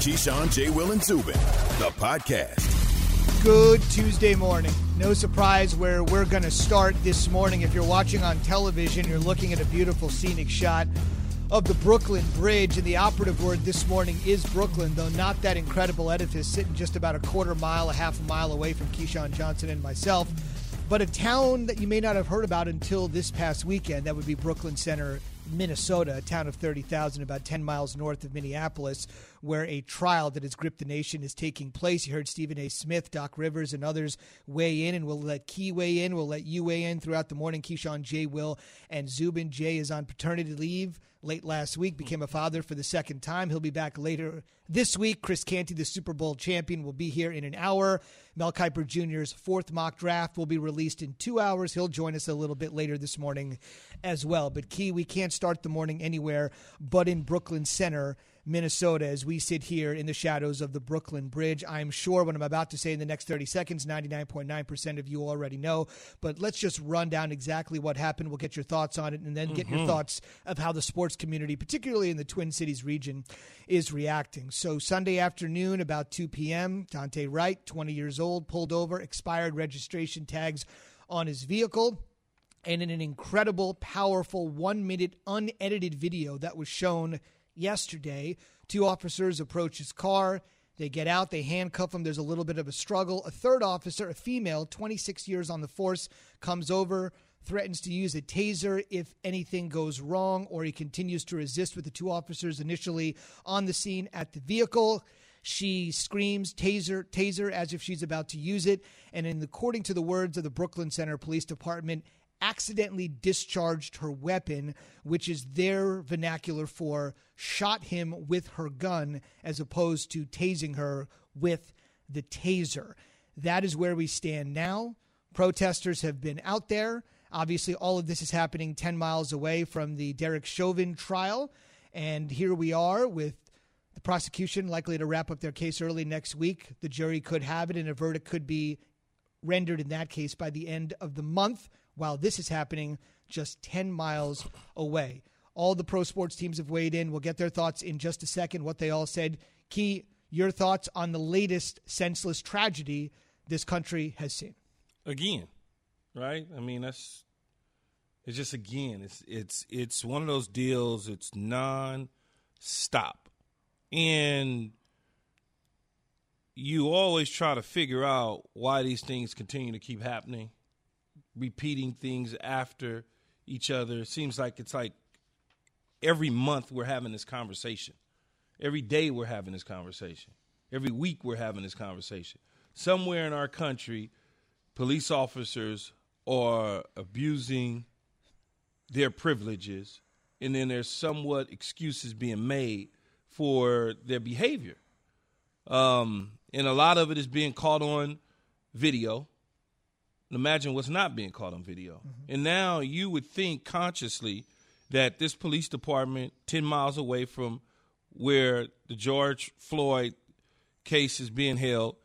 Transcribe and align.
Keyshawn, 0.00 0.50
J. 0.50 0.70
Will, 0.70 0.92
and 0.92 1.04
Zubin, 1.04 1.34
the 1.78 1.92
podcast. 1.98 3.44
Good 3.44 3.82
Tuesday 3.90 4.34
morning. 4.34 4.72
No 4.96 5.12
surprise 5.12 5.76
where 5.76 6.02
we're 6.02 6.24
going 6.24 6.42
to 6.42 6.50
start 6.50 6.96
this 7.04 7.28
morning. 7.28 7.60
If 7.60 7.74
you're 7.74 7.84
watching 7.84 8.22
on 8.22 8.38
television, 8.40 9.06
you're 9.06 9.18
looking 9.18 9.52
at 9.52 9.60
a 9.60 9.66
beautiful 9.66 10.08
scenic 10.08 10.48
shot 10.48 10.88
of 11.50 11.64
the 11.64 11.74
Brooklyn 11.74 12.24
Bridge. 12.34 12.78
And 12.78 12.86
the 12.86 12.96
operative 12.96 13.44
word 13.44 13.58
this 13.58 13.86
morning 13.88 14.16
is 14.24 14.42
Brooklyn, 14.46 14.94
though 14.94 15.10
not 15.10 15.40
that 15.42 15.58
incredible 15.58 16.10
edifice 16.10 16.46
sitting 16.46 16.74
just 16.74 16.96
about 16.96 17.14
a 17.14 17.18
quarter 17.18 17.54
mile, 17.54 17.90
a 17.90 17.92
half 17.92 18.18
a 18.20 18.22
mile 18.22 18.52
away 18.52 18.72
from 18.72 18.86
Keyshawn 18.86 19.32
Johnson 19.34 19.68
and 19.68 19.82
myself. 19.82 20.28
But 20.88 21.02
a 21.02 21.06
town 21.06 21.66
that 21.66 21.78
you 21.78 21.86
may 21.86 22.00
not 22.00 22.16
have 22.16 22.26
heard 22.26 22.46
about 22.46 22.68
until 22.68 23.06
this 23.06 23.30
past 23.30 23.66
weekend, 23.66 24.06
that 24.06 24.16
would 24.16 24.26
be 24.26 24.34
Brooklyn 24.34 24.76
Center, 24.76 25.20
Minnesota, 25.52 26.16
a 26.16 26.20
town 26.20 26.46
of 26.46 26.56
30,000, 26.56 27.22
about 27.22 27.44
10 27.44 27.62
miles 27.62 27.96
north 27.96 28.24
of 28.24 28.34
Minneapolis, 28.34 29.06
where 29.40 29.64
a 29.64 29.80
trial 29.80 30.30
that 30.30 30.42
has 30.42 30.54
gripped 30.54 30.78
the 30.78 30.84
nation 30.84 31.22
is 31.22 31.34
taking 31.34 31.70
place. 31.70 32.06
You 32.06 32.14
heard 32.14 32.28
Stephen 32.28 32.58
A. 32.58 32.68
Smith, 32.68 33.10
Doc 33.10 33.36
Rivers, 33.36 33.72
and 33.72 33.84
others 33.84 34.16
weigh 34.46 34.86
in, 34.86 34.94
and 34.94 35.06
we'll 35.06 35.20
let 35.20 35.46
Key 35.46 35.72
weigh 35.72 36.00
in. 36.00 36.14
We'll 36.14 36.28
let 36.28 36.44
you 36.44 36.64
weigh 36.64 36.84
in 36.84 37.00
throughout 37.00 37.28
the 37.28 37.34
morning. 37.34 37.62
Keyshawn 37.62 38.02
J. 38.02 38.26
Will 38.26 38.58
and 38.88 39.08
Zubin 39.08 39.50
J. 39.50 39.78
is 39.78 39.90
on 39.90 40.04
paternity 40.04 40.54
leave 40.54 41.00
late 41.22 41.44
last 41.44 41.76
week, 41.76 41.96
became 41.96 42.22
a 42.22 42.26
father 42.26 42.62
for 42.62 42.74
the 42.74 42.82
second 42.82 43.22
time. 43.22 43.50
He'll 43.50 43.60
be 43.60 43.70
back 43.70 43.98
later 43.98 44.42
this 44.68 44.96
week. 44.96 45.22
Chris 45.22 45.44
Canty, 45.44 45.74
the 45.74 45.84
Super 45.84 46.12
Bowl 46.12 46.34
champion, 46.34 46.82
will 46.82 46.92
be 46.92 47.10
here 47.10 47.30
in 47.30 47.44
an 47.44 47.54
hour. 47.54 48.00
Mel 48.36 48.52
Kiper 48.52 48.86
Jr.'s 48.86 49.32
fourth 49.32 49.72
mock 49.72 49.98
draft 49.98 50.36
will 50.36 50.46
be 50.46 50.58
released 50.58 51.02
in 51.02 51.14
two 51.18 51.40
hours. 51.40 51.74
He'll 51.74 51.88
join 51.88 52.14
us 52.14 52.28
a 52.28 52.34
little 52.34 52.56
bit 52.56 52.72
later 52.72 52.96
this 52.96 53.18
morning 53.18 53.58
as 54.02 54.24
well. 54.24 54.50
But, 54.50 54.70
Key, 54.70 54.92
we 54.92 55.04
can't 55.04 55.32
start 55.32 55.62
the 55.62 55.68
morning 55.68 56.02
anywhere 56.02 56.50
but 56.80 57.08
in 57.08 57.22
Brooklyn 57.22 57.64
Center 57.64 58.16
Minnesota 58.46 59.06
as 59.06 59.24
we 59.24 59.38
sit 59.38 59.64
here 59.64 59.92
in 59.92 60.06
the 60.06 60.14
shadows 60.14 60.60
of 60.60 60.72
the 60.72 60.80
Brooklyn 60.80 61.28
Bridge. 61.28 61.62
I'm 61.68 61.90
sure 61.90 62.24
what 62.24 62.34
I'm 62.34 62.42
about 62.42 62.70
to 62.70 62.78
say 62.78 62.92
in 62.92 62.98
the 62.98 63.06
next 63.06 63.28
30 63.28 63.44
seconds, 63.46 63.86
99.9% 63.86 64.98
of 64.98 65.08
you 65.08 65.28
already 65.28 65.56
know. 65.56 65.86
But 66.20 66.38
let's 66.38 66.58
just 66.58 66.80
run 66.80 67.08
down 67.08 67.32
exactly 67.32 67.78
what 67.78 67.96
happened. 67.96 68.28
We'll 68.30 68.38
get 68.38 68.56
your 68.56 68.64
thoughts 68.64 68.98
on 68.98 69.14
it 69.14 69.20
and 69.20 69.36
then 69.36 69.52
get 69.52 69.66
mm-hmm. 69.66 69.78
your 69.78 69.86
thoughts 69.86 70.20
of 70.46 70.58
how 70.58 70.72
the 70.72 70.82
sports 70.82 71.16
community, 71.16 71.56
particularly 71.56 72.10
in 72.10 72.16
the 72.16 72.24
Twin 72.24 72.52
Cities 72.52 72.84
region, 72.84 73.24
is 73.68 73.92
reacting. 73.92 74.50
So, 74.50 74.78
Sunday 74.78 75.18
afternoon, 75.18 75.80
about 75.80 76.10
2 76.10 76.28
p.m., 76.28 76.86
Daunte 76.90 77.28
Wright, 77.30 77.64
20 77.66 77.92
years 77.92 78.18
old, 78.18 78.48
pulled 78.48 78.72
over, 78.72 79.00
expired 79.00 79.54
registration 79.54 80.26
tags 80.26 80.64
on 81.08 81.26
his 81.26 81.44
vehicle. 81.44 81.98
And 82.64 82.82
in 82.82 82.90
an 82.90 83.00
incredible, 83.00 83.74
powerful, 83.74 84.48
one 84.48 84.86
minute 84.86 85.16
unedited 85.26 85.94
video 85.94 86.36
that 86.38 86.58
was 86.58 86.68
shown 86.68 87.20
yesterday. 87.60 88.36
Two 88.68 88.86
officers 88.86 89.40
approach 89.40 89.78
his 89.78 89.92
car. 89.92 90.42
They 90.76 90.88
get 90.88 91.06
out, 91.06 91.30
they 91.30 91.42
handcuff 91.42 91.94
him. 91.94 92.04
There's 92.04 92.18
a 92.18 92.22
little 92.22 92.44
bit 92.44 92.58
of 92.58 92.66
a 92.66 92.72
struggle. 92.72 93.22
A 93.26 93.30
third 93.30 93.62
officer, 93.62 94.08
a 94.08 94.14
female, 94.14 94.64
26 94.64 95.28
years 95.28 95.50
on 95.50 95.60
the 95.60 95.68
force, 95.68 96.08
comes 96.40 96.70
over, 96.70 97.12
threatens 97.44 97.82
to 97.82 97.92
use 97.92 98.14
a 98.14 98.22
taser 98.22 98.82
if 98.90 99.14
anything 99.22 99.68
goes 99.68 100.00
wrong, 100.00 100.46
or 100.50 100.64
he 100.64 100.72
continues 100.72 101.24
to 101.26 101.36
resist 101.36 101.76
with 101.76 101.84
the 101.84 101.90
two 101.90 102.10
officers 102.10 102.60
initially 102.60 103.16
on 103.44 103.66
the 103.66 103.74
scene 103.74 104.08
at 104.14 104.32
the 104.32 104.40
vehicle. 104.40 105.04
She 105.42 105.90
screams, 105.90 106.52
taser, 106.54 107.04
taser, 107.04 107.50
as 107.50 107.72
if 107.72 107.82
she's 107.82 108.02
about 108.02 108.28
to 108.30 108.38
use 108.38 108.66
it. 108.66 108.84
And 109.12 109.26
in, 109.26 109.42
according 109.42 109.84
to 109.84 109.94
the 109.94 110.02
words 110.02 110.36
of 110.36 110.44
the 110.44 110.50
Brooklyn 110.50 110.90
Center 110.90 111.18
Police 111.18 111.44
Department, 111.44 112.04
accidentally 112.40 113.08
discharged 113.08 113.96
her 113.96 114.10
weapon, 114.10 114.74
which 115.02 115.28
is 115.28 115.44
their 115.44 116.00
vernacular 116.02 116.66
for 116.66 117.14
shot 117.34 117.84
him 117.84 118.26
with 118.28 118.48
her 118.48 118.68
gun 118.68 119.20
as 119.42 119.60
opposed 119.60 120.10
to 120.12 120.24
tasing 120.26 120.76
her 120.76 121.08
with 121.34 121.72
the 122.08 122.22
taser. 122.22 122.94
That 123.36 123.64
is 123.64 123.76
where 123.76 123.96
we 123.96 124.06
stand 124.06 124.52
now. 124.52 124.96
Protesters 125.34 126.02
have 126.02 126.20
been 126.20 126.40
out 126.44 126.68
there. 126.68 127.04
Obviously, 127.32 127.74
all 127.74 127.98
of 127.98 128.06
this 128.06 128.22
is 128.22 128.32
happening 128.32 128.74
10 128.74 128.96
miles 128.96 129.32
away 129.32 129.64
from 129.64 129.96
the 129.96 130.12
Derek 130.14 130.44
Chauvin 130.44 130.94
trial. 130.94 131.52
And 131.92 132.30
here 132.30 132.54
we 132.54 132.72
are 132.72 133.06
with 133.06 133.34
the 133.94 134.00
prosecution 134.00 134.68
likely 134.68 134.98
to 134.98 135.06
wrap 135.06 135.30
up 135.30 135.40
their 135.40 135.52
case 135.52 135.80
early 135.80 136.04
next 136.04 136.34
week. 136.34 136.70
The 136.80 136.88
jury 136.88 137.20
could 137.20 137.42
have 137.42 137.70
it, 137.70 137.76
and 137.76 137.88
a 137.88 137.94
verdict 137.94 138.28
could 138.28 138.46
be 138.46 138.78
rendered 139.42 139.80
in 139.80 139.88
that 139.88 140.10
case 140.10 140.34
by 140.34 140.50
the 140.50 140.68
end 140.68 140.94
of 141.00 141.14
the 141.14 141.22
month 141.22 141.68
while 142.00 142.16
this 142.16 142.38
is 142.38 142.48
happening 142.48 142.98
just 143.28 143.62
10 143.62 143.92
miles 143.92 144.48
away. 144.76 145.22
All 145.54 145.74
the 145.74 145.84
pro 145.84 146.02
sports 146.02 146.34
teams 146.34 146.58
have 146.58 146.70
weighed 146.70 146.94
in. 146.94 147.10
We'll 147.10 147.20
get 147.20 147.36
their 147.36 147.48
thoughts 147.50 147.82
in 147.82 147.98
just 147.98 148.22
a 148.22 148.26
second, 148.26 148.64
what 148.64 148.78
they 148.78 148.90
all 148.90 149.06
said. 149.06 149.38
Key, 149.68 150.06
your 150.30 150.50
thoughts 150.50 150.88
on 150.94 151.12
the 151.12 151.18
latest 151.18 151.80
senseless 151.86 152.40
tragedy 152.40 153.12
this 153.46 153.64
country 153.64 154.14
has 154.18 154.32
seen. 154.32 154.54
Again, 155.04 155.46
right? 156.14 156.46
I 156.56 156.60
mean, 156.60 156.80
that's 156.82 157.24
it's 158.24 158.36
just 158.36 158.52
again, 158.54 159.02
it's 159.02 159.22
it's 159.26 159.66
it's 159.68 160.04
one 160.04 160.22
of 160.22 160.28
those 160.28 160.48
deals, 160.48 161.08
it's 161.08 161.34
non-stop. 161.34 162.08
And 163.92 164.70
you 166.54 166.88
always 166.88 167.28
try 167.28 167.54
to 167.54 167.62
figure 167.62 168.04
out 168.04 168.42
why 168.52 168.82
these 168.82 169.02
things 169.02 169.34
continue 169.34 169.72
to 169.72 169.78
keep 169.78 170.02
happening 170.02 170.50
repeating 171.36 171.92
things 171.92 172.34
after 172.40 173.04
each 173.46 173.70
other. 173.70 173.98
It 174.00 174.08
seems 174.08 174.38
like 174.38 174.58
it's 174.58 174.74
like 174.74 174.92
every 176.02 176.30
month 176.30 176.70
we're 176.72 176.84
having 176.84 177.12
this 177.12 177.24
conversation. 177.24 177.94
Every 178.60 178.82
day 178.82 179.10
we're 179.10 179.26
having 179.26 179.52
this 179.52 179.62
conversation. 179.62 180.32
Every 180.72 180.90
week 180.90 181.24
we're 181.24 181.36
having 181.36 181.62
this 181.62 181.74
conversation. 181.74 182.40
Somewhere 182.74 183.26
in 183.26 183.32
our 183.32 183.48
country, 183.48 184.10
police 184.74 185.10
officers 185.10 185.92
are 186.26 186.84
abusing 186.96 187.84
their 188.92 189.10
privileges, 189.10 190.00
and 190.40 190.54
then 190.54 190.68
there's 190.68 190.88
somewhat 190.88 191.50
excuses 191.50 192.14
being 192.14 192.46
made 192.46 192.88
for 193.28 193.94
their 194.04 194.20
behavior. 194.20 194.76
Um, 195.66 196.32
and 196.52 196.66
a 196.66 196.72
lot 196.72 196.98
of 196.98 197.10
it 197.10 197.18
is 197.18 197.26
being 197.26 197.52
caught 197.52 197.82
on 197.82 198.18
video 198.74 199.28
imagine 200.30 200.74
what's 200.74 200.88
not 200.88 201.16
being 201.16 201.30
caught 201.30 201.52
on 201.52 201.62
video. 201.62 201.94
Mm-hmm. 201.94 202.32
And 202.32 202.44
now 202.44 202.80
you 202.80 203.10
would 203.10 203.26
think 203.26 203.64
consciously 203.64 204.44
that 204.90 205.18
this 205.18 205.34
police 205.34 205.68
department, 205.68 206.32
10 206.46 206.64
miles 206.64 206.98
away 206.98 207.24
from 207.24 207.60
where 208.12 208.66
the 208.88 208.96
George 208.96 209.52
Floyd 209.58 210.14
case 210.84 211.20
is 211.20 211.30
being 211.30 211.56
held, 211.56 211.96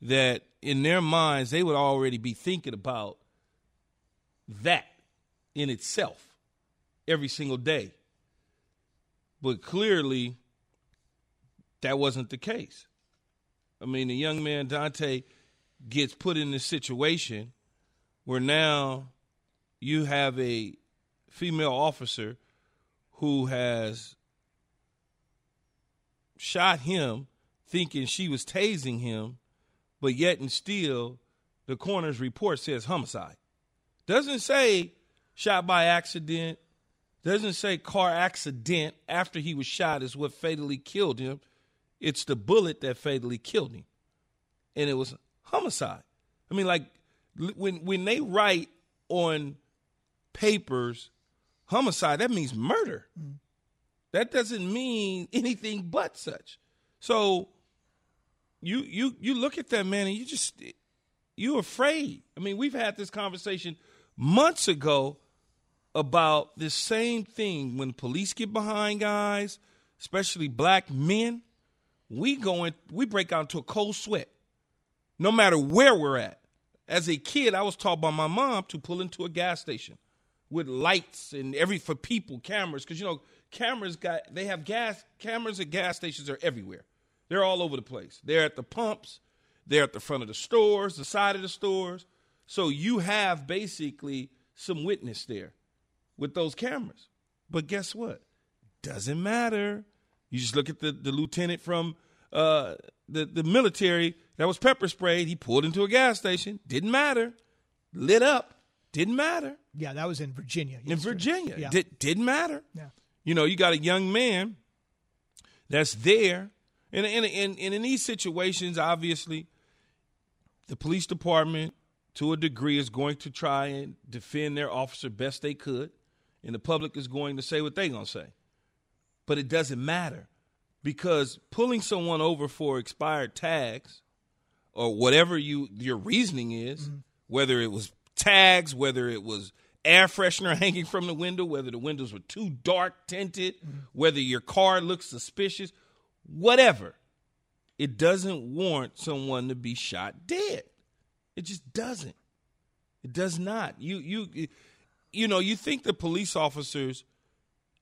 that 0.00 0.42
in 0.60 0.82
their 0.82 1.00
minds, 1.00 1.50
they 1.50 1.62
would 1.62 1.76
already 1.76 2.18
be 2.18 2.34
thinking 2.34 2.74
about 2.74 3.18
that 4.62 4.86
in 5.54 5.70
itself 5.70 6.28
every 7.06 7.28
single 7.28 7.56
day. 7.56 7.92
But 9.40 9.62
clearly, 9.62 10.36
that 11.80 11.98
wasn't 11.98 12.30
the 12.30 12.38
case. 12.38 12.86
I 13.80 13.86
mean, 13.86 14.08
the 14.08 14.14
young 14.14 14.42
man, 14.42 14.68
Daunte, 14.68 15.24
gets 15.88 16.14
put 16.14 16.36
in 16.36 16.52
this 16.52 16.64
situation 16.64 17.52
where 18.24 18.40
now 18.40 19.08
you 19.80 20.04
have 20.04 20.38
a 20.38 20.74
female 21.30 21.72
officer 21.72 22.36
who 23.12 23.46
has 23.46 24.14
shot 26.36 26.80
him 26.80 27.26
thinking 27.66 28.06
she 28.06 28.28
was 28.28 28.44
tasing 28.44 29.00
him, 29.00 29.38
but 30.00 30.14
yet 30.14 30.38
and 30.38 30.52
still 30.52 31.18
the 31.66 31.76
coroner's 31.76 32.20
report 32.20 32.58
says 32.58 32.84
homicide. 32.84 33.36
Doesn't 34.06 34.40
say 34.40 34.92
shot 35.34 35.66
by 35.66 35.84
accident, 35.84 36.58
doesn't 37.24 37.54
say 37.54 37.78
car 37.78 38.10
accident 38.10 38.94
after 39.08 39.38
he 39.38 39.54
was 39.54 39.66
shot 39.66 40.02
is 40.02 40.16
what 40.16 40.32
fatally 40.32 40.76
killed 40.76 41.18
him. 41.18 41.40
It's 42.00 42.24
the 42.24 42.36
bullet 42.36 42.80
that 42.80 42.98
fatally 42.98 43.38
killed 43.38 43.72
him. 43.72 43.84
And 44.74 44.90
it 44.90 44.94
was 44.94 45.14
homicide. 45.42 46.02
I 46.50 46.54
mean, 46.54 46.66
like, 46.66 46.84
when 47.36 47.84
when 47.84 48.04
they 48.04 48.20
write 48.20 48.68
on 49.08 49.56
papers 50.32 51.10
homicide, 51.66 52.20
that 52.20 52.30
means 52.30 52.54
murder. 52.54 53.06
Mm. 53.18 53.34
That 54.12 54.30
doesn't 54.30 54.72
mean 54.72 55.28
anything 55.32 55.82
but 55.82 56.16
such. 56.16 56.58
So 57.00 57.48
you 58.60 58.78
you 58.78 59.16
you 59.20 59.34
look 59.34 59.58
at 59.58 59.70
that 59.70 59.86
man 59.86 60.06
and 60.06 60.16
you 60.16 60.24
just 60.24 60.62
you're 61.36 61.58
afraid. 61.58 62.22
I 62.36 62.40
mean, 62.40 62.56
we've 62.56 62.74
had 62.74 62.96
this 62.96 63.10
conversation 63.10 63.76
months 64.16 64.68
ago 64.68 65.18
about 65.94 66.58
this 66.58 66.74
same 66.74 67.24
thing 67.24 67.76
when 67.76 67.92
police 67.92 68.32
get 68.32 68.52
behind 68.52 69.00
guys, 69.00 69.58
especially 70.00 70.48
black 70.48 70.90
men, 70.90 71.42
we 72.08 72.36
go 72.36 72.64
in, 72.64 72.74
we 72.90 73.04
break 73.04 73.32
out 73.32 73.42
into 73.42 73.58
a 73.58 73.62
cold 73.62 73.96
sweat. 73.96 74.28
No 75.18 75.30
matter 75.30 75.58
where 75.58 75.94
we're 75.94 76.18
at 76.18 76.41
as 76.92 77.08
a 77.08 77.16
kid, 77.16 77.54
I 77.54 77.62
was 77.62 77.74
taught 77.74 78.02
by 78.02 78.10
my 78.10 78.26
mom 78.26 78.64
to 78.68 78.78
pull 78.78 79.00
into 79.00 79.24
a 79.24 79.30
gas 79.30 79.62
station 79.62 79.96
with 80.50 80.68
lights 80.68 81.32
and 81.32 81.54
every 81.54 81.78
for 81.78 81.94
people, 81.94 82.38
cameras, 82.38 82.84
because 82.84 83.00
you 83.00 83.06
know 83.06 83.22
cameras 83.50 83.96
got 83.96 84.22
they 84.30 84.44
have 84.44 84.64
gas 84.64 85.02
cameras 85.18 85.58
at 85.58 85.70
gas 85.70 85.96
stations 85.96 86.28
are 86.28 86.38
everywhere. 86.42 86.84
They're 87.28 87.44
all 87.44 87.62
over 87.62 87.76
the 87.76 87.82
place. 87.82 88.20
They're 88.22 88.44
at 88.44 88.56
the 88.56 88.62
pumps, 88.62 89.20
they're 89.66 89.84
at 89.84 89.94
the 89.94 90.00
front 90.00 90.22
of 90.22 90.28
the 90.28 90.34
stores, 90.34 90.96
the 90.96 91.04
side 91.06 91.34
of 91.34 91.40
the 91.40 91.48
stores. 91.48 92.04
So 92.46 92.68
you 92.68 92.98
have 92.98 93.46
basically 93.46 94.28
some 94.54 94.84
witness 94.84 95.24
there 95.24 95.54
with 96.18 96.34
those 96.34 96.54
cameras. 96.54 97.08
But 97.50 97.68
guess 97.68 97.94
what? 97.94 98.20
Doesn't 98.82 99.22
matter. 99.22 99.86
You 100.28 100.38
just 100.38 100.54
look 100.54 100.68
at 100.68 100.80
the, 100.80 100.92
the 100.92 101.12
lieutenant 101.12 101.62
from 101.62 101.96
uh, 102.34 102.74
the, 103.08 103.24
the 103.24 103.44
military 103.44 104.14
that 104.36 104.46
was 104.46 104.58
pepper 104.58 104.88
sprayed. 104.88 105.28
He 105.28 105.36
pulled 105.36 105.64
into 105.64 105.82
a 105.82 105.88
gas 105.88 106.18
station. 106.18 106.60
Didn't 106.66 106.90
matter. 106.90 107.34
Lit 107.92 108.22
up. 108.22 108.54
Didn't 108.92 109.16
matter. 109.16 109.56
Yeah, 109.74 109.92
that 109.94 110.06
was 110.06 110.20
in 110.20 110.32
Virginia. 110.32 110.80
In 110.84 110.98
Virginia. 110.98 111.56
Yeah. 111.58 111.70
Did, 111.70 111.98
didn't 111.98 112.24
matter. 112.24 112.62
Yeah. 112.74 112.88
You 113.24 113.34
know, 113.34 113.44
you 113.44 113.56
got 113.56 113.72
a 113.72 113.78
young 113.78 114.12
man 114.12 114.56
that's 115.68 115.94
there. 115.94 116.50
And, 116.92 117.06
and, 117.06 117.24
and, 117.24 117.58
and 117.58 117.74
in 117.74 117.82
these 117.82 118.04
situations, 118.04 118.78
obviously, 118.78 119.46
the 120.68 120.76
police 120.76 121.06
department, 121.06 121.74
to 122.14 122.32
a 122.32 122.36
degree, 122.36 122.78
is 122.78 122.90
going 122.90 123.16
to 123.16 123.30
try 123.30 123.66
and 123.66 123.96
defend 124.08 124.58
their 124.58 124.70
officer 124.70 125.08
best 125.08 125.40
they 125.40 125.54
could. 125.54 125.90
And 126.44 126.54
the 126.54 126.58
public 126.58 126.96
is 126.96 127.08
going 127.08 127.36
to 127.36 127.42
say 127.42 127.62
what 127.62 127.74
they're 127.74 127.88
going 127.88 128.04
to 128.04 128.10
say. 128.10 128.26
But 129.24 129.38
it 129.38 129.48
doesn't 129.48 129.82
matter 129.82 130.28
because 130.82 131.38
pulling 131.50 131.80
someone 131.80 132.20
over 132.20 132.48
for 132.48 132.78
expired 132.78 133.34
tags 133.34 134.02
or 134.72 134.94
whatever 134.94 135.36
you 135.36 135.68
your 135.72 135.96
reasoning 135.96 136.52
is, 136.52 136.88
mm-hmm. 136.88 136.98
whether 137.26 137.60
it 137.60 137.70
was 137.70 137.92
tags, 138.16 138.74
whether 138.74 139.08
it 139.08 139.22
was 139.22 139.52
air 139.84 140.06
freshener 140.06 140.56
hanging 140.58 140.84
from 140.84 141.06
the 141.06 141.14
window, 141.14 141.44
whether 141.44 141.70
the 141.70 141.78
windows 141.78 142.12
were 142.12 142.20
too 142.20 142.50
dark 142.50 143.06
tinted, 143.06 143.56
mm-hmm. 143.56 143.78
whether 143.92 144.20
your 144.20 144.40
car 144.40 144.80
looks 144.80 145.06
suspicious, 145.06 145.72
whatever. 146.26 146.94
It 147.78 147.96
doesn't 147.96 148.54
warrant 148.54 148.98
someone 148.98 149.48
to 149.48 149.54
be 149.54 149.74
shot 149.74 150.26
dead. 150.26 150.62
It 151.34 151.42
just 151.46 151.72
doesn't. 151.72 152.14
It 153.02 153.12
does 153.12 153.38
not. 153.38 153.80
You 153.80 153.98
you 153.98 154.48
you 155.12 155.28
know, 155.28 155.40
you 155.40 155.56
think 155.56 155.82
the 155.82 155.92
police 155.92 156.36
officers 156.36 157.04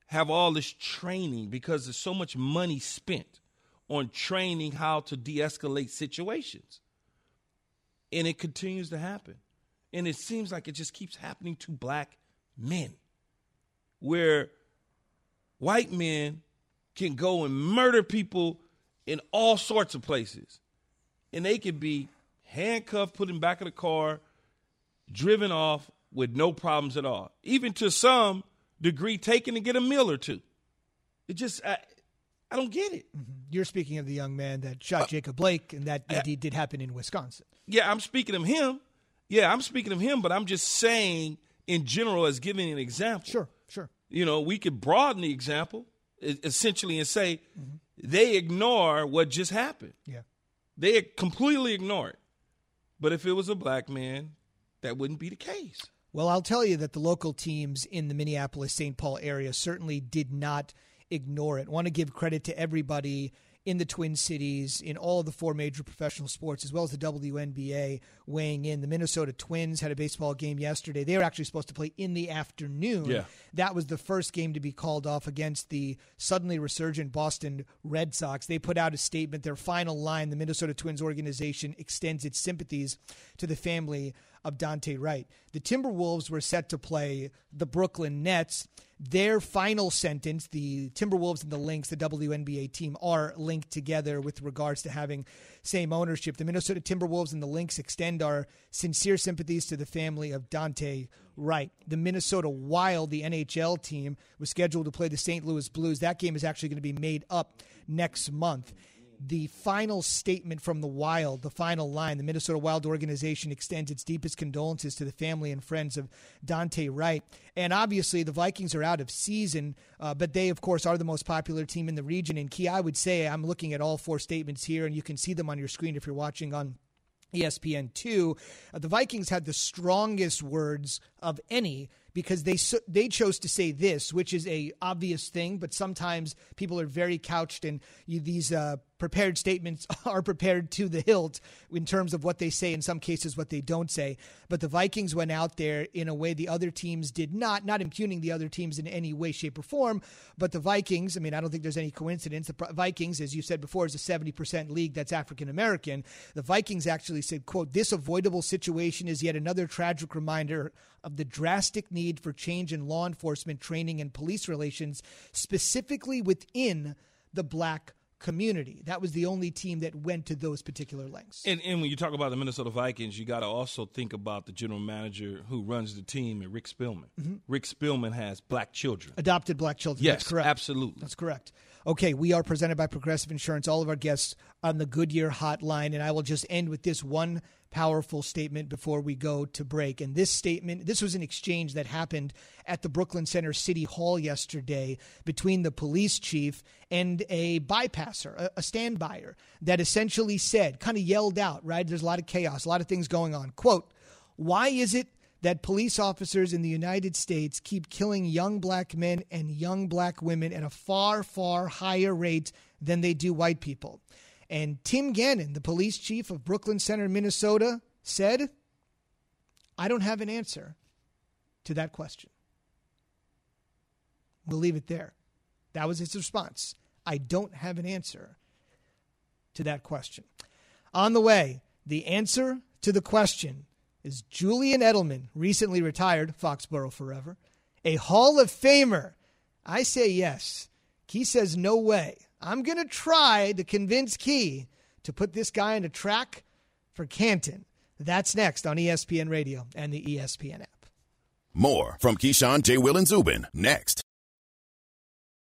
have 0.07 0.29
all 0.29 0.51
this 0.51 0.73
training 0.73 1.49
because 1.49 1.85
there's 1.85 1.97
so 1.97 2.13
much 2.13 2.35
money 2.35 2.79
spent 2.79 3.40
on 3.91 4.07
training 4.07 4.71
how 4.71 5.01
to 5.01 5.17
de-escalate 5.17 5.89
situations. 5.89 6.79
And 8.13 8.25
it 8.25 8.37
continues 8.37 8.89
to 8.91 8.97
happen. 8.97 9.35
And 9.91 10.07
it 10.07 10.15
seems 10.15 10.49
like 10.49 10.69
it 10.69 10.71
just 10.71 10.93
keeps 10.93 11.17
happening 11.17 11.57
to 11.57 11.71
black 11.71 12.17
men, 12.57 12.93
where 13.99 14.49
white 15.59 15.91
men 15.91 16.41
can 16.95 17.15
go 17.15 17.43
and 17.43 17.53
murder 17.53 18.01
people 18.01 18.61
in 19.05 19.19
all 19.31 19.57
sorts 19.57 19.93
of 19.93 20.01
places. 20.01 20.59
And 21.33 21.45
they 21.45 21.57
can 21.57 21.77
be 21.77 22.07
handcuffed, 22.43 23.13
put 23.13 23.29
in 23.29 23.39
back 23.39 23.59
of 23.59 23.65
the 23.65 23.71
car, 23.71 24.21
driven 25.11 25.51
off 25.51 25.91
with 26.13 26.33
no 26.33 26.53
problems 26.53 26.95
at 26.95 27.05
all. 27.05 27.31
Even 27.43 27.73
to 27.73 27.91
some 27.91 28.45
degree, 28.79 29.17
taken 29.17 29.55
to 29.55 29.59
get 29.59 29.75
a 29.75 29.81
meal 29.81 30.09
or 30.09 30.17
two. 30.17 30.39
It 31.27 31.33
just, 31.33 31.61
I 32.51 32.57
don't 32.57 32.71
get 32.71 32.93
it. 32.93 33.05
Mm-hmm. 33.15 33.31
You're 33.49 33.65
speaking 33.65 33.97
of 33.97 34.05
the 34.05 34.13
young 34.13 34.35
man 34.35 34.61
that 34.61 34.83
shot 34.83 35.03
uh, 35.03 35.07
Jacob 35.07 35.35
Blake, 35.35 35.73
and 35.73 35.85
that 35.85 36.03
indeed 36.09 36.39
did 36.39 36.53
happen 36.53 36.81
in 36.81 36.93
Wisconsin. 36.93 37.45
Yeah, 37.67 37.89
I'm 37.89 37.99
speaking 37.99 38.35
of 38.35 38.43
him. 38.43 38.79
Yeah, 39.29 39.51
I'm 39.51 39.61
speaking 39.61 39.93
of 39.93 40.01
him, 40.01 40.21
but 40.21 40.31
I'm 40.31 40.45
just 40.45 40.67
saying 40.67 41.37
in 41.67 41.85
general 41.85 42.25
as 42.25 42.39
giving 42.39 42.69
an 42.69 42.77
example. 42.77 43.25
Sure, 43.31 43.49
sure. 43.69 43.89
You 44.09 44.25
know, 44.25 44.41
we 44.41 44.57
could 44.57 44.81
broaden 44.81 45.21
the 45.21 45.31
example 45.31 45.85
essentially 46.21 46.99
and 46.99 47.07
say 47.07 47.39
mm-hmm. 47.57 47.77
they 48.03 48.35
ignore 48.35 49.07
what 49.07 49.29
just 49.29 49.51
happened. 49.51 49.93
Yeah. 50.05 50.21
They 50.77 51.01
completely 51.01 51.73
ignore 51.73 52.09
it. 52.09 52.19
But 52.99 53.13
if 53.13 53.25
it 53.25 53.33
was 53.33 53.49
a 53.49 53.55
black 53.55 53.89
man, 53.89 54.31
that 54.81 54.97
wouldn't 54.97 55.19
be 55.19 55.29
the 55.29 55.35
case. 55.35 55.81
Well, 56.13 56.27
I'll 56.27 56.41
tell 56.41 56.65
you 56.65 56.77
that 56.77 56.93
the 56.93 56.99
local 56.99 57.33
teams 57.33 57.85
in 57.85 58.09
the 58.09 58.13
Minneapolis 58.13 58.73
St. 58.73 58.97
Paul 58.97 59.17
area 59.21 59.53
certainly 59.53 59.99
did 59.99 60.33
not 60.33 60.73
ignore 61.11 61.59
it. 61.59 61.69
Want 61.69 61.85
to 61.85 61.91
give 61.91 62.13
credit 62.13 62.43
to 62.45 62.57
everybody 62.57 63.33
in 63.63 63.77
the 63.77 63.85
Twin 63.85 64.15
Cities, 64.15 64.81
in 64.81 64.97
all 64.97 65.19
of 65.19 65.27
the 65.27 65.31
four 65.31 65.53
major 65.53 65.83
professional 65.83 66.27
sports, 66.27 66.65
as 66.65 66.73
well 66.73 66.83
as 66.83 66.91
the 66.91 66.97
WNBA 66.97 67.99
weighing 68.25 68.65
in. 68.65 68.81
The 68.81 68.87
Minnesota 68.87 69.33
Twins 69.33 69.81
had 69.81 69.91
a 69.91 69.95
baseball 69.95 70.33
game 70.33 70.57
yesterday. 70.57 71.03
They 71.03 71.15
were 71.15 71.23
actually 71.23 71.45
supposed 71.45 71.67
to 71.67 71.73
play 71.75 71.93
in 71.95 72.15
the 72.15 72.31
afternoon. 72.31 73.05
Yeah. 73.05 73.25
That 73.53 73.75
was 73.75 73.85
the 73.85 73.99
first 73.99 74.33
game 74.33 74.53
to 74.53 74.59
be 74.59 74.71
called 74.71 75.05
off 75.05 75.27
against 75.27 75.69
the 75.69 75.97
suddenly 76.17 76.57
resurgent 76.57 77.11
Boston 77.11 77.65
Red 77.83 78.15
Sox. 78.15 78.47
They 78.47 78.57
put 78.57 78.79
out 78.79 78.95
a 78.95 78.97
statement. 78.97 79.43
Their 79.43 79.55
final 79.55 79.99
line 79.99 80.31
the 80.31 80.35
Minnesota 80.35 80.73
Twins 80.73 81.01
organization 81.01 81.75
extends 81.77 82.25
its 82.25 82.39
sympathies 82.39 82.97
to 83.37 83.45
the 83.45 83.55
family 83.55 84.15
of 84.43 84.57
Daunte 84.57 84.97
Wright. 84.99 85.27
The 85.51 85.59
Timberwolves 85.59 86.29
were 86.29 86.41
set 86.41 86.69
to 86.69 86.77
play 86.77 87.31
the 87.51 87.65
Brooklyn 87.65 88.23
Nets 88.23 88.67
their 89.09 89.41
final 89.41 89.89
sentence, 89.89 90.47
the 90.47 90.89
Timberwolves 90.89 91.41
and 91.41 91.51
the 91.51 91.57
Lynx, 91.57 91.89
the 91.89 91.97
WNBA 91.97 92.71
team, 92.71 92.95
are 93.01 93.33
linked 93.35 93.71
together 93.71 94.21
with 94.21 94.43
regards 94.43 94.83
to 94.83 94.91
having 94.91 95.25
same 95.63 95.91
ownership. 95.91 96.37
The 96.37 96.45
Minnesota 96.45 96.81
Timberwolves 96.81 97.33
and 97.33 97.41
the 97.41 97.47
Lynx 97.47 97.79
extend 97.79 98.21
our 98.21 98.47
sincere 98.69 99.17
sympathies 99.17 99.65
to 99.67 99.77
the 99.77 99.87
family 99.87 100.31
of 100.31 100.51
Daunte 100.51 101.07
Wright. 101.35 101.71
The 101.87 101.97
Minnesota 101.97 102.47
Wild, 102.47 103.09
the 103.09 103.23
NHL 103.23 103.81
team, 103.81 104.17
was 104.37 104.51
scheduled 104.51 104.85
to 104.85 104.91
play 104.91 105.07
the 105.07 105.17
St. 105.17 105.43
Louis 105.43 105.67
Blues. 105.67 105.99
That 105.99 106.19
game 106.19 106.35
is 106.35 106.43
actually 106.43 106.69
going 106.69 106.77
to 106.77 106.81
be 106.81 106.93
made 106.93 107.25
up 107.27 107.63
next 107.87 108.31
month 108.31 108.71
the 109.23 109.47
final 109.47 110.01
statement 110.01 110.61
from 110.61 110.81
the 110.81 110.87
Wild, 110.87 111.43
the 111.43 111.51
final 111.51 111.91
line, 111.91 112.17
the 112.17 112.23
Minnesota 112.23 112.57
Wild 112.57 112.85
organization 112.85 113.51
extends 113.51 113.91
its 113.91 114.03
deepest 114.03 114.37
condolences 114.37 114.95
to 114.95 115.05
the 115.05 115.11
family 115.11 115.51
and 115.51 115.63
friends 115.63 115.95
of 115.95 116.09
Daunte 116.43 116.89
Wright. 116.91 117.23
And 117.55 117.71
obviously, 117.71 118.23
the 118.23 118.31
Vikings 118.31 118.73
are 118.73 118.83
out 118.83 118.99
of 118.99 119.11
season, 119.11 119.75
uh, 119.99 120.15
but 120.15 120.33
they, 120.33 120.49
of 120.49 120.61
course, 120.61 120.85
are 120.85 120.97
the 120.97 121.03
most 121.03 121.25
popular 121.25 121.65
team 121.65 121.87
in 121.87 121.95
the 121.95 122.03
region. 122.03 122.37
And 122.37 122.49
Key, 122.49 122.67
I 122.67 122.81
would 122.81 122.97
say, 122.97 123.27
I'm 123.27 123.45
looking 123.45 123.73
at 123.73 123.81
all 123.81 123.97
four 123.97 124.17
statements 124.17 124.63
here, 124.63 124.85
and 124.85 124.95
you 124.95 125.03
can 125.03 125.17
see 125.17 125.33
them 125.33 125.49
on 125.49 125.59
your 125.59 125.67
screen 125.67 125.95
if 125.95 126.07
you're 126.07 126.15
watching 126.15 126.53
on. 126.53 126.75
ESPN2, 127.33 128.37
uh, 128.73 128.79
the 128.79 128.89
Vikings 128.89 129.29
had 129.29 129.45
the 129.45 129.53
strongest 129.53 130.43
words 130.43 130.99
of 131.21 131.39
any 131.49 131.89
because 132.13 132.43
they 132.43 132.57
they 132.87 133.07
chose 133.07 133.39
to 133.39 133.49
say 133.49 133.71
this, 133.71 134.13
which 134.13 134.33
is 134.33 134.45
a 134.47 134.71
obvious 134.81 135.29
thing, 135.29 135.57
but 135.57 135.73
sometimes 135.73 136.35
people 136.55 136.77
are 136.79 136.85
very 136.85 137.17
couched 137.17 137.63
in 137.63 137.79
these 138.05 138.51
uh, 138.51 138.75
prepared 139.01 139.35
statements 139.35 139.87
are 140.05 140.21
prepared 140.21 140.69
to 140.69 140.87
the 140.87 141.01
hilt 141.01 141.41
in 141.73 141.85
terms 141.85 142.13
of 142.13 142.23
what 142.23 142.37
they 142.37 142.51
say, 142.51 142.71
in 142.71 142.83
some 142.83 142.99
cases, 142.99 143.35
what 143.35 143.49
they 143.49 143.59
don't 143.59 143.89
say. 143.89 144.15
But 144.47 144.61
the 144.61 144.67
Vikings 144.67 145.15
went 145.15 145.31
out 145.31 145.57
there 145.57 145.87
in 145.95 146.07
a 146.07 146.13
way 146.13 146.35
the 146.35 146.47
other 146.47 146.69
teams 146.69 147.09
did 147.09 147.33
not, 147.33 147.65
not 147.65 147.81
impugning 147.81 148.21
the 148.21 148.31
other 148.31 148.47
teams 148.47 148.77
in 148.77 148.85
any 148.85 149.11
way, 149.11 149.31
shape, 149.31 149.57
or 149.57 149.63
form. 149.63 150.03
But 150.37 150.51
the 150.51 150.59
Vikings, 150.59 151.17
I 151.17 151.19
mean, 151.19 151.33
I 151.33 151.41
don't 151.41 151.49
think 151.49 151.63
there's 151.63 151.77
any 151.77 151.89
coincidence. 151.89 152.47
The 152.47 152.67
Vikings, 152.73 153.19
as 153.19 153.35
you 153.35 153.41
said 153.41 153.59
before, 153.59 153.87
is 153.87 153.95
a 153.95 153.97
70% 153.97 154.69
league 154.69 154.93
that's 154.93 155.11
African 155.11 155.49
American. 155.49 156.05
The 156.35 156.43
Vikings 156.43 156.85
actually 156.85 157.23
said, 157.23 157.47
quote, 157.47 157.73
this 157.73 157.91
avoidable 157.91 158.43
situation 158.43 159.07
is 159.07 159.23
yet 159.23 159.35
another 159.35 159.65
tragic 159.65 160.13
reminder 160.13 160.73
of 161.03 161.15
the 161.15 161.25
drastic 161.25 161.91
need 161.91 162.19
for 162.19 162.31
change 162.31 162.71
in 162.71 162.87
law 162.87 163.07
enforcement 163.07 163.61
training 163.61 163.99
and 163.99 164.13
police 164.13 164.47
relations, 164.47 165.01
specifically 165.31 166.21
within 166.21 166.95
the 167.33 167.43
black 167.43 167.93
community. 168.21 168.81
That 168.85 169.01
was 169.01 169.11
the 169.11 169.25
only 169.25 169.51
team 169.51 169.79
that 169.81 169.95
went 169.95 170.27
to 170.27 170.35
those 170.35 170.61
particular 170.61 171.07
lengths. 171.07 171.43
And, 171.45 171.61
and 171.65 171.81
when 171.81 171.89
you 171.89 171.95
talk 171.95 172.13
about 172.13 172.29
the 172.29 172.37
Minnesota 172.37 172.69
Vikings, 172.69 173.17
you 173.17 173.25
got 173.25 173.41
to 173.41 173.47
also 173.47 173.85
think 173.85 174.13
about 174.13 174.45
the 174.45 174.51
general 174.51 174.79
manager 174.79 175.41
who 175.49 175.61
runs 175.63 175.95
the 175.95 176.01
team, 176.01 176.41
and 176.41 176.53
Rick 176.53 176.67
Spielman. 176.67 177.05
Mm-hmm. 177.19 177.35
Rick 177.47 177.63
Spielman 177.63 178.13
has 178.13 178.39
black 178.39 178.71
children, 178.71 179.13
adopted 179.17 179.57
black 179.57 179.77
children. 179.77 180.05
Yes, 180.05 180.15
That's 180.15 180.29
correct. 180.29 180.47
Absolutely, 180.47 181.01
That's 181.01 181.15
correct. 181.15 181.51
Okay, 181.85 182.13
we 182.13 182.31
are 182.31 182.43
presented 182.43 182.77
by 182.77 182.85
Progressive 182.85 183.31
Insurance. 183.31 183.67
All 183.67 183.81
of 183.81 183.89
our 183.89 183.95
guests 183.95 184.35
on 184.61 184.77
the 184.77 184.85
Goodyear 184.85 185.31
Hotline, 185.31 185.93
and 185.93 186.03
I 186.03 186.11
will 186.11 186.21
just 186.21 186.45
end 186.49 186.69
with 186.69 186.83
this 186.83 187.03
one 187.03 187.41
powerful 187.71 188.21
statement 188.21 188.69
before 188.69 189.01
we 189.01 189.15
go 189.15 189.45
to 189.45 189.63
break. 189.63 190.01
And 190.01 190.13
this 190.13 190.29
statement, 190.29 190.85
this 190.85 191.01
was 191.01 191.15
an 191.15 191.23
exchange 191.23 191.73
that 191.73 191.87
happened 191.87 192.33
at 192.67 192.81
the 192.81 192.89
Brooklyn 192.89 193.25
Center 193.25 193.53
City 193.53 193.85
Hall 193.85 194.19
yesterday 194.19 194.97
between 195.25 195.63
the 195.63 195.71
police 195.71 196.19
chief 196.19 196.61
and 196.91 197.23
a 197.29 197.61
bypasser, 197.61 198.37
a, 198.37 198.51
a 198.57 198.61
standbyer, 198.61 199.35
that 199.61 199.79
essentially 199.79 200.37
said, 200.37 200.79
kind 200.79 200.97
of 200.97 201.03
yelled 201.03 201.39
out, 201.39 201.65
right? 201.65 201.87
There's 201.87 202.03
a 202.03 202.05
lot 202.05 202.19
of 202.19 202.27
chaos, 202.27 202.65
a 202.65 202.69
lot 202.69 202.81
of 202.81 202.87
things 202.87 203.07
going 203.07 203.33
on. 203.33 203.51
Quote, 203.55 203.89
why 204.35 204.67
is 204.67 204.93
it 204.93 205.07
that 205.41 205.63
police 205.63 205.97
officers 205.97 206.53
in 206.53 206.61
the 206.61 206.69
United 206.69 207.15
States 207.15 207.59
keep 207.59 207.89
killing 207.89 208.25
young 208.25 208.59
black 208.59 208.95
men 208.95 209.23
and 209.31 209.49
young 209.49 209.87
black 209.87 210.21
women 210.21 210.53
at 210.53 210.63
a 210.63 210.69
far, 210.69 211.23
far 211.23 211.67
higher 211.67 212.13
rate 212.13 212.51
than 212.81 213.01
they 213.01 213.13
do 213.13 213.33
white 213.33 213.61
people? 213.61 214.01
And 214.51 214.83
Tim 214.83 215.13
Gannon, 215.13 215.53
the 215.53 215.61
police 215.61 215.97
chief 215.97 216.29
of 216.29 216.43
Brooklyn 216.43 216.77
Center, 216.77 217.07
Minnesota, 217.07 217.79
said, 218.03 218.49
I 219.77 219.87
don't 219.87 220.01
have 220.01 220.19
an 220.19 220.29
answer 220.29 220.75
to 221.63 221.73
that 221.75 221.93
question. 221.93 222.29
We'll 224.45 224.59
leave 224.59 224.75
it 224.75 224.87
there. 224.87 225.13
That 225.71 225.87
was 225.87 225.99
his 225.99 226.13
response. 226.17 226.75
I 227.05 227.17
don't 227.17 227.55
have 227.55 227.79
an 227.79 227.85
answer 227.85 228.35
to 229.53 229.63
that 229.63 229.83
question. 229.83 230.25
On 230.93 231.13
the 231.13 231.21
way, 231.21 231.61
the 231.85 232.05
answer 232.07 232.59
to 232.81 232.91
the 232.91 233.01
question 233.01 233.65
is 234.03 234.23
Julian 234.23 234.81
Edelman, 234.81 235.29
recently 235.33 235.81
retired, 235.81 236.35
Foxborough 236.37 236.91
forever, 236.91 237.37
a 237.85 237.95
Hall 237.95 238.37
of 238.37 238.49
Famer. 238.49 239.13
I 239.65 239.83
say 239.83 240.09
yes. 240.09 240.67
Key 241.07 241.23
says 241.23 241.55
no 241.55 241.77
way. 241.77 242.17
I'm 242.41 242.63
going 242.63 242.77
to 242.77 242.85
try 242.85 243.53
to 243.55 243.63
convince 243.63 244.17
Key 244.17 244.67
to 245.03 245.13
put 245.13 245.33
this 245.33 245.51
guy 245.51 245.75
on 245.75 245.83
a 245.83 245.89
track 245.89 246.43
for 246.93 247.05
Canton. 247.05 247.65
That's 247.99 248.35
next 248.35 248.65
on 248.65 248.77
ESPN 248.77 249.29
Radio 249.29 249.67
and 249.75 249.93
the 249.93 250.03
ESPN 250.03 250.61
app. 250.61 250.85
More 251.53 251.97
from 251.99 252.17
Keyshawn, 252.17 252.63
J. 252.63 252.77
Will, 252.77 252.97
and 252.97 253.07
Zubin 253.07 253.47
next. 253.53 254.01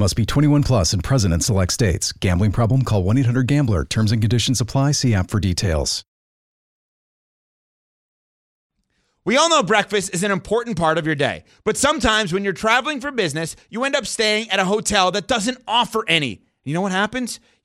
Must 0.00 0.14
be 0.14 0.24
21 0.24 0.62
plus 0.62 0.92
and 0.92 1.02
present 1.02 1.34
in 1.34 1.40
select 1.40 1.72
states. 1.72 2.12
Gambling 2.12 2.52
problem? 2.52 2.82
Call 2.82 3.02
1 3.02 3.18
800 3.18 3.48
GAMBLER. 3.48 3.84
Terms 3.84 4.12
and 4.12 4.22
conditions 4.22 4.60
apply. 4.60 4.92
See 4.92 5.12
app 5.12 5.28
for 5.28 5.40
details. 5.40 6.04
We 9.24 9.36
all 9.36 9.50
know 9.50 9.62
breakfast 9.64 10.14
is 10.14 10.22
an 10.22 10.30
important 10.30 10.78
part 10.78 10.96
of 10.96 11.04
your 11.04 11.16
day, 11.16 11.44
but 11.64 11.76
sometimes 11.76 12.32
when 12.32 12.44
you're 12.44 12.54
traveling 12.54 13.00
for 13.00 13.10
business, 13.10 13.56
you 13.68 13.84
end 13.84 13.94
up 13.94 14.06
staying 14.06 14.48
at 14.48 14.58
a 14.60 14.64
hotel 14.64 15.10
that 15.10 15.26
doesn't 15.26 15.58
offer 15.66 16.02
any. 16.08 16.42
You 16.64 16.72
know 16.74 16.80
what 16.80 16.92
happens? 16.92 17.40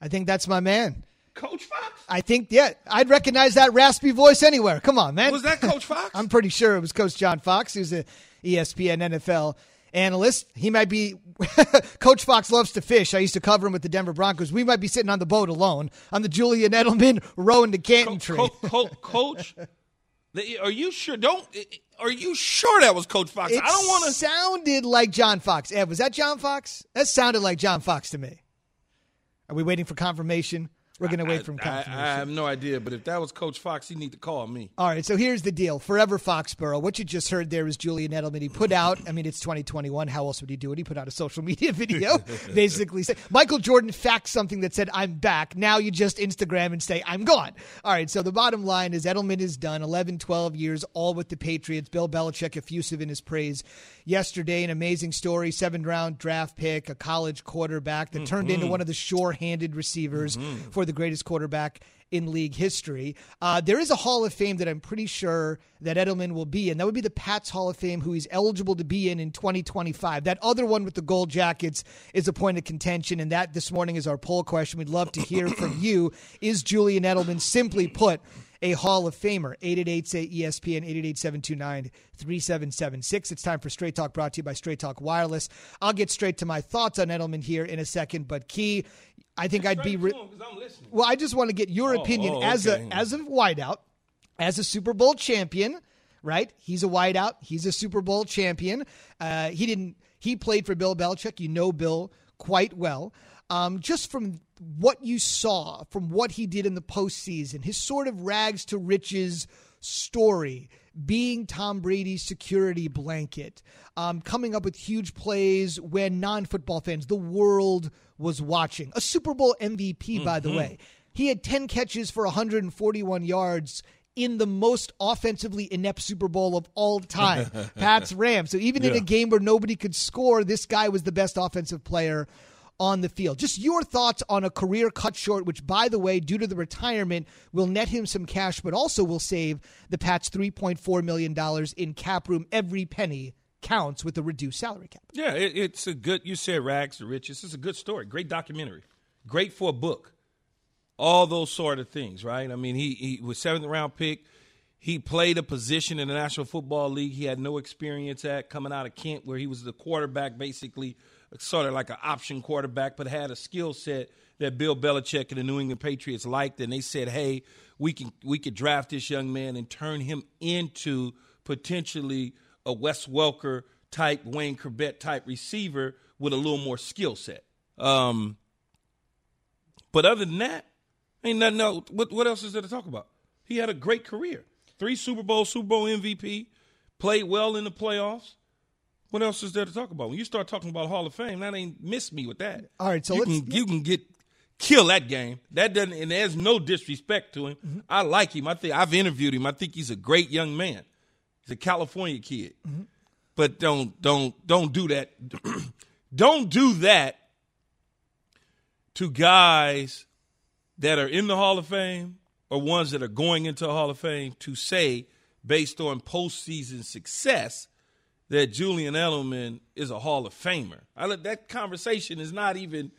I 0.00 0.08
think 0.08 0.26
that's 0.26 0.46
my 0.48 0.60
man. 0.60 1.04
Coach 1.34 1.64
Fox? 1.64 1.92
I 2.08 2.20
think, 2.20 2.48
yeah, 2.50 2.72
I'd 2.90 3.08
recognize 3.08 3.54
that 3.54 3.72
raspy 3.72 4.10
voice 4.10 4.42
anywhere. 4.42 4.80
Come 4.80 4.98
on, 4.98 5.14
man. 5.14 5.30
Was 5.32 5.42
that 5.42 5.60
Coach 5.60 5.84
Fox? 5.84 6.10
I'm 6.14 6.28
pretty 6.28 6.48
sure 6.48 6.74
it 6.76 6.80
was 6.80 6.92
Coach 6.92 7.16
John 7.16 7.38
Fox, 7.38 7.74
who's 7.74 7.92
a 7.92 8.04
E 8.42 8.56
ESPN 8.56 8.98
NFL 8.98 9.54
analyst. 9.94 10.46
He 10.54 10.68
might 10.70 10.88
be, 10.88 11.14
Coach 12.00 12.24
Fox 12.24 12.50
loves 12.50 12.72
to 12.72 12.80
fish. 12.80 13.14
I 13.14 13.18
used 13.20 13.34
to 13.34 13.40
cover 13.40 13.66
him 13.68 13.72
with 13.72 13.82
the 13.82 13.88
Denver 13.88 14.12
Broncos. 14.12 14.50
We 14.52 14.64
might 14.64 14.80
be 14.80 14.88
sitting 14.88 15.10
on 15.10 15.18
the 15.20 15.26
boat 15.26 15.48
alone 15.48 15.90
on 16.12 16.22
the 16.22 16.28
Julian 16.28 16.72
Edelman 16.72 17.22
rowing 17.36 17.70
to 17.72 17.78
Canton 17.78 18.18
tree. 18.18 18.36
Co- 18.36 18.48
co- 18.48 18.88
coach, 19.00 19.54
are 20.60 20.70
you 20.70 20.90
sure? 20.90 21.16
Don't. 21.16 21.44
Are 22.00 22.10
you 22.10 22.34
sure 22.34 22.80
that 22.80 22.94
was 22.94 23.06
Coach 23.06 23.30
Fox? 23.30 23.52
It 23.52 23.62
I 23.62 23.66
don't 23.66 23.86
want 23.88 24.04
to. 24.06 24.12
sounded 24.12 24.84
like 24.84 25.10
John 25.10 25.40
Fox. 25.40 25.72
Ed, 25.72 25.88
was 25.88 25.98
that 25.98 26.12
John 26.12 26.38
Fox? 26.38 26.84
That 26.94 27.08
sounded 27.08 27.40
like 27.40 27.58
John 27.58 27.80
Fox 27.80 28.10
to 28.10 28.18
me. 28.18 28.40
Are 29.48 29.54
we 29.54 29.62
waiting 29.62 29.84
for 29.84 29.94
confirmation? 29.94 30.68
We're 30.98 31.06
going 31.06 31.20
to 31.20 31.26
wait 31.26 31.44
for 31.44 31.52
I, 31.52 31.56
confirmation. 31.56 31.92
I 31.92 32.16
have 32.16 32.28
no 32.28 32.44
idea, 32.44 32.80
but 32.80 32.92
if 32.92 33.04
that 33.04 33.20
was 33.20 33.30
Coach 33.30 33.60
Fox, 33.60 33.88
he 33.88 33.94
need 33.94 34.12
to 34.12 34.18
call 34.18 34.44
me. 34.48 34.70
All 34.76 34.88
right, 34.88 35.06
so 35.06 35.16
here's 35.16 35.42
the 35.42 35.52
deal. 35.52 35.78
Forever 35.78 36.18
Foxborough. 36.18 36.82
What 36.82 36.98
you 36.98 37.04
just 37.04 37.30
heard 37.30 37.50
there 37.50 37.68
is 37.68 37.76
Julian 37.76 38.10
Edelman. 38.10 38.42
He 38.42 38.48
put 38.48 38.72
out, 38.72 38.98
I 39.08 39.12
mean, 39.12 39.24
it's 39.24 39.38
2021. 39.38 40.08
How 40.08 40.26
else 40.26 40.40
would 40.40 40.50
he 40.50 40.56
do 40.56 40.72
it? 40.72 40.78
He 40.78 40.82
put 40.82 40.98
out 40.98 41.06
a 41.06 41.12
social 41.12 41.44
media 41.44 41.72
video 41.72 42.18
basically 42.54 43.04
say 43.04 43.14
Michael 43.30 43.58
Jordan 43.58 43.90
faxed 43.90 44.28
something 44.28 44.60
that 44.62 44.74
said, 44.74 44.90
I'm 44.92 45.14
back. 45.14 45.56
Now 45.56 45.78
you 45.78 45.92
just 45.92 46.18
Instagram 46.18 46.72
and 46.72 46.82
say, 46.82 47.02
I'm 47.06 47.24
gone. 47.24 47.52
All 47.84 47.92
right, 47.92 48.10
so 48.10 48.22
the 48.22 48.32
bottom 48.32 48.64
line 48.64 48.92
is 48.92 49.04
Edelman 49.04 49.40
is 49.40 49.56
done 49.56 49.82
11, 49.82 50.18
12 50.18 50.56
years, 50.56 50.84
all 50.94 51.14
with 51.14 51.28
the 51.28 51.36
Patriots. 51.36 51.88
Bill 51.88 52.08
Belichick 52.08 52.56
effusive 52.56 53.00
in 53.00 53.08
his 53.08 53.20
praise. 53.20 53.62
Yesterday, 54.08 54.64
an 54.64 54.70
amazing 54.70 55.12
story 55.12 55.50
seven 55.50 55.82
round 55.82 56.16
draft 56.16 56.56
pick, 56.56 56.88
a 56.88 56.94
college 56.94 57.44
quarterback 57.44 58.12
that 58.12 58.24
turned 58.24 58.50
into 58.50 58.66
one 58.66 58.80
of 58.80 58.86
the 58.86 58.94
sure 58.94 59.32
handed 59.32 59.76
receivers 59.76 60.38
for 60.70 60.86
the 60.86 60.94
greatest 60.94 61.26
quarterback 61.26 61.80
in 62.10 62.32
league 62.32 62.54
history. 62.54 63.16
Uh, 63.42 63.60
there 63.60 63.78
is 63.78 63.90
a 63.90 63.96
Hall 63.96 64.24
of 64.24 64.32
Fame 64.32 64.56
that 64.56 64.68
I'm 64.68 64.80
pretty 64.80 65.04
sure 65.04 65.58
that 65.82 65.98
Edelman 65.98 66.32
will 66.32 66.46
be 66.46 66.70
in. 66.70 66.78
That 66.78 66.86
would 66.86 66.94
be 66.94 67.02
the 67.02 67.10
Pats 67.10 67.50
Hall 67.50 67.68
of 67.68 67.76
Fame, 67.76 68.00
who 68.00 68.12
he's 68.12 68.26
eligible 68.30 68.76
to 68.76 68.84
be 68.84 69.10
in 69.10 69.20
in 69.20 69.30
2025. 69.30 70.24
That 70.24 70.38
other 70.40 70.64
one 70.64 70.84
with 70.84 70.94
the 70.94 71.02
gold 71.02 71.28
jackets 71.28 71.84
is 72.14 72.26
a 72.28 72.32
point 72.32 72.56
of 72.56 72.64
contention, 72.64 73.20
and 73.20 73.30
that 73.32 73.52
this 73.52 73.70
morning 73.70 73.96
is 73.96 74.06
our 74.06 74.16
poll 74.16 74.42
question. 74.42 74.78
We'd 74.78 74.88
love 74.88 75.12
to 75.12 75.20
hear 75.20 75.48
from 75.48 75.76
you. 75.80 76.12
Is 76.40 76.62
Julian 76.62 77.04
Edelman, 77.04 77.42
simply 77.42 77.88
put, 77.88 78.22
a 78.62 78.72
Hall 78.72 79.06
of 79.06 79.14
Famer. 79.14 79.54
888 79.62 80.08
say 80.08 80.26
ESPN 80.26 80.78
888 80.78 81.18
729 81.18 81.90
3776. 82.16 83.32
It's 83.32 83.42
time 83.42 83.60
for 83.60 83.70
Straight 83.70 83.94
Talk 83.94 84.12
brought 84.12 84.32
to 84.34 84.38
you 84.38 84.42
by 84.42 84.52
Straight 84.52 84.78
Talk 84.78 85.00
Wireless. 85.00 85.48
I'll 85.80 85.92
get 85.92 86.10
straight 86.10 86.38
to 86.38 86.46
my 86.46 86.60
thoughts 86.60 86.98
on 86.98 87.08
Edelman 87.08 87.42
here 87.42 87.64
in 87.64 87.78
a 87.78 87.84
second, 87.84 88.28
but 88.28 88.48
Key, 88.48 88.84
I 89.36 89.48
think 89.48 89.66
I'd 89.66 89.82
be. 89.82 89.96
Re- 89.96 90.10
to 90.12 90.16
him, 90.18 90.28
'cause 90.28 90.40
I'm 90.50 90.58
listening. 90.58 90.90
well, 90.92 91.06
I 91.08 91.16
just 91.16 91.34
want 91.34 91.50
to 91.50 91.54
get 91.54 91.68
your 91.68 91.96
Oh, 91.96 92.00
opinion 92.02 92.34
oh, 92.36 92.42
as 92.42 92.66
okay. 92.66 92.88
a 92.90 92.94
as 92.94 93.12
a 93.12 93.18
wideout, 93.18 93.76
as 94.38 94.58
a 94.58 94.64
Super 94.64 94.92
Bowl 94.92 95.14
champion, 95.14 95.78
right? 96.22 96.52
He's 96.58 96.82
a 96.82 96.88
wideout. 96.88 97.34
He's 97.40 97.64
a 97.66 97.72
Super 97.72 98.00
Bowl 98.00 98.24
champion. 98.24 98.84
Uh, 99.20 99.50
he 99.50 99.66
didn't. 99.66 99.96
He 100.18 100.34
played 100.34 100.66
for 100.66 100.74
Bill 100.74 100.96
Belichick. 100.96 101.38
You 101.38 101.48
know 101.48 101.70
Bill 101.72 102.12
quite 102.38 102.74
well. 102.74 103.12
Um, 103.50 103.78
just 103.80 104.10
from 104.10 104.40
what 104.60 105.04
you 105.04 105.18
saw, 105.18 105.84
from 105.90 106.10
what 106.10 106.32
he 106.32 106.46
did 106.46 106.66
in 106.66 106.74
the 106.74 106.82
postseason, 106.82 107.64
his 107.64 107.76
sort 107.76 108.08
of 108.08 108.22
rags 108.22 108.64
to 108.66 108.78
riches 108.78 109.46
story, 109.80 110.68
being 111.04 111.46
Tom 111.46 111.80
Brady's 111.80 112.22
security 112.22 112.88
blanket, 112.88 113.62
um, 113.96 114.20
coming 114.20 114.54
up 114.54 114.64
with 114.64 114.76
huge 114.76 115.14
plays 115.14 115.80
when 115.80 116.20
non 116.20 116.44
football 116.44 116.80
fans, 116.80 117.06
the 117.06 117.16
world 117.16 117.90
was 118.18 118.42
watching. 118.42 118.92
A 118.96 119.00
Super 119.00 119.34
Bowl 119.34 119.54
MVP, 119.60 120.24
by 120.24 120.40
the 120.40 120.50
way. 120.50 120.78
He 121.12 121.28
had 121.28 121.42
10 121.42 121.68
catches 121.68 122.10
for 122.10 122.24
141 122.24 123.24
yards 123.24 123.82
in 124.14 124.38
the 124.38 124.46
most 124.46 124.92
offensively 125.00 125.72
inept 125.72 126.00
Super 126.00 126.28
Bowl 126.28 126.56
of 126.56 126.68
all 126.74 126.98
time, 126.98 127.50
Pats 127.76 128.12
Rams. 128.12 128.50
So 128.50 128.56
even 128.56 128.84
in 128.84 128.96
a 128.96 129.00
game 129.00 129.28
where 129.28 129.40
nobody 129.40 129.76
could 129.76 129.94
score, 129.94 130.42
this 130.42 130.66
guy 130.66 130.88
was 130.88 131.04
the 131.04 131.12
best 131.12 131.36
offensive 131.36 131.84
player 131.84 132.26
on 132.80 133.00
the 133.00 133.08
field. 133.08 133.38
Just 133.38 133.58
your 133.58 133.82
thoughts 133.82 134.22
on 134.28 134.44
a 134.44 134.50
career 134.50 134.90
cut 134.90 135.16
short, 135.16 135.44
which, 135.46 135.66
by 135.66 135.88
the 135.88 135.98
way, 135.98 136.20
due 136.20 136.38
to 136.38 136.46
the 136.46 136.56
retirement, 136.56 137.26
will 137.52 137.66
net 137.66 137.88
him 137.88 138.06
some 138.06 138.26
cash, 138.26 138.60
but 138.60 138.74
also 138.74 139.02
will 139.04 139.18
save 139.18 139.60
the 139.90 139.98
Pats 139.98 140.30
$3.4 140.30 141.02
million 141.02 141.36
in 141.76 141.94
cap 141.94 142.28
room. 142.28 142.46
Every 142.52 142.84
penny 142.84 143.34
counts 143.60 144.04
with 144.04 144.14
the 144.14 144.22
reduced 144.22 144.60
salary 144.60 144.88
cap. 144.88 145.02
Yeah, 145.12 145.32
it, 145.34 145.56
it's 145.56 145.86
a 145.86 145.94
good. 145.94 146.22
You 146.24 146.36
said 146.36 146.60
rags 146.62 146.98
to 146.98 147.06
riches. 147.06 147.42
It's 147.42 147.54
a 147.54 147.58
good 147.58 147.76
story. 147.76 148.06
Great 148.06 148.28
documentary. 148.28 148.82
Great 149.26 149.52
for 149.52 149.70
a 149.70 149.72
book. 149.72 150.12
All 150.98 151.26
those 151.26 151.50
sort 151.50 151.78
of 151.78 151.88
things, 151.88 152.24
right? 152.24 152.50
I 152.50 152.56
mean, 152.56 152.74
he 152.74 152.94
he 152.94 153.20
was 153.22 153.38
seventh 153.38 153.64
round 153.64 153.96
pick. 153.96 154.24
He 154.80 154.98
played 154.98 155.38
a 155.38 155.42
position 155.42 155.98
in 155.98 156.06
the 156.06 156.14
National 156.14 156.46
Football 156.46 156.90
League 156.90 157.12
he 157.12 157.24
had 157.24 157.40
no 157.40 157.58
experience 157.58 158.24
at, 158.24 158.48
coming 158.48 158.72
out 158.72 158.86
of 158.86 158.94
Kent, 158.94 159.26
where 159.26 159.36
he 159.36 159.48
was 159.48 159.64
the 159.64 159.72
quarterback, 159.72 160.38
basically 160.38 160.96
sort 161.38 161.66
of 161.66 161.74
like 161.74 161.90
an 161.90 161.96
option 162.02 162.42
quarterback, 162.42 162.96
but 162.96 163.06
had 163.06 163.30
a 163.30 163.36
skill 163.36 163.74
set 163.74 164.10
that 164.38 164.56
Bill 164.56 164.76
Belichick 164.76 165.30
and 165.30 165.38
the 165.38 165.42
New 165.42 165.60
England 165.60 165.80
Patriots 165.80 166.26
liked, 166.26 166.60
and 166.60 166.72
they 166.72 166.80
said, 166.80 167.08
"Hey, 167.08 167.42
we 167.78 167.92
can 167.92 168.12
we 168.24 168.38
could 168.38 168.54
draft 168.54 168.90
this 168.90 169.10
young 169.10 169.32
man 169.32 169.56
and 169.56 169.68
turn 169.68 170.00
him 170.00 170.22
into 170.40 171.12
potentially 171.44 172.34
a 172.64 172.72
Wes 172.72 173.06
Welker 173.06 173.62
type, 173.90 174.24
Wayne 174.24 174.56
Chrebet 174.56 175.00
type 175.00 175.26
receiver 175.26 175.96
with 176.18 176.32
a 176.32 176.36
little 176.36 176.58
more 176.58 176.78
skill 176.78 177.16
set." 177.16 177.44
Um, 177.78 178.36
but 179.92 180.04
other 180.04 180.24
than 180.24 180.38
that, 180.38 180.66
ain't 181.24 181.38
nothing 181.38 181.60
else. 181.60 181.90
What, 181.90 182.12
what 182.12 182.26
else 182.26 182.42
is 182.42 182.52
there 182.52 182.62
to 182.62 182.68
talk 182.68 182.86
about? 182.86 183.08
He 183.44 183.56
had 183.56 183.70
a 183.70 183.74
great 183.74 184.04
career. 184.04 184.44
Three 184.78 184.96
Super 184.96 185.22
Bowl, 185.22 185.44
Super 185.44 185.66
Bowl 185.66 185.84
MVP, 185.86 186.46
played 186.98 187.24
well 187.24 187.56
in 187.56 187.64
the 187.64 187.70
playoffs. 187.70 188.34
What 189.10 189.22
else 189.22 189.42
is 189.42 189.52
there 189.52 189.64
to 189.64 189.72
talk 189.72 189.90
about? 189.90 190.10
When 190.10 190.18
you 190.18 190.24
start 190.24 190.48
talking 190.48 190.70
about 190.70 190.88
Hall 190.88 191.06
of 191.06 191.14
Fame, 191.14 191.40
that 191.40 191.54
ain't 191.54 191.82
miss 191.82 192.12
me 192.12 192.26
with 192.26 192.38
that. 192.38 192.66
All 192.78 192.88
right, 192.88 193.04
so 193.04 193.14
you 193.14 193.20
let's- 193.24 193.40
can 193.40 193.50
you 193.50 193.66
can 193.66 193.82
get 193.82 194.00
kill 194.58 194.86
that 194.86 195.08
game. 195.08 195.40
That 195.52 195.72
doesn't, 195.72 195.92
and 195.92 196.10
there's 196.10 196.36
no 196.36 196.58
disrespect 196.58 197.34
to 197.34 197.46
him. 197.48 197.56
Mm-hmm. 197.56 197.78
I 197.88 198.02
like 198.02 198.34
him. 198.34 198.48
I 198.48 198.54
think 198.54 198.74
I've 198.74 198.92
interviewed 198.92 199.34
him. 199.34 199.46
I 199.46 199.52
think 199.52 199.74
he's 199.74 199.90
a 199.90 199.96
great 199.96 200.30
young 200.30 200.56
man. 200.56 200.82
He's 201.42 201.52
a 201.52 201.56
California 201.56 202.18
kid. 202.18 202.54
Mm-hmm. 202.66 202.82
But 203.34 203.58
don't 203.58 204.00
don't 204.02 204.34
don't 204.46 204.72
do 204.72 204.88
that. 204.88 205.12
don't 206.14 206.50
do 206.50 206.74
that 206.74 207.16
to 208.94 209.10
guys 209.10 210.06
that 210.78 210.98
are 210.98 211.06
in 211.06 211.28
the 211.28 211.36
Hall 211.36 211.58
of 211.58 211.66
Fame 211.66 212.18
or 212.50 212.60
ones 212.60 212.90
that 212.90 213.02
are 213.02 213.08
going 213.08 213.46
into 213.46 213.64
the 213.64 213.72
Hall 213.72 213.90
of 213.90 213.98
Fame 213.98 214.34
to 214.40 214.54
say, 214.54 215.06
based 215.46 215.80
on 215.80 216.00
postseason 216.00 216.84
success, 216.84 217.68
that 218.30 218.48
Julian 218.48 218.94
Edelman 218.94 219.60
is 219.74 219.90
a 219.90 219.98
Hall 219.98 220.26
of 220.26 220.34
Famer. 220.34 220.80
I, 220.96 221.14
that 221.16 221.48
conversation 221.48 222.20
is 222.20 222.32
not 222.32 222.56
even 222.56 222.92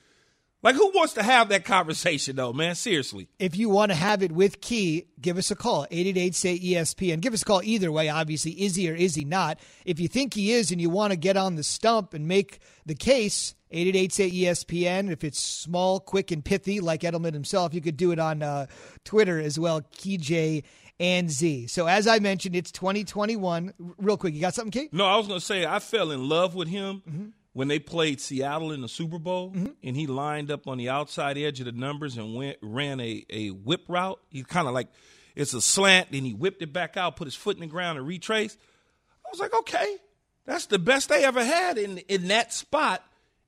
like 0.61 0.75
who 0.75 0.91
wants 0.93 1.13
to 1.13 1.23
have 1.23 1.49
that 1.49 1.63
conversation 1.63 2.35
though, 2.35 2.51
man? 2.51 2.75
Seriously. 2.75 3.29
If 3.39 3.55
you 3.55 3.69
want 3.69 3.91
to 3.91 3.95
have 3.95 4.21
it 4.21 4.31
with 4.31 4.59
Key, 4.59 5.05
give 5.21 5.37
us 5.37 5.51
a 5.51 5.55
call. 5.55 5.87
888 5.89 6.35
say 6.35 6.59
ESPN. 6.59 7.21
Give 7.21 7.33
us 7.33 7.43
a 7.43 7.45
call 7.45 7.63
either 7.63 7.91
way, 7.91 8.09
obviously. 8.09 8.51
Is 8.51 8.75
he 8.75 8.89
or 8.91 8.95
is 8.95 9.15
he 9.15 9.23
not? 9.23 9.59
If 9.85 9.99
you 9.99 10.09
think 10.09 10.33
he 10.33 10.51
is 10.51 10.71
and 10.71 10.81
you 10.81 10.89
want 10.89 11.11
to 11.11 11.17
get 11.17 11.37
on 11.37 11.55
the 11.55 11.63
stump 11.63 12.13
and 12.13 12.27
make 12.27 12.59
the 12.85 12.95
case, 12.95 13.55
888 13.71 14.11
say 14.13 14.31
ESPN. 14.31 15.11
If 15.11 15.23
it's 15.23 15.39
small, 15.39 16.01
quick, 16.01 16.31
and 16.31 16.43
pithy, 16.43 16.81
like 16.81 17.01
Edelman 17.01 17.33
himself, 17.33 17.73
you 17.73 17.81
could 17.81 17.97
do 17.97 18.11
it 18.11 18.19
on 18.19 18.41
uh, 18.41 18.65
Twitter 19.05 19.39
as 19.39 19.57
well, 19.57 19.81
KeyJ 19.81 20.63
and 20.99 21.29
Z. 21.29 21.67
So 21.67 21.85
as 21.87 22.07
I 22.07 22.19
mentioned, 22.19 22.55
it's 22.55 22.71
2021. 22.71 23.73
Real 23.97 24.17
quick, 24.17 24.33
you 24.33 24.41
got 24.41 24.53
something, 24.53 24.71
Kate? 24.71 24.93
No, 24.93 25.05
I 25.05 25.17
was 25.17 25.27
going 25.27 25.39
to 25.39 25.45
say 25.45 25.65
I 25.65 25.79
fell 25.79 26.11
in 26.11 26.27
love 26.27 26.55
with 26.55 26.67
him 26.67 27.01
Mm-hmm. 27.09 27.25
when 27.53 27.67
they 27.67 27.79
played 27.79 28.19
Seattle 28.21 28.71
in 28.71 28.81
the 28.81 28.87
Super 28.89 29.17
Bowl, 29.19 29.53
and 29.83 29.95
he 29.95 30.07
lined 30.07 30.51
up 30.51 30.67
on 30.67 30.77
the 30.77 30.89
outside 30.89 31.37
edge 31.37 31.59
of 31.59 31.65
the 31.65 31.71
numbers 31.71 32.17
and 32.17 32.35
went 32.35 32.57
ran 32.61 32.99
a, 32.99 33.25
a 33.29 33.49
whip 33.49 33.85
route. 33.87 34.19
He 34.29 34.43
kind 34.43 34.67
of 34.67 34.73
like 34.73 34.87
it's 35.35 35.53
a 35.53 35.61
slant, 35.61 36.11
then 36.11 36.23
he 36.25 36.33
whipped 36.33 36.61
it 36.61 36.73
back 36.73 36.97
out, 36.97 37.15
put 37.15 37.25
his 37.27 37.35
foot 37.35 37.55
in 37.55 37.61
the 37.61 37.67
ground, 37.67 37.97
and 37.97 38.05
retraced. 38.07 38.57
I 39.25 39.29
was 39.31 39.39
like, 39.39 39.53
okay, 39.53 39.97
that's 40.45 40.65
the 40.65 40.79
best 40.79 41.09
they 41.09 41.23
ever 41.23 41.43
had 41.43 41.77
in 41.77 41.97
in 41.99 42.27
that 42.29 42.51
spot 42.53 43.03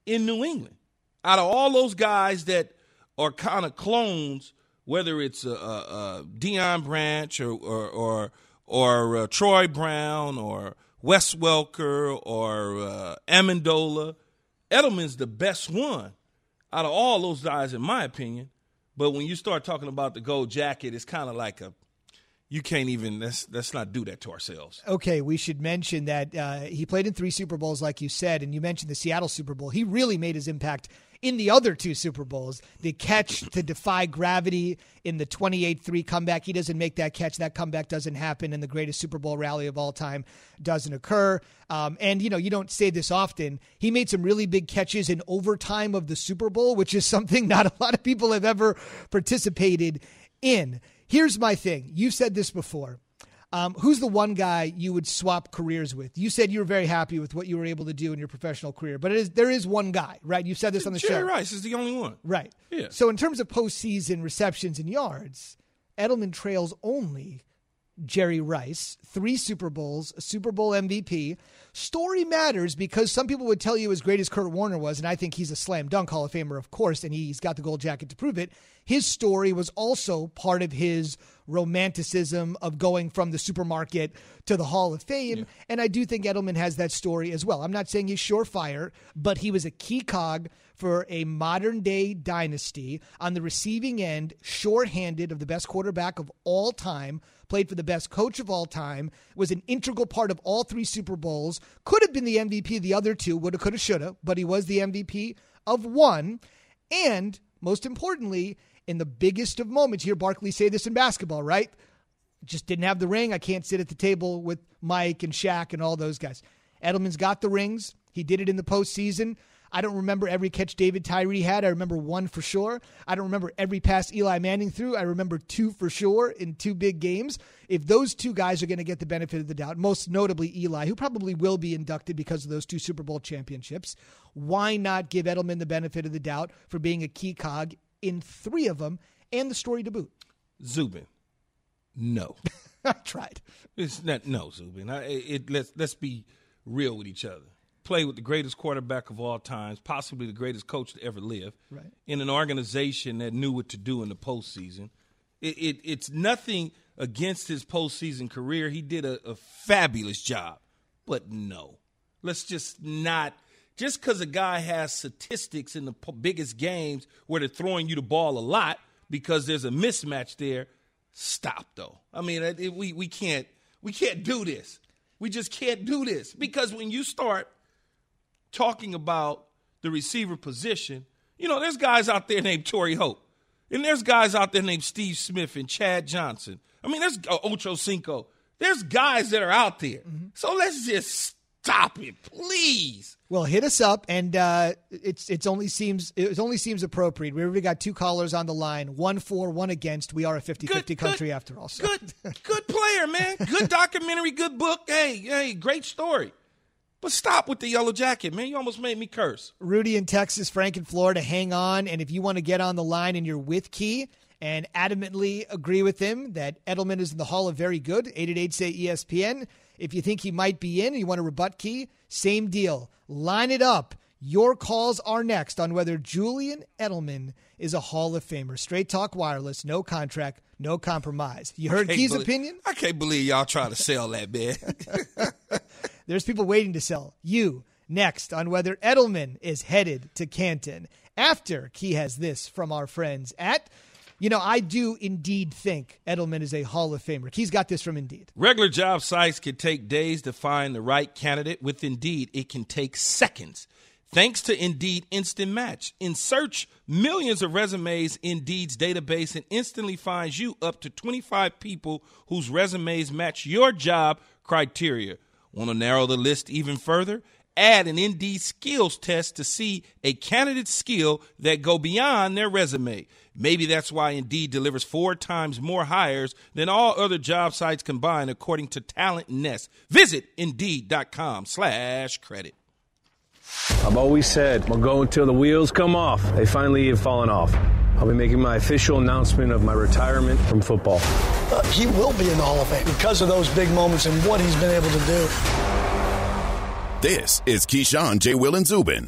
in 0.05 0.25
New 0.25 0.43
England. 0.43 0.75
Out 1.23 1.37
of 1.39 1.45
all 1.45 1.71
those 1.71 1.93
guys 1.93 2.45
that 2.45 2.71
are 3.17 3.31
kind 3.31 3.65
of 3.65 3.75
clones, 3.75 4.53
whether 4.91 5.21
it's 5.21 5.45
a, 5.45 5.51
a, 5.51 5.53
a 5.53 6.25
Deion 6.37 6.83
Branch 6.83 7.39
or 7.39 7.53
or 7.53 7.89
or, 7.89 8.31
or 8.67 9.17
uh, 9.17 9.27
Troy 9.27 9.65
Brown 9.69 10.37
or 10.37 10.75
Wes 11.01 11.33
Welker 11.33 12.19
or 12.21 12.77
uh, 12.77 13.15
Amendola, 13.25 14.15
Edelman's 14.69 15.15
the 15.15 15.27
best 15.27 15.69
one 15.69 16.11
out 16.73 16.83
of 16.83 16.91
all 16.91 17.21
those 17.21 17.41
guys, 17.41 17.73
in 17.73 17.81
my 17.81 18.03
opinion. 18.03 18.49
But 18.97 19.11
when 19.11 19.25
you 19.25 19.37
start 19.37 19.63
talking 19.63 19.87
about 19.87 20.13
the 20.13 20.19
gold 20.19 20.51
jacket, 20.51 20.93
it's 20.93 21.05
kind 21.05 21.29
of 21.29 21.37
like 21.37 21.61
a 21.61 21.73
you 22.49 22.61
can't 22.61 22.89
even 22.89 23.21
let's 23.21 23.47
let's 23.49 23.73
not 23.73 23.93
do 23.93 24.03
that 24.03 24.19
to 24.21 24.31
ourselves. 24.31 24.83
Okay, 24.85 25.21
we 25.21 25.37
should 25.37 25.61
mention 25.61 26.03
that 26.05 26.35
uh, 26.35 26.59
he 26.59 26.85
played 26.85 27.07
in 27.07 27.13
three 27.13 27.31
Super 27.31 27.55
Bowls, 27.55 27.81
like 27.81 28.01
you 28.01 28.09
said, 28.09 28.43
and 28.43 28.53
you 28.53 28.59
mentioned 28.59 28.91
the 28.91 28.95
Seattle 28.95 29.29
Super 29.29 29.53
Bowl. 29.53 29.69
He 29.69 29.85
really 29.85 30.17
made 30.17 30.35
his 30.35 30.49
impact 30.49 30.89
in 31.21 31.37
the 31.37 31.51
other 31.51 31.75
two 31.75 31.93
Super 31.93 32.23
Bowls. 32.23 32.61
The 32.81 32.93
catch 32.93 33.41
to 33.51 33.61
defy 33.61 34.05
gravity 34.05 34.77
in 35.03 35.17
the 35.17 35.25
28 35.25 35.81
3 35.81 36.03
comeback. 36.03 36.45
He 36.45 36.53
doesn't 36.53 36.77
make 36.77 36.95
that 36.95 37.13
catch. 37.13 37.37
That 37.37 37.55
comeback 37.55 37.87
doesn't 37.89 38.15
happen, 38.15 38.53
and 38.53 38.61
the 38.61 38.67
greatest 38.67 38.99
Super 38.99 39.19
Bowl 39.19 39.37
rally 39.37 39.67
of 39.67 39.77
all 39.77 39.91
time 39.91 40.25
doesn't 40.61 40.93
occur. 40.93 41.39
Um, 41.69 41.97
and, 41.99 42.21
you 42.21 42.29
know, 42.29 42.37
you 42.37 42.49
don't 42.49 42.71
say 42.71 42.89
this 42.89 43.11
often. 43.11 43.59
He 43.77 43.91
made 43.91 44.09
some 44.09 44.23
really 44.23 44.45
big 44.45 44.67
catches 44.67 45.09
in 45.09 45.21
overtime 45.27 45.95
of 45.95 46.07
the 46.07 46.15
Super 46.15 46.49
Bowl, 46.49 46.75
which 46.75 46.93
is 46.93 47.05
something 47.05 47.47
not 47.49 47.65
a 47.65 47.73
lot 47.79 47.93
of 47.93 48.03
people 48.03 48.31
have 48.31 48.45
ever 48.45 48.75
participated 49.09 50.01
in. 50.41 50.79
Here's 51.07 51.37
my 51.37 51.55
thing. 51.55 51.91
You've 51.93 52.13
said 52.13 52.35
this 52.35 52.51
before. 52.51 53.00
Um, 53.53 53.73
who's 53.73 53.99
the 53.99 54.07
one 54.07 54.33
guy 54.33 54.73
you 54.75 54.93
would 54.93 55.05
swap 55.05 55.51
careers 55.51 55.93
with? 55.93 56.17
You 56.17 56.29
said 56.29 56.51
you 56.51 56.59
were 56.59 56.65
very 56.65 56.85
happy 56.85 57.19
with 57.19 57.33
what 57.35 57.47
you 57.47 57.57
were 57.57 57.65
able 57.65 57.85
to 57.85 57.93
do 57.93 58.13
in 58.13 58.19
your 58.19 58.29
professional 58.29 58.71
career, 58.71 58.97
but 58.97 59.11
it 59.11 59.17
is, 59.17 59.29
there 59.31 59.49
is 59.49 59.67
one 59.67 59.91
guy, 59.91 60.19
right? 60.23 60.45
You 60.45 60.55
said 60.55 60.71
this 60.71 60.87
on 60.87 60.93
the 60.93 60.99
Jerry 60.99 61.09
show. 61.09 61.17
Jerry 61.19 61.29
Rice 61.29 61.51
is 61.51 61.61
the 61.61 61.75
only 61.75 61.91
one. 61.91 62.15
Right. 62.23 62.53
Yeah. 62.69 62.87
So 62.91 63.09
in 63.09 63.17
terms 63.17 63.41
of 63.41 63.49
postseason 63.49 64.23
receptions 64.23 64.79
and 64.79 64.89
yards, 64.89 65.57
Edelman 65.97 66.31
trails 66.31 66.73
only 66.81 67.43
Jerry 68.05 68.39
Rice, 68.39 68.97
three 69.05 69.35
Super 69.37 69.69
Bowls, 69.69 70.13
a 70.15 70.21
Super 70.21 70.51
Bowl 70.51 70.71
MVP. 70.71 71.37
Story 71.73 72.25
matters 72.25 72.75
because 72.75 73.13
some 73.13 73.27
people 73.27 73.45
would 73.45 73.61
tell 73.61 73.77
you 73.77 73.93
as 73.93 74.01
great 74.01 74.19
as 74.19 74.27
Kurt 74.27 74.51
Warner 74.51 74.77
was, 74.77 74.99
and 74.99 75.07
I 75.07 75.15
think 75.15 75.35
he's 75.35 75.51
a 75.51 75.55
slam 75.55 75.87
dunk 75.87 76.09
Hall 76.09 76.25
of 76.25 76.31
Famer, 76.31 76.57
of 76.57 76.69
course, 76.69 77.05
and 77.05 77.13
he's 77.13 77.39
got 77.39 77.55
the 77.55 77.61
gold 77.61 77.79
jacket 77.79 78.09
to 78.09 78.15
prove 78.15 78.37
it. 78.37 78.51
His 78.83 79.05
story 79.05 79.53
was 79.53 79.69
also 79.69 80.27
part 80.27 80.63
of 80.63 80.73
his 80.73 81.15
romanticism 81.47 82.57
of 82.61 82.77
going 82.77 83.09
from 83.09 83.31
the 83.31 83.37
supermarket 83.37 84.13
to 84.47 84.57
the 84.57 84.65
Hall 84.65 84.93
of 84.93 85.03
Fame. 85.03 85.45
And 85.69 85.79
I 85.79 85.87
do 85.87 86.05
think 86.05 86.25
Edelman 86.25 86.57
has 86.57 86.75
that 86.75 86.91
story 86.91 87.31
as 87.31 87.45
well. 87.45 87.61
I'm 87.61 87.71
not 87.71 87.87
saying 87.87 88.09
he's 88.09 88.19
surefire, 88.19 88.91
but 89.15 89.37
he 89.37 89.49
was 89.49 89.63
a 89.63 89.71
key 89.71 90.01
cog 90.01 90.49
for 90.81 91.05
a 91.09 91.25
modern 91.25 91.81
day 91.81 92.11
dynasty 92.11 93.01
on 93.19 93.35
the 93.35 93.41
receiving 93.41 94.01
end, 94.01 94.33
shorthanded 94.41 95.31
of 95.31 95.37
the 95.37 95.45
best 95.45 95.67
quarterback 95.67 96.17
of 96.17 96.31
all 96.43 96.71
time, 96.71 97.21
played 97.49 97.69
for 97.69 97.75
the 97.75 97.83
best 97.83 98.09
coach 98.09 98.39
of 98.39 98.49
all 98.49 98.65
time, 98.65 99.11
was 99.35 99.51
an 99.51 99.61
integral 99.67 100.07
part 100.07 100.31
of 100.31 100.39
all 100.43 100.63
three 100.63 100.83
Super 100.83 101.15
Bowls, 101.15 101.59
could 101.85 102.01
have 102.01 102.11
been 102.11 102.25
the 102.25 102.37
MVP 102.37 102.77
of 102.77 102.81
the 102.81 102.95
other 102.95 103.13
two, 103.13 103.37
woulda, 103.37 103.59
coulda, 103.59 103.77
shoulda, 103.77 104.15
but 104.23 104.39
he 104.39 104.43
was 104.43 104.65
the 104.65 104.79
MVP 104.79 105.35
of 105.67 105.85
one. 105.85 106.39
And 106.89 107.39
most 107.61 107.85
importantly, 107.85 108.57
in 108.87 108.97
the 108.97 109.05
biggest 109.05 109.59
of 109.59 109.67
moments, 109.67 110.03
hear 110.03 110.15
Barkley 110.15 110.49
say 110.49 110.67
this 110.67 110.87
in 110.87 110.93
basketball, 110.95 111.43
right? 111.43 111.69
Just 112.43 112.65
didn't 112.65 112.85
have 112.85 112.97
the 112.97 113.07
ring. 113.07 113.33
I 113.33 113.37
can't 113.37 113.67
sit 113.67 113.79
at 113.79 113.87
the 113.87 113.93
table 113.93 114.41
with 114.41 114.57
Mike 114.81 115.21
and 115.21 115.31
Shaq 115.31 115.73
and 115.73 115.81
all 115.83 115.95
those 115.95 116.17
guys. 116.17 116.41
Edelman's 116.83 117.17
got 117.17 117.41
the 117.41 117.49
rings. 117.49 117.93
He 118.13 118.23
did 118.23 118.41
it 118.41 118.49
in 118.49 118.55
the 118.55 118.63
postseason. 118.63 119.35
I 119.71 119.81
don't 119.81 119.95
remember 119.95 120.27
every 120.27 120.49
catch 120.49 120.75
David 120.75 121.05
Tyree 121.05 121.41
had. 121.41 121.63
I 121.63 121.69
remember 121.69 121.95
one 121.97 122.27
for 122.27 122.41
sure. 122.41 122.81
I 123.07 123.15
don't 123.15 123.25
remember 123.25 123.51
every 123.57 123.79
pass 123.79 124.13
Eli 124.13 124.39
Manning 124.39 124.69
threw. 124.69 124.95
I 124.95 125.03
remember 125.03 125.37
two 125.37 125.71
for 125.71 125.89
sure 125.89 126.29
in 126.29 126.55
two 126.55 126.73
big 126.73 126.99
games. 126.99 127.39
If 127.69 127.87
those 127.87 128.13
two 128.13 128.33
guys 128.33 128.61
are 128.61 128.67
going 128.67 128.79
to 128.79 128.83
get 128.83 128.99
the 128.99 129.05
benefit 129.05 129.39
of 129.39 129.47
the 129.47 129.53
doubt, 129.53 129.77
most 129.77 130.09
notably 130.09 130.51
Eli, 130.57 130.87
who 130.87 130.95
probably 130.95 131.33
will 131.35 131.57
be 131.57 131.73
inducted 131.73 132.15
because 132.15 132.43
of 132.43 132.51
those 132.51 132.65
two 132.65 132.79
Super 132.79 133.03
Bowl 133.03 133.19
championships, 133.19 133.95
why 134.33 134.75
not 134.77 135.09
give 135.09 135.25
Edelman 135.25 135.59
the 135.59 135.65
benefit 135.65 136.05
of 136.05 136.11
the 136.11 136.19
doubt 136.19 136.51
for 136.67 136.79
being 136.79 137.03
a 137.03 137.07
key 137.07 137.33
cog 137.33 137.73
in 138.01 138.19
three 138.19 138.67
of 138.67 138.77
them 138.77 138.99
and 139.31 139.49
the 139.49 139.55
story 139.55 139.83
to 139.83 139.91
boot? 139.91 140.11
Zubin, 140.65 141.07
no. 141.95 142.35
I 142.85 142.93
tried. 142.93 143.41
It's 143.77 144.03
not 144.03 144.25
no, 144.25 144.49
Zubin. 144.49 144.89
I, 144.89 145.03
it, 145.03 145.49
let's 145.49 145.71
let's 145.75 145.93
be 145.93 146.25
real 146.65 146.97
with 146.97 147.07
each 147.07 147.25
other. 147.25 147.45
Play 147.83 148.05
with 148.05 148.15
the 148.15 148.21
greatest 148.21 148.57
quarterback 148.57 149.09
of 149.09 149.19
all 149.19 149.39
times, 149.39 149.79
possibly 149.79 150.27
the 150.27 150.33
greatest 150.33 150.67
coach 150.67 150.93
to 150.93 151.03
ever 151.03 151.19
live, 151.19 151.53
Right. 151.69 151.91
in 152.07 152.21
an 152.21 152.29
organization 152.29 153.17
that 153.19 153.33
knew 153.33 153.51
what 153.51 153.69
to 153.69 153.77
do 153.77 154.03
in 154.03 154.09
the 154.09 154.15
postseason. 154.15 154.89
It, 155.41 155.57
it, 155.57 155.79
it's 155.83 156.09
nothing 156.11 156.71
against 156.97 157.47
his 157.47 157.65
postseason 157.65 158.29
career. 158.29 158.69
He 158.69 158.81
did 158.83 159.03
a, 159.05 159.19
a 159.27 159.35
fabulous 159.35 160.21
job, 160.21 160.59
but 161.07 161.31
no, 161.31 161.79
let's 162.21 162.43
just 162.43 162.83
not. 162.83 163.33
Just 163.77 163.99
because 163.99 164.21
a 164.21 164.27
guy 164.27 164.59
has 164.59 164.93
statistics 164.93 165.75
in 165.75 165.85
the 165.85 165.93
p- 165.93 166.11
biggest 166.11 166.57
games 166.57 167.07
where 167.25 167.39
they're 167.39 167.49
throwing 167.49 167.89
you 167.89 167.95
the 167.95 168.01
ball 168.03 168.37
a 168.37 168.39
lot 168.39 168.77
because 169.09 169.47
there's 169.47 169.65
a 169.65 169.71
mismatch 169.71 170.35
there, 170.35 170.67
stop 171.13 171.65
though. 171.75 171.97
I 172.13 172.21
mean, 172.21 172.43
it- 172.43 172.73
we 172.75 172.93
we 172.93 173.07
can't 173.07 173.47
we 173.81 173.91
can't 173.91 174.23
do 174.23 174.45
this. 174.45 174.79
We 175.17 175.29
just 175.31 175.51
can't 175.51 175.85
do 175.85 176.05
this 176.05 176.33
because 176.33 176.73
when 176.73 176.91
you 176.91 177.03
start 177.03 177.47
talking 178.51 178.93
about 178.93 179.45
the 179.81 179.91
receiver 179.91 180.37
position, 180.37 181.05
you 181.37 181.47
know, 181.47 181.59
there's 181.59 181.77
guys 181.77 182.07
out 182.07 182.27
there 182.27 182.41
named 182.41 182.65
Torry 182.65 182.95
Holt, 182.95 183.19
and 183.69 183.83
there's 183.83 184.03
guys 184.03 184.35
out 184.35 184.51
there 184.51 184.61
named 184.61 184.83
Steve 184.83 185.17
Smith 185.17 185.55
and 185.55 185.67
Chad 185.67 186.07
Johnson. 186.07 186.59
I 186.83 186.87
mean, 186.87 186.99
there's 186.99 187.19
uh, 187.27 187.37
Ocho 187.43 187.75
Cinco. 187.75 188.27
There's 188.59 188.83
guys 188.83 189.31
that 189.31 189.41
are 189.41 189.51
out 189.51 189.79
there. 189.79 190.01
So 190.35 190.53
let's 190.53 190.85
just 190.85 191.35
stop 191.63 191.99
it, 191.99 192.21
please. 192.21 193.17
Well, 193.29 193.43
hit 193.43 193.63
us 193.63 193.79
up, 193.81 194.05
and 194.09 194.35
uh, 194.35 194.73
it's 194.89 195.29
it's 195.29 195.47
only 195.47 195.67
seems 195.67 196.11
it 196.15 196.37
only 196.37 196.57
seems 196.57 196.83
appropriate. 196.83 197.33
We 197.33 197.43
already 197.43 197.61
got 197.61 197.79
two 197.79 197.93
callers 197.93 198.33
on 198.33 198.45
the 198.45 198.53
line, 198.53 198.97
one 198.97 199.19
for, 199.19 199.49
one 199.49 199.69
against. 199.69 200.13
We 200.13 200.25
are 200.25 200.35
a 200.35 200.41
50-50 200.41 200.97
country 200.97 201.31
after 201.31 201.57
all. 201.57 201.69
So. 201.69 201.87
Good, 201.87 202.13
good 202.43 202.67
player, 202.67 203.07
man. 203.07 203.37
Good 203.37 203.69
documentary, 203.69 204.31
good 204.31 204.57
book. 204.57 204.81
Hey, 204.87 205.17
hey, 205.17 205.53
great 205.53 205.85
story. 205.85 206.33
But 207.01 207.11
stop 207.11 207.49
with 207.49 207.59
the 207.59 207.67
yellow 207.67 207.91
jacket, 207.91 208.31
man. 208.31 208.47
You 208.47 208.57
almost 208.57 208.79
made 208.79 208.97
me 208.97 209.07
curse. 209.07 209.53
Rudy 209.59 209.97
in 209.97 210.05
Texas, 210.05 210.51
Frank 210.51 210.77
in 210.77 210.85
Florida, 210.85 211.19
hang 211.19 211.51
on. 211.51 211.87
And 211.87 211.99
if 211.99 212.11
you 212.11 212.21
want 212.21 212.37
to 212.37 212.43
get 212.43 212.61
on 212.61 212.75
the 212.75 212.83
line 212.83 213.15
and 213.15 213.25
you're 213.25 213.39
with 213.39 213.71
Key 213.71 214.07
and 214.39 214.67
adamantly 214.75 215.45
agree 215.49 215.81
with 215.81 215.97
him 215.97 216.33
that 216.33 216.63
Edelman 216.65 216.99
is 216.99 217.11
in 217.11 217.17
the 217.17 217.25
Hall 217.25 217.47
of 217.47 217.55
Very 217.55 217.79
Good, 217.79 218.07
888 218.07 218.53
say 218.53 218.73
ESPN. 218.73 219.47
If 219.79 219.95
you 219.95 220.03
think 220.03 220.21
he 220.21 220.31
might 220.31 220.59
be 220.59 220.81
in 220.81 220.93
and 220.93 220.99
you 220.99 221.07
want 221.07 221.17
to 221.17 221.23
rebut 221.23 221.57
Key, 221.57 221.89
same 222.07 222.49
deal. 222.49 222.91
Line 223.07 223.49
it 223.49 223.63
up. 223.63 223.95
Your 224.23 224.55
calls 224.55 224.99
are 224.99 225.23
next 225.23 225.59
on 225.59 225.73
whether 225.73 225.97
Julian 225.97 226.63
Edelman 226.79 227.33
is 227.57 227.73
a 227.73 227.79
Hall 227.79 228.15
of 228.15 228.23
Famer. 228.23 228.57
Straight 228.57 228.87
Talk 228.87 229.15
Wireless, 229.15 229.65
no 229.65 229.81
contract, 229.81 230.41
no 230.59 230.77
compromise. 230.77 231.53
You 231.55 231.71
heard 231.71 231.89
Key's 231.89 232.11
believe- 232.11 232.27
opinion? 232.27 232.59
I 232.65 232.73
can't 232.73 232.99
believe 232.99 233.25
y'all 233.25 233.45
trying 233.45 233.71
to 233.71 233.75
sell 233.75 234.09
that, 234.09 234.31
man. 234.31 234.55
There's 236.07 236.23
people 236.23 236.45
waiting 236.45 236.73
to 236.73 236.81
sell. 236.81 237.15
You 237.23 237.63
next 237.89 238.31
on 238.31 238.51
whether 238.51 238.75
Edelman 238.77 239.37
is 239.41 239.63
headed 239.63 240.09
to 240.15 240.27
Canton. 240.27 240.87
After 241.17 241.71
Key 241.73 241.93
has 241.93 242.17
this 242.17 242.47
from 242.47 242.71
our 242.71 242.85
friends 242.87 243.33
at, 243.39 243.69
you 244.19 244.29
know, 244.29 244.39
I 244.39 244.59
do 244.59 244.97
indeed 245.01 245.51
think 245.53 245.99
Edelman 246.07 246.41
is 246.41 246.53
a 246.53 246.61
Hall 246.61 246.93
of 246.93 247.03
Famer. 247.03 247.31
Key's 247.31 247.49
got 247.49 247.67
this 247.69 247.81
from 247.81 247.97
Indeed. 247.97 248.31
Regular 248.35 248.69
job 248.69 249.01
sites 249.01 249.39
can 249.39 249.55
take 249.55 249.87
days 249.87 250.21
to 250.23 250.31
find 250.33 250.75
the 250.75 250.81
right 250.81 251.13
candidate. 251.13 251.61
With 251.63 251.83
Indeed, 251.83 252.29
it 252.33 252.49
can 252.49 252.65
take 252.65 252.95
seconds. 252.95 253.67
Thanks 254.13 254.41
to 254.41 254.63
Indeed 254.63 255.05
Instant 255.09 255.53
Match. 255.53 255.93
In 256.01 256.15
search 256.15 256.67
millions 256.85 257.41
of 257.41 257.53
resumes, 257.53 258.17
in 258.17 258.39
Indeed's 258.39 258.75
database 258.75 259.37
and 259.37 259.45
instantly 259.49 259.95
finds 259.95 260.37
you 260.37 260.57
up 260.61 260.81
to 260.81 260.89
25 260.89 261.61
people 261.61 262.03
whose 262.27 262.49
resumes 262.49 263.09
match 263.09 263.45
your 263.45 263.71
job 263.71 264.19
criteria. 264.43 265.15
Want 265.53 265.69
to 265.69 265.73
narrow 265.73 266.07
the 266.07 266.17
list 266.17 266.49
even 266.49 266.75
further? 266.75 267.21
Add 267.55 267.87
an 267.87 267.97
Indeed 267.97 268.41
skills 268.41 268.97
test 268.97 269.37
to 269.37 269.45
see 269.45 269.83
a 270.03 270.11
candidate's 270.11 270.73
skill 270.73 271.21
that 271.39 271.61
go 271.61 271.77
beyond 271.77 272.37
their 272.37 272.49
resume. 272.49 273.07
Maybe 273.33 273.65
that's 273.65 273.93
why 273.93 274.11
Indeed 274.11 274.51
delivers 274.51 274.83
four 274.83 275.15
times 275.15 275.61
more 275.61 275.85
hires 275.85 276.35
than 276.53 276.67
all 276.67 276.99
other 276.99 277.17
job 277.17 277.53
sites 277.53 277.81
combined, 277.81 278.29
according 278.29 278.67
to 278.69 278.81
Talent 278.81 279.29
Nest. 279.29 279.69
Visit 279.89 280.25
Indeed.com 280.37 281.45
slash 281.45 282.17
credit. 282.17 282.55
I've 283.85 283.97
always 283.97 284.27
said, 284.27 284.69
I'll 284.69 284.77
go 284.77 285.01
until 285.01 285.25
the 285.25 285.33
wheels 285.33 285.71
come 285.71 285.95
off. 285.95 286.21
They 286.35 286.45
finally 286.45 286.87
have 286.89 286.99
fallen 286.99 287.29
off. 287.29 287.53
I'll 287.97 288.07
be 288.07 288.13
making 288.13 288.39
my 288.39 288.55
official 288.55 288.99
announcement 288.99 289.51
of 289.51 289.63
my 289.63 289.73
retirement 289.73 290.39
from 290.41 290.61
football. 290.61 290.99
Uh, 291.01 291.63
he 291.67 291.87
will 291.87 292.13
be 292.13 292.29
in 292.29 292.37
the 292.37 292.43
Hall 292.43 292.59
of 292.59 292.67
Fame 292.67 292.85
because 292.85 293.21
of 293.21 293.27
those 293.27 293.49
big 293.49 293.69
moments 293.71 294.05
and 294.05 294.15
what 294.25 294.39
he's 294.39 294.55
been 294.55 294.71
able 294.71 294.89
to 294.89 295.05
do. 295.05 295.27
This 297.01 297.41
is 297.45 297.65
Keyshawn, 297.65 298.19
J. 298.19 298.35
Will, 298.35 298.55
and 298.55 298.65
Zubin. 298.65 299.07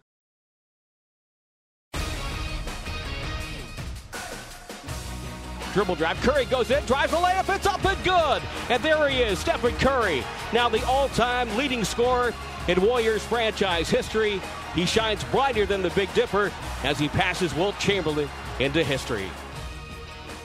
Dribble 5.73 5.95
drive. 5.95 6.19
Curry 6.21 6.45
goes 6.45 6.69
in, 6.69 6.83
drives 6.85 7.11
the 7.11 7.17
layup. 7.17 7.53
It's 7.55 7.65
up 7.65 7.83
and 7.85 8.03
good. 8.03 8.41
And 8.69 8.83
there 8.83 9.07
he 9.07 9.19
is, 9.19 9.39
Stephen 9.39 9.73
Curry. 9.75 10.23
Now 10.53 10.69
the 10.69 10.85
all 10.85 11.09
time 11.09 11.55
leading 11.55 11.83
scorer 11.83 12.33
in 12.67 12.81
Warriors 12.81 13.23
franchise 13.23 13.89
history. 13.89 14.41
He 14.75 14.85
shines 14.85 15.23
brighter 15.25 15.65
than 15.65 15.81
the 15.81 15.89
Big 15.91 16.13
Dipper 16.13 16.51
as 16.83 16.99
he 16.99 17.09
passes 17.09 17.53
Wilt 17.53 17.77
Chamberlain 17.79 18.29
into 18.59 18.83
history. 18.83 19.29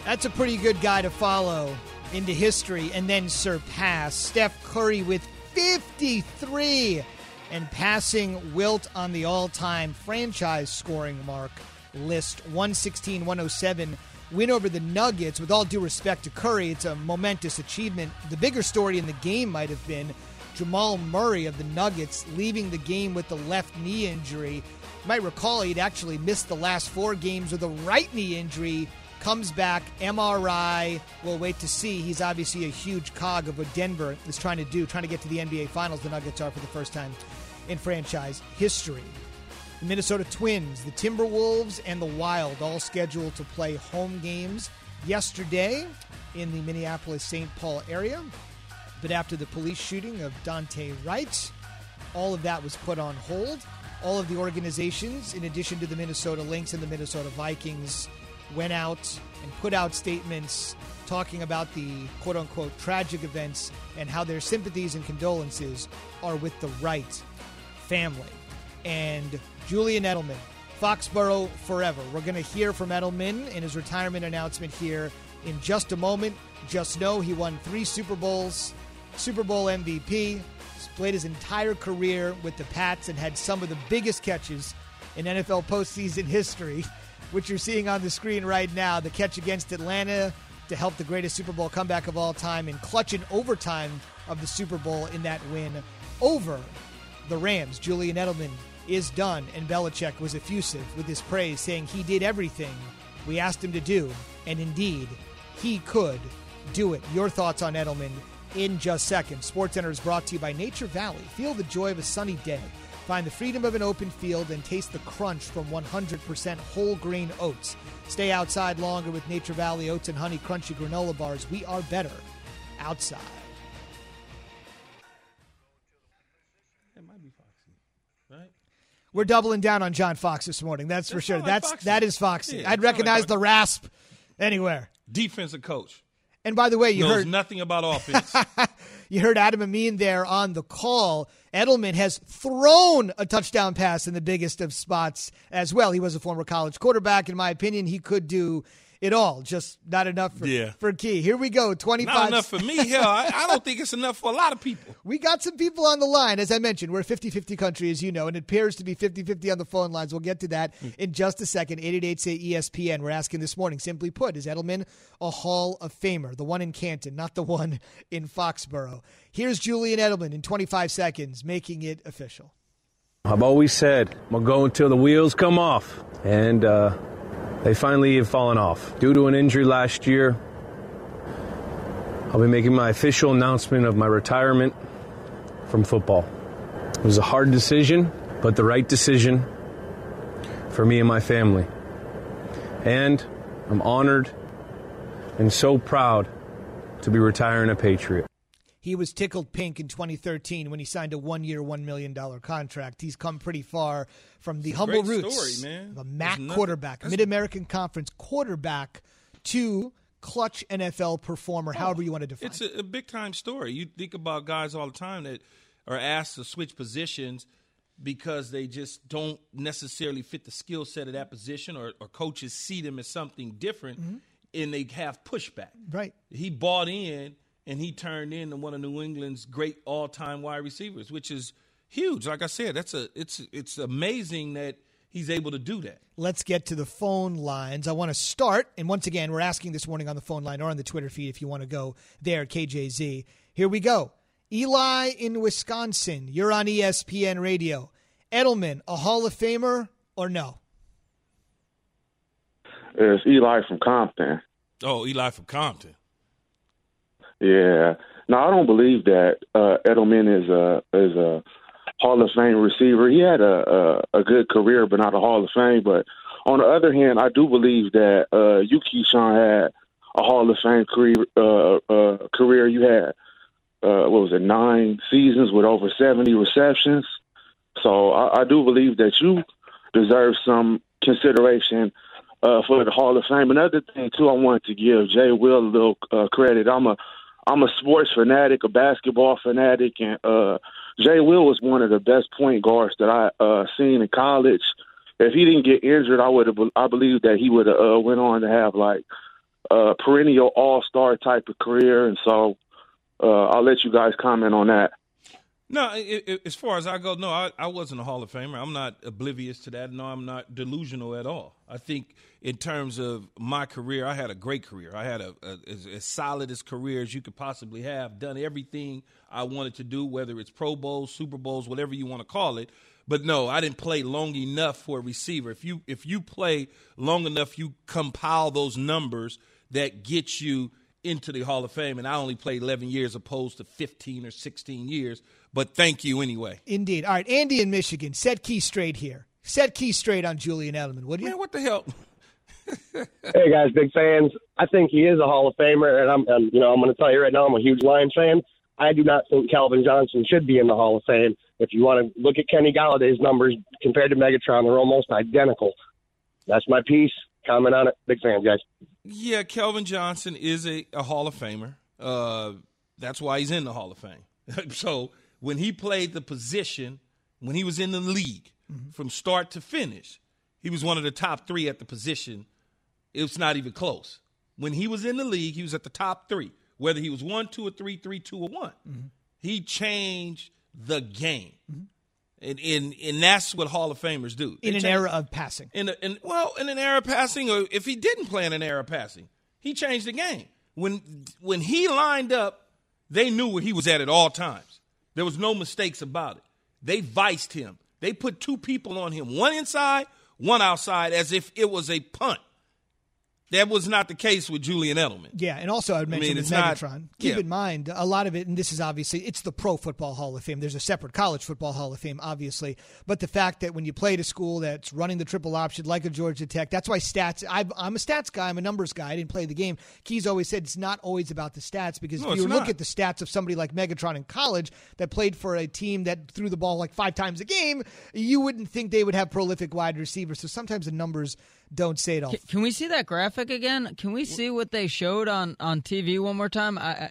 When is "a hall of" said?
165.21-165.93, 248.87-249.35, 261.17-262.31, 265.15-265.51, 270.17-270.57, 308.01-308.31, 345.21-345.57, 360.93-361.35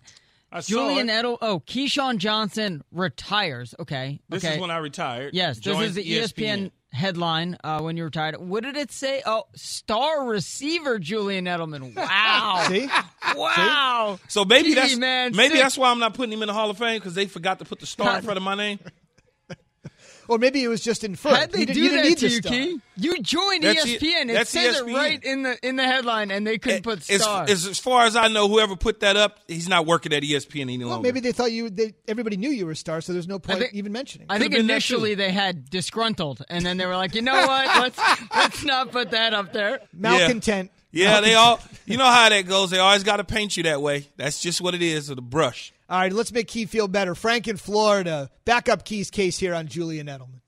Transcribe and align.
I 0.51 0.59
saw 0.61 0.69
Julian 0.69 1.09
it. 1.09 1.13
Edel. 1.13 1.37
Oh, 1.41 1.59
Keyshawn 1.59 2.17
Johnson 2.17 2.83
retires. 2.91 3.75
Okay. 3.79 4.21
This 4.29 4.43
okay. 4.43 4.55
is 4.55 4.61
when 4.61 4.71
I 4.71 4.77
retired. 4.77 5.33
Yes, 5.33 5.59
this 5.59 5.79
is 5.79 5.95
the 5.95 6.09
E 6.09 6.19
ESPN, 6.19 6.71
headline 6.95 7.57
uh, 7.63 7.81
when 7.81 7.97
you 7.97 8.05
retired. 8.05 8.37
What 8.37 8.63
did 8.63 8.75
it 8.75 8.91
say? 8.91 9.21
Oh, 9.25 9.43
star 9.55 10.25
receiver 10.25 10.97
Julian 10.97 11.45
Edelman. 11.45 11.93
Wow. 12.05 12.65
See? 12.69 12.89
Wow. 13.35 14.19
So 14.27 14.45
maybe 14.45 14.69
Gee, 14.69 14.75
that's 14.75 14.95
man, 14.95 15.35
maybe 15.35 15.55
sick. 15.55 15.63
that's 15.63 15.77
why 15.77 15.91
I'm 15.91 15.99
not 15.99 16.13
putting 16.13 16.31
him 16.31 16.41
in 16.41 16.47
the 16.47 16.53
Hall 16.53 16.69
of 16.69 16.77
Fame 16.77 16.97
because 16.97 17.13
they 17.13 17.25
forgot 17.25 17.59
to 17.59 17.65
put 17.65 17.79
the 17.79 17.85
star 17.85 18.17
in 18.17 18.23
front 18.23 18.37
of 18.37 18.43
my 18.43 18.55
name. 18.55 18.79
Or 20.27 20.38
maybe 20.38 20.63
it 20.63 20.67
was 20.67 20.81
just 20.81 21.03
inferred. 21.03 21.35
How'd 21.35 21.51
they 21.51 21.59
You 21.61 21.65
do 21.67 21.73
you 21.73 21.89
didn't 21.89 22.03
that 22.03 22.09
need 22.09 22.17
to 22.19 22.29
you, 22.29 22.38
star. 22.38 22.51
Key? 22.51 22.81
You 22.97 23.21
joined 23.21 23.63
That's 23.63 23.85
ESPN. 23.85 24.29
It 24.29 24.33
that's 24.33 24.49
says 24.49 24.79
it 24.79 24.85
right 24.85 25.23
in 25.23 25.43
the 25.43 25.57
in 25.67 25.75
the 25.75 25.83
headline, 25.83 26.31
and 26.31 26.45
they 26.47 26.57
couldn't 26.57 26.83
put 26.83 27.09
As, 27.09 27.21
star. 27.21 27.45
as, 27.47 27.67
as 27.67 27.77
far 27.79 28.05
as 28.05 28.15
I 28.15 28.27
know, 28.27 28.47
whoever 28.47 28.75
put 28.75 29.01
that 29.01 29.17
up, 29.17 29.39
he's 29.47 29.67
not 29.69 29.85
working 29.85 30.13
at 30.13 30.23
ESPN 30.23 30.61
any 30.63 30.77
longer. 30.79 30.88
Well, 30.89 31.01
maybe 31.01 31.19
they 31.19 31.31
thought 31.31 31.51
you. 31.51 31.69
They, 31.69 31.93
everybody 32.07 32.38
knew 32.38 32.49
you 32.49 32.65
were 32.65 32.71
a 32.71 32.75
star, 32.75 33.01
so 33.01 33.13
there's 33.13 33.27
no 33.27 33.39
point 33.39 33.59
think- 33.59 33.73
even 33.73 33.91
mentioning. 33.91 34.27
I 34.29 34.39
think 34.39 34.53
Could've 34.53 34.65
initially 34.69 35.15
they 35.15 35.31
had 35.31 35.69
disgruntled, 35.69 36.43
and 36.49 36.65
then 36.65 36.77
they 36.77 36.85
were 36.85 36.95
like, 36.97 37.15
you 37.15 37.21
know 37.21 37.33
what? 37.33 37.65
Let's 37.85 37.99
let's 38.33 38.63
not 38.63 38.91
put 38.91 39.11
that 39.11 39.33
up 39.33 39.53
there. 39.53 39.79
Malcontent. 39.93 40.71
Yeah, 40.91 41.19
they 41.19 41.33
all. 41.33 41.59
You 41.85 41.97
know 41.97 42.05
how 42.05 42.29
that 42.29 42.47
goes. 42.47 42.69
They 42.71 42.79
always 42.79 43.03
got 43.03 43.17
to 43.17 43.25
paint 43.25 43.57
you 43.57 43.63
that 43.63 43.81
way. 43.81 44.07
That's 44.15 44.39
just 44.39 44.61
what 44.61 44.73
it 44.73 44.81
is 44.81 45.09
with 45.09 45.19
a 45.19 45.21
brush. 45.21 45.73
All 45.88 46.00
right, 46.00 46.12
let's 46.12 46.32
make 46.32 46.48
Key 46.48 46.65
feel 46.65 46.88
better. 46.88 47.13
Frank 47.13 47.48
in 47.48 47.58
Florida, 47.58 48.32
back 48.43 48.69
up 48.69 48.86
Key's 48.86 49.12
case 49.12 49.38
here 49.38 49.54
on 49.54 49.67
Julian 49.67 50.08
Edelman. 50.08 50.41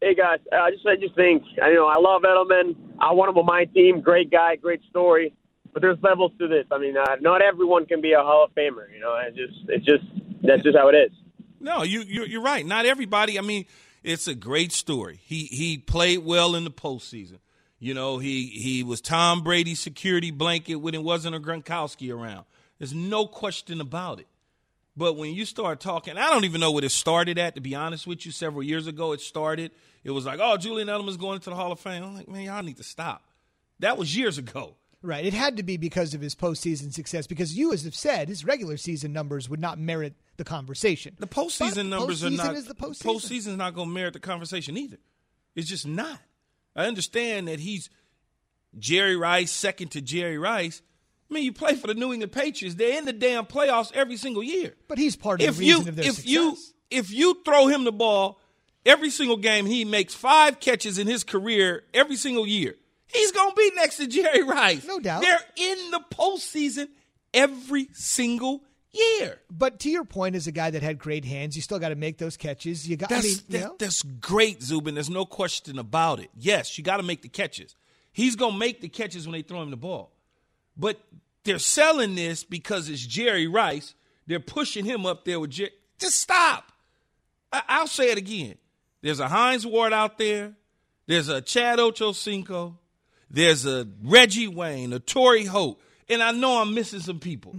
Hey 0.00 0.16
guys, 0.16 0.40
I 0.52 0.72
just 0.72 0.84
I 0.84 0.96
just 0.96 1.14
think 1.14 1.44
you 1.56 1.74
know 1.74 1.86
I 1.86 2.00
love 2.00 2.22
Edelman. 2.22 2.74
I 2.98 3.12
want 3.12 3.30
him 3.30 3.38
on 3.38 3.46
my 3.46 3.66
team. 3.66 4.00
Great 4.00 4.30
guy, 4.30 4.56
great 4.56 4.80
story. 4.90 5.32
But 5.72 5.80
there's 5.80 5.98
levels 6.02 6.32
to 6.40 6.48
this. 6.48 6.66
I 6.72 6.78
mean, 6.78 6.96
uh, 6.96 7.16
not 7.20 7.40
everyone 7.40 7.86
can 7.86 8.00
be 8.00 8.12
a 8.12 8.18
Hall 8.18 8.44
of 8.44 8.54
Famer. 8.54 8.92
You 8.92 9.00
know, 9.00 9.16
it 9.24 9.36
just 9.36 9.58
it's 9.68 9.84
just 9.84 10.04
that's 10.42 10.62
just 10.64 10.76
how 10.76 10.88
it 10.88 10.94
is. 10.94 11.12
No, 11.60 11.84
you 11.84 12.00
you're, 12.00 12.26
you're 12.26 12.42
right. 12.42 12.66
Not 12.66 12.84
everybody. 12.84 13.38
I 13.38 13.42
mean, 13.42 13.66
it's 14.02 14.26
a 14.26 14.34
great 14.34 14.72
story. 14.72 15.20
He 15.22 15.44
he 15.44 15.78
played 15.78 16.24
well 16.24 16.56
in 16.56 16.64
the 16.64 16.72
postseason. 16.72 17.38
You 17.78 17.94
know, 17.94 18.18
he 18.18 18.46
he 18.46 18.82
was 18.82 19.00
Tom 19.00 19.44
Brady's 19.44 19.78
security 19.78 20.32
blanket 20.32 20.76
when 20.76 20.94
it 20.94 21.02
wasn't 21.04 21.36
a 21.36 21.40
Gronkowski 21.40 22.12
around. 22.12 22.44
There's 22.82 22.92
no 22.92 23.28
question 23.28 23.80
about 23.80 24.18
it. 24.18 24.26
But 24.96 25.16
when 25.16 25.32
you 25.34 25.44
start 25.44 25.78
talking, 25.78 26.18
I 26.18 26.30
don't 26.30 26.44
even 26.44 26.60
know 26.60 26.72
what 26.72 26.82
it 26.82 26.90
started 26.90 27.38
at. 27.38 27.54
To 27.54 27.60
be 27.60 27.76
honest 27.76 28.08
with 28.08 28.26
you, 28.26 28.32
several 28.32 28.64
years 28.64 28.88
ago 28.88 29.12
it 29.12 29.20
started. 29.20 29.70
It 30.02 30.10
was 30.10 30.26
like, 30.26 30.40
oh, 30.42 30.56
Julian 30.56 30.88
Edelman's 30.88 31.16
going 31.16 31.36
into 31.36 31.50
the 31.50 31.54
Hall 31.54 31.70
of 31.70 31.78
Fame. 31.78 32.02
I'm 32.02 32.16
like, 32.16 32.28
man, 32.28 32.42
y'all 32.42 32.60
need 32.60 32.78
to 32.78 32.82
stop. 32.82 33.22
That 33.78 33.96
was 33.96 34.16
years 34.16 34.36
ago. 34.36 34.74
Right. 35.00 35.24
It 35.24 35.32
had 35.32 35.58
to 35.58 35.62
be 35.62 35.76
because 35.76 36.12
of 36.12 36.20
his 36.20 36.34
postseason 36.34 36.92
success, 36.92 37.28
because 37.28 37.56
you, 37.56 37.72
as 37.72 37.84
have 37.84 37.94
said, 37.94 38.28
his 38.28 38.44
regular 38.44 38.76
season 38.76 39.12
numbers 39.12 39.48
would 39.48 39.60
not 39.60 39.78
merit 39.78 40.14
the 40.36 40.44
conversation. 40.44 41.14
The 41.20 41.28
postseason 41.28 41.74
But 41.76 41.86
numbers 41.86 42.24
postseason 42.24 42.40
are 42.40 42.46
not. 42.46 42.56
Is 42.56 42.66
the 42.66 42.74
postseason. 42.74 43.04
postseason's 43.04 43.58
not 43.58 43.76
going 43.76 43.90
to 43.90 43.94
merit 43.94 44.12
the 44.12 44.18
conversation 44.18 44.76
either. 44.76 44.98
It's 45.54 45.68
just 45.68 45.86
not. 45.86 46.18
I 46.74 46.86
understand 46.86 47.46
that 47.46 47.60
he's 47.60 47.90
Jerry 48.76 49.14
Rice, 49.14 49.52
second 49.52 49.92
to 49.92 50.00
Jerry 50.00 50.36
Rice. 50.36 50.82
I 51.32 51.34
mean, 51.34 51.44
you 51.44 51.52
play 51.52 51.74
for 51.76 51.86
the 51.86 51.94
New 51.94 52.12
England 52.12 52.30
Patriots. 52.32 52.74
They're 52.76 52.98
in 52.98 53.06
the 53.06 53.12
damn 53.12 53.46
playoffs 53.46 53.90
every 53.94 54.18
single 54.18 54.42
year. 54.42 54.74
But 54.86 54.98
he's 54.98 55.16
part 55.16 55.40
of 55.40 55.48
If 55.48 55.56
the 55.56 55.64
you 55.64 55.76
reason 55.78 55.88
of 55.88 55.96
their 55.96 56.04
if 56.04 56.14
success. 56.16 56.30
you 56.30 56.56
if 56.90 57.10
you 57.10 57.40
throw 57.42 57.68
him 57.68 57.84
the 57.84 57.92
ball 57.92 58.38
every 58.84 59.08
single 59.08 59.38
game, 59.38 59.64
he 59.64 59.86
makes 59.86 60.12
five 60.14 60.60
catches 60.60 60.98
in 60.98 61.06
his 61.06 61.24
career 61.24 61.84
every 61.94 62.16
single 62.16 62.46
year. 62.46 62.74
He's 63.06 63.32
going 63.32 63.50
to 63.50 63.56
be 63.56 63.70
next 63.74 63.96
to 63.96 64.06
Jerry 64.06 64.42
Rice. 64.42 64.86
No 64.86 65.00
doubt. 65.00 65.22
They're 65.22 65.40
in 65.56 65.90
the 65.90 66.00
postseason 66.12 66.88
every 67.32 67.88
single 67.92 68.62
year. 68.92 69.38
but 69.50 69.80
to 69.80 69.90
your 69.90 70.04
point, 70.04 70.34
as 70.36 70.46
a 70.46 70.52
guy 70.52 70.68
that 70.70 70.82
had 70.82 70.98
great 70.98 71.24
hands, 71.24 71.56
you 71.56 71.62
still 71.62 71.78
got 71.78 71.88
to 71.90 71.94
make 71.94 72.18
those 72.18 72.36
catches. 72.36 72.86
You 72.86 72.96
got. 72.98 73.10
I 73.10 73.14
That's, 73.16 73.26
mean, 73.48 73.60
you 73.62 73.66
know? 73.66 73.76
that's 73.78 74.02
great, 74.02 74.62
Zubin. 74.62 74.94
There's 74.94 75.08
no 75.08 75.24
question 75.24 75.78
about 75.78 76.20
it. 76.20 76.28
Yes, 76.36 76.76
you 76.76 76.84
got 76.84 76.98
to 76.98 77.02
make 77.02 77.22
the 77.22 77.28
catches. 77.30 77.74
He's 78.12 78.36
going 78.36 78.52
to 78.52 78.58
make 78.58 78.82
the 78.82 78.88
catches 78.90 79.26
when 79.26 79.32
they 79.32 79.40
throw 79.42 79.62
him 79.62 79.70
the 79.70 79.76
ball. 79.78 80.12
But 80.76 80.98
they're 81.44 81.58
selling 81.58 82.14
this 82.14 82.44
because 82.44 82.88
it's 82.88 83.04
Jerry 83.04 83.46
Rice. 83.46 83.94
They're 84.26 84.40
pushing 84.40 84.84
him 84.84 85.04
up 85.06 85.24
there 85.24 85.40
with 85.40 85.50
Jerry. 85.50 85.72
Just 85.98 86.20
stop. 86.20 86.72
I- 87.52 87.62
I'll 87.68 87.86
say 87.86 88.10
it 88.10 88.18
again. 88.18 88.54
There's 89.02 89.20
a 89.20 89.28
Hines 89.28 89.66
Ward 89.66 89.92
out 89.92 90.18
there. 90.18 90.54
There's 91.06 91.28
a 91.28 91.40
Chad 91.40 91.78
Ochocinco. 91.78 92.76
There's 93.30 93.66
a 93.66 93.88
Reggie 94.02 94.48
Wayne, 94.48 94.92
a 94.92 95.00
Torry 95.00 95.44
Holt. 95.44 95.80
And 96.08 96.22
I 96.22 96.30
know 96.32 96.60
I'm 96.60 96.74
missing 96.74 97.00
some 97.00 97.18
people. 97.18 97.56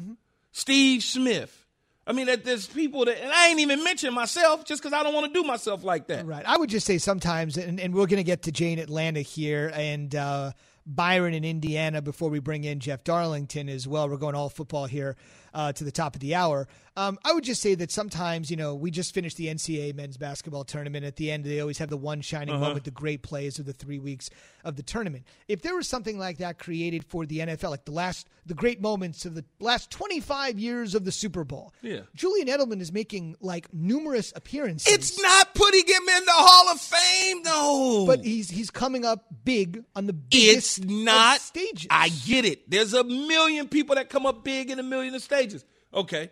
Steve 0.51 1.03
Smith. 1.03 1.59
I 2.05 2.11
mean, 2.11 2.25
that 2.27 2.43
there's 2.43 2.67
people 2.67 3.05
that, 3.05 3.21
and 3.21 3.31
I 3.31 3.47
ain't 3.47 3.61
even 3.61 3.83
mentioning 3.83 4.13
myself 4.13 4.65
just 4.65 4.81
because 4.83 4.93
I 4.93 5.03
don't 5.03 5.13
want 5.13 5.33
to 5.33 5.41
do 5.41 5.47
myself 5.47 5.83
like 5.83 6.07
that. 6.07 6.25
Right. 6.25 6.43
I 6.45 6.57
would 6.57 6.69
just 6.69 6.85
say 6.85 6.97
sometimes, 6.97 7.57
and, 7.57 7.79
and 7.79 7.93
we're 7.93 8.07
going 8.07 8.17
to 8.17 8.23
get 8.25 8.43
to 8.43 8.51
Jane 8.51 8.77
Atlanta 8.77 9.21
here 9.21 9.71
and 9.73 10.13
uh, 10.13 10.51
Byron 10.85 11.33
in 11.33 11.43
Indiana 11.43 12.01
before 12.01 12.29
we 12.29 12.39
bring 12.39 12.63
in 12.63 12.79
Jeff 12.79 13.03
Darlington 13.03 13.69
as 13.69 13.87
well. 13.87 14.09
We're 14.09 14.17
going 14.17 14.35
all 14.35 14.49
football 14.49 14.85
here 14.85 15.15
uh, 15.53 15.71
to 15.73 15.83
the 15.83 15.91
top 15.91 16.15
of 16.15 16.21
the 16.21 16.35
hour. 16.35 16.67
Um, 16.95 17.17
I 17.25 17.33
would 17.33 17.43
just 17.43 17.59
say 17.61 17.73
that 17.75 17.91
sometimes, 17.91 18.51
you 18.51 18.57
know, 18.57 18.75
we 18.75 18.91
just 18.91 19.15
finished 19.15 19.35
the 19.37 19.47
NCAA 19.47 19.95
men's 19.95 20.15
basketball 20.15 20.63
tournament. 20.63 21.03
At 21.05 21.15
the 21.15 21.31
end, 21.31 21.43
they 21.43 21.59
always 21.59 21.79
have 21.79 21.89
the 21.89 21.97
one 21.97 22.21
shining 22.21 22.53
Uh-huh. 22.53 22.65
moment, 22.65 22.85
the 22.85 22.91
great 22.91 23.23
plays 23.23 23.57
of 23.57 23.65
the 23.65 23.73
three 23.73 23.97
weeks 23.97 24.29
of 24.63 24.75
the 24.75 24.83
tournament. 24.83 25.25
If 25.47 25.63
there 25.63 25.75
was 25.75 25.87
something 25.87 26.19
like 26.19 26.37
that 26.37 26.59
created 26.59 27.03
for 27.05 27.25
the 27.25 27.39
NFL, 27.39 27.71
like 27.71 27.85
the 27.85 27.91
last, 27.91 28.27
the 28.45 28.53
great 28.53 28.79
moments 28.79 29.25
of 29.25 29.33
the 29.33 29.43
last 29.59 29.89
25 29.89 30.59
years 30.59 30.93
of 30.93 31.03
the 31.03 31.11
Super 31.11 31.43
Bowl, 31.43 31.73
Yeah. 31.81 32.01
Julian 32.13 32.47
Edelman 32.47 32.79
is 32.79 32.91
making 32.91 33.37
like 33.41 33.73
numerous 33.73 34.31
appearances. 34.35 34.93
It's 34.93 35.19
not 35.19 35.55
putting 35.55 35.87
him 35.87 36.07
in 36.09 36.25
the 36.25 36.31
Hall 36.31 36.69
of 36.71 36.79
Fame, 36.79 37.41
though. 37.43 38.05
But 38.05 38.23
he's 38.23 38.51
he's 38.51 38.69
coming 38.69 39.03
up 39.03 39.25
big 39.43 39.83
on 39.95 40.05
the 40.05 40.13
biggest 40.13 40.77
it's 40.77 40.87
not 40.87 41.37
of 41.37 41.41
stages. 41.41 41.87
I 41.89 42.09
get 42.09 42.45
it. 42.45 42.69
There's 42.69 42.93
a 42.93 43.03
million 43.03 43.67
people 43.67 43.95
that 43.95 44.09
come 44.09 44.27
up 44.27 44.43
big 44.43 44.69
in 44.69 44.77
a 44.77 44.83
million 44.83 45.15
of 45.15 45.23
stages. 45.23 45.42
Okay. 45.93 46.31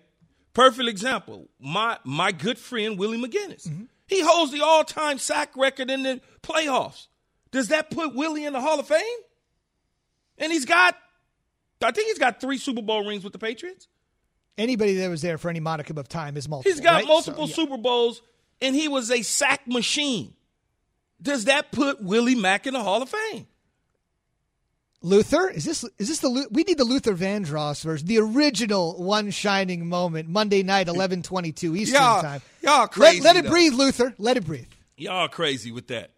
Perfect 0.53 0.89
example. 0.89 1.49
My 1.59 1.97
my 2.03 2.31
good 2.31 2.57
friend 2.57 2.97
Willie 2.97 3.17
McGinest. 3.17 3.69
Mm-hmm. 3.69 3.83
He 4.07 4.21
holds 4.21 4.51
the 4.51 4.61
all-time 4.61 5.17
sack 5.17 5.55
record 5.55 5.89
in 5.89 6.03
the 6.03 6.19
playoffs. 6.43 7.07
Does 7.51 7.69
that 7.69 7.89
put 7.89 8.13
Willie 8.13 8.43
in 8.45 8.53
the 8.53 8.59
Hall 8.59 8.79
of 8.79 8.87
Fame? 8.87 9.01
And 10.37 10.51
he's 10.51 10.65
got 10.65 10.97
I 11.81 11.91
think 11.91 12.07
he's 12.07 12.19
got 12.19 12.41
3 12.41 12.57
Super 12.57 12.81
Bowl 12.81 13.05
rings 13.05 13.23
with 13.23 13.33
the 13.33 13.39
Patriots. 13.39 13.87
Anybody 14.57 14.95
that 14.95 15.09
was 15.09 15.21
there 15.21 15.37
for 15.37 15.49
any 15.49 15.61
modicum 15.61 15.97
of 15.97 16.09
time 16.09 16.35
is 16.35 16.49
multiple. 16.49 16.71
He's 16.71 16.81
got 16.81 16.95
right? 16.95 17.07
multiple 17.07 17.47
So, 17.47 17.51
yeah. 17.51 17.55
Super 17.67 17.77
Bowls 17.77 18.21
and 18.61 18.75
he 18.75 18.87
was 18.87 19.09
a 19.09 19.21
sack 19.21 19.67
machine. 19.67 20.33
Does 21.21 21.45
that 21.45 21.71
put 21.71 22.03
Willie 22.03 22.35
Mack 22.35 22.67
in 22.67 22.73
the 22.73 22.83
Hall 22.83 23.01
of 23.01 23.09
Fame? 23.09 23.47
Luther 25.01 25.49
is 25.49 25.65
this 25.65 25.83
is 25.97 26.07
this 26.09 26.19
the 26.19 26.47
we 26.51 26.63
need 26.63 26.77
the 26.77 26.83
Luther 26.83 27.13
Vandross 27.15 27.83
version, 27.83 28.07
the 28.07 28.19
original 28.19 29.01
one 29.03 29.31
shining 29.31 29.87
moment, 29.87 30.29
Monday 30.29 30.61
night, 30.63 30.87
eleven 30.87 31.23
twenty 31.23 31.51
two 31.51 31.75
Eastern 31.75 32.01
Y'all- 32.01 32.21
time. 32.21 32.41
y'all 32.61 32.81
Let- 32.81 32.91
crazy, 32.91 33.21
Let, 33.21 33.35
it 33.35 33.47
breathe, 33.47 33.73
Luther. 33.73 34.13
Let 34.19 34.37
it 34.37 34.45
breathe. 34.45 34.67
Y'all 34.97 35.27
crazy 35.27 35.71
with 35.71 35.87
that. 35.87 36.11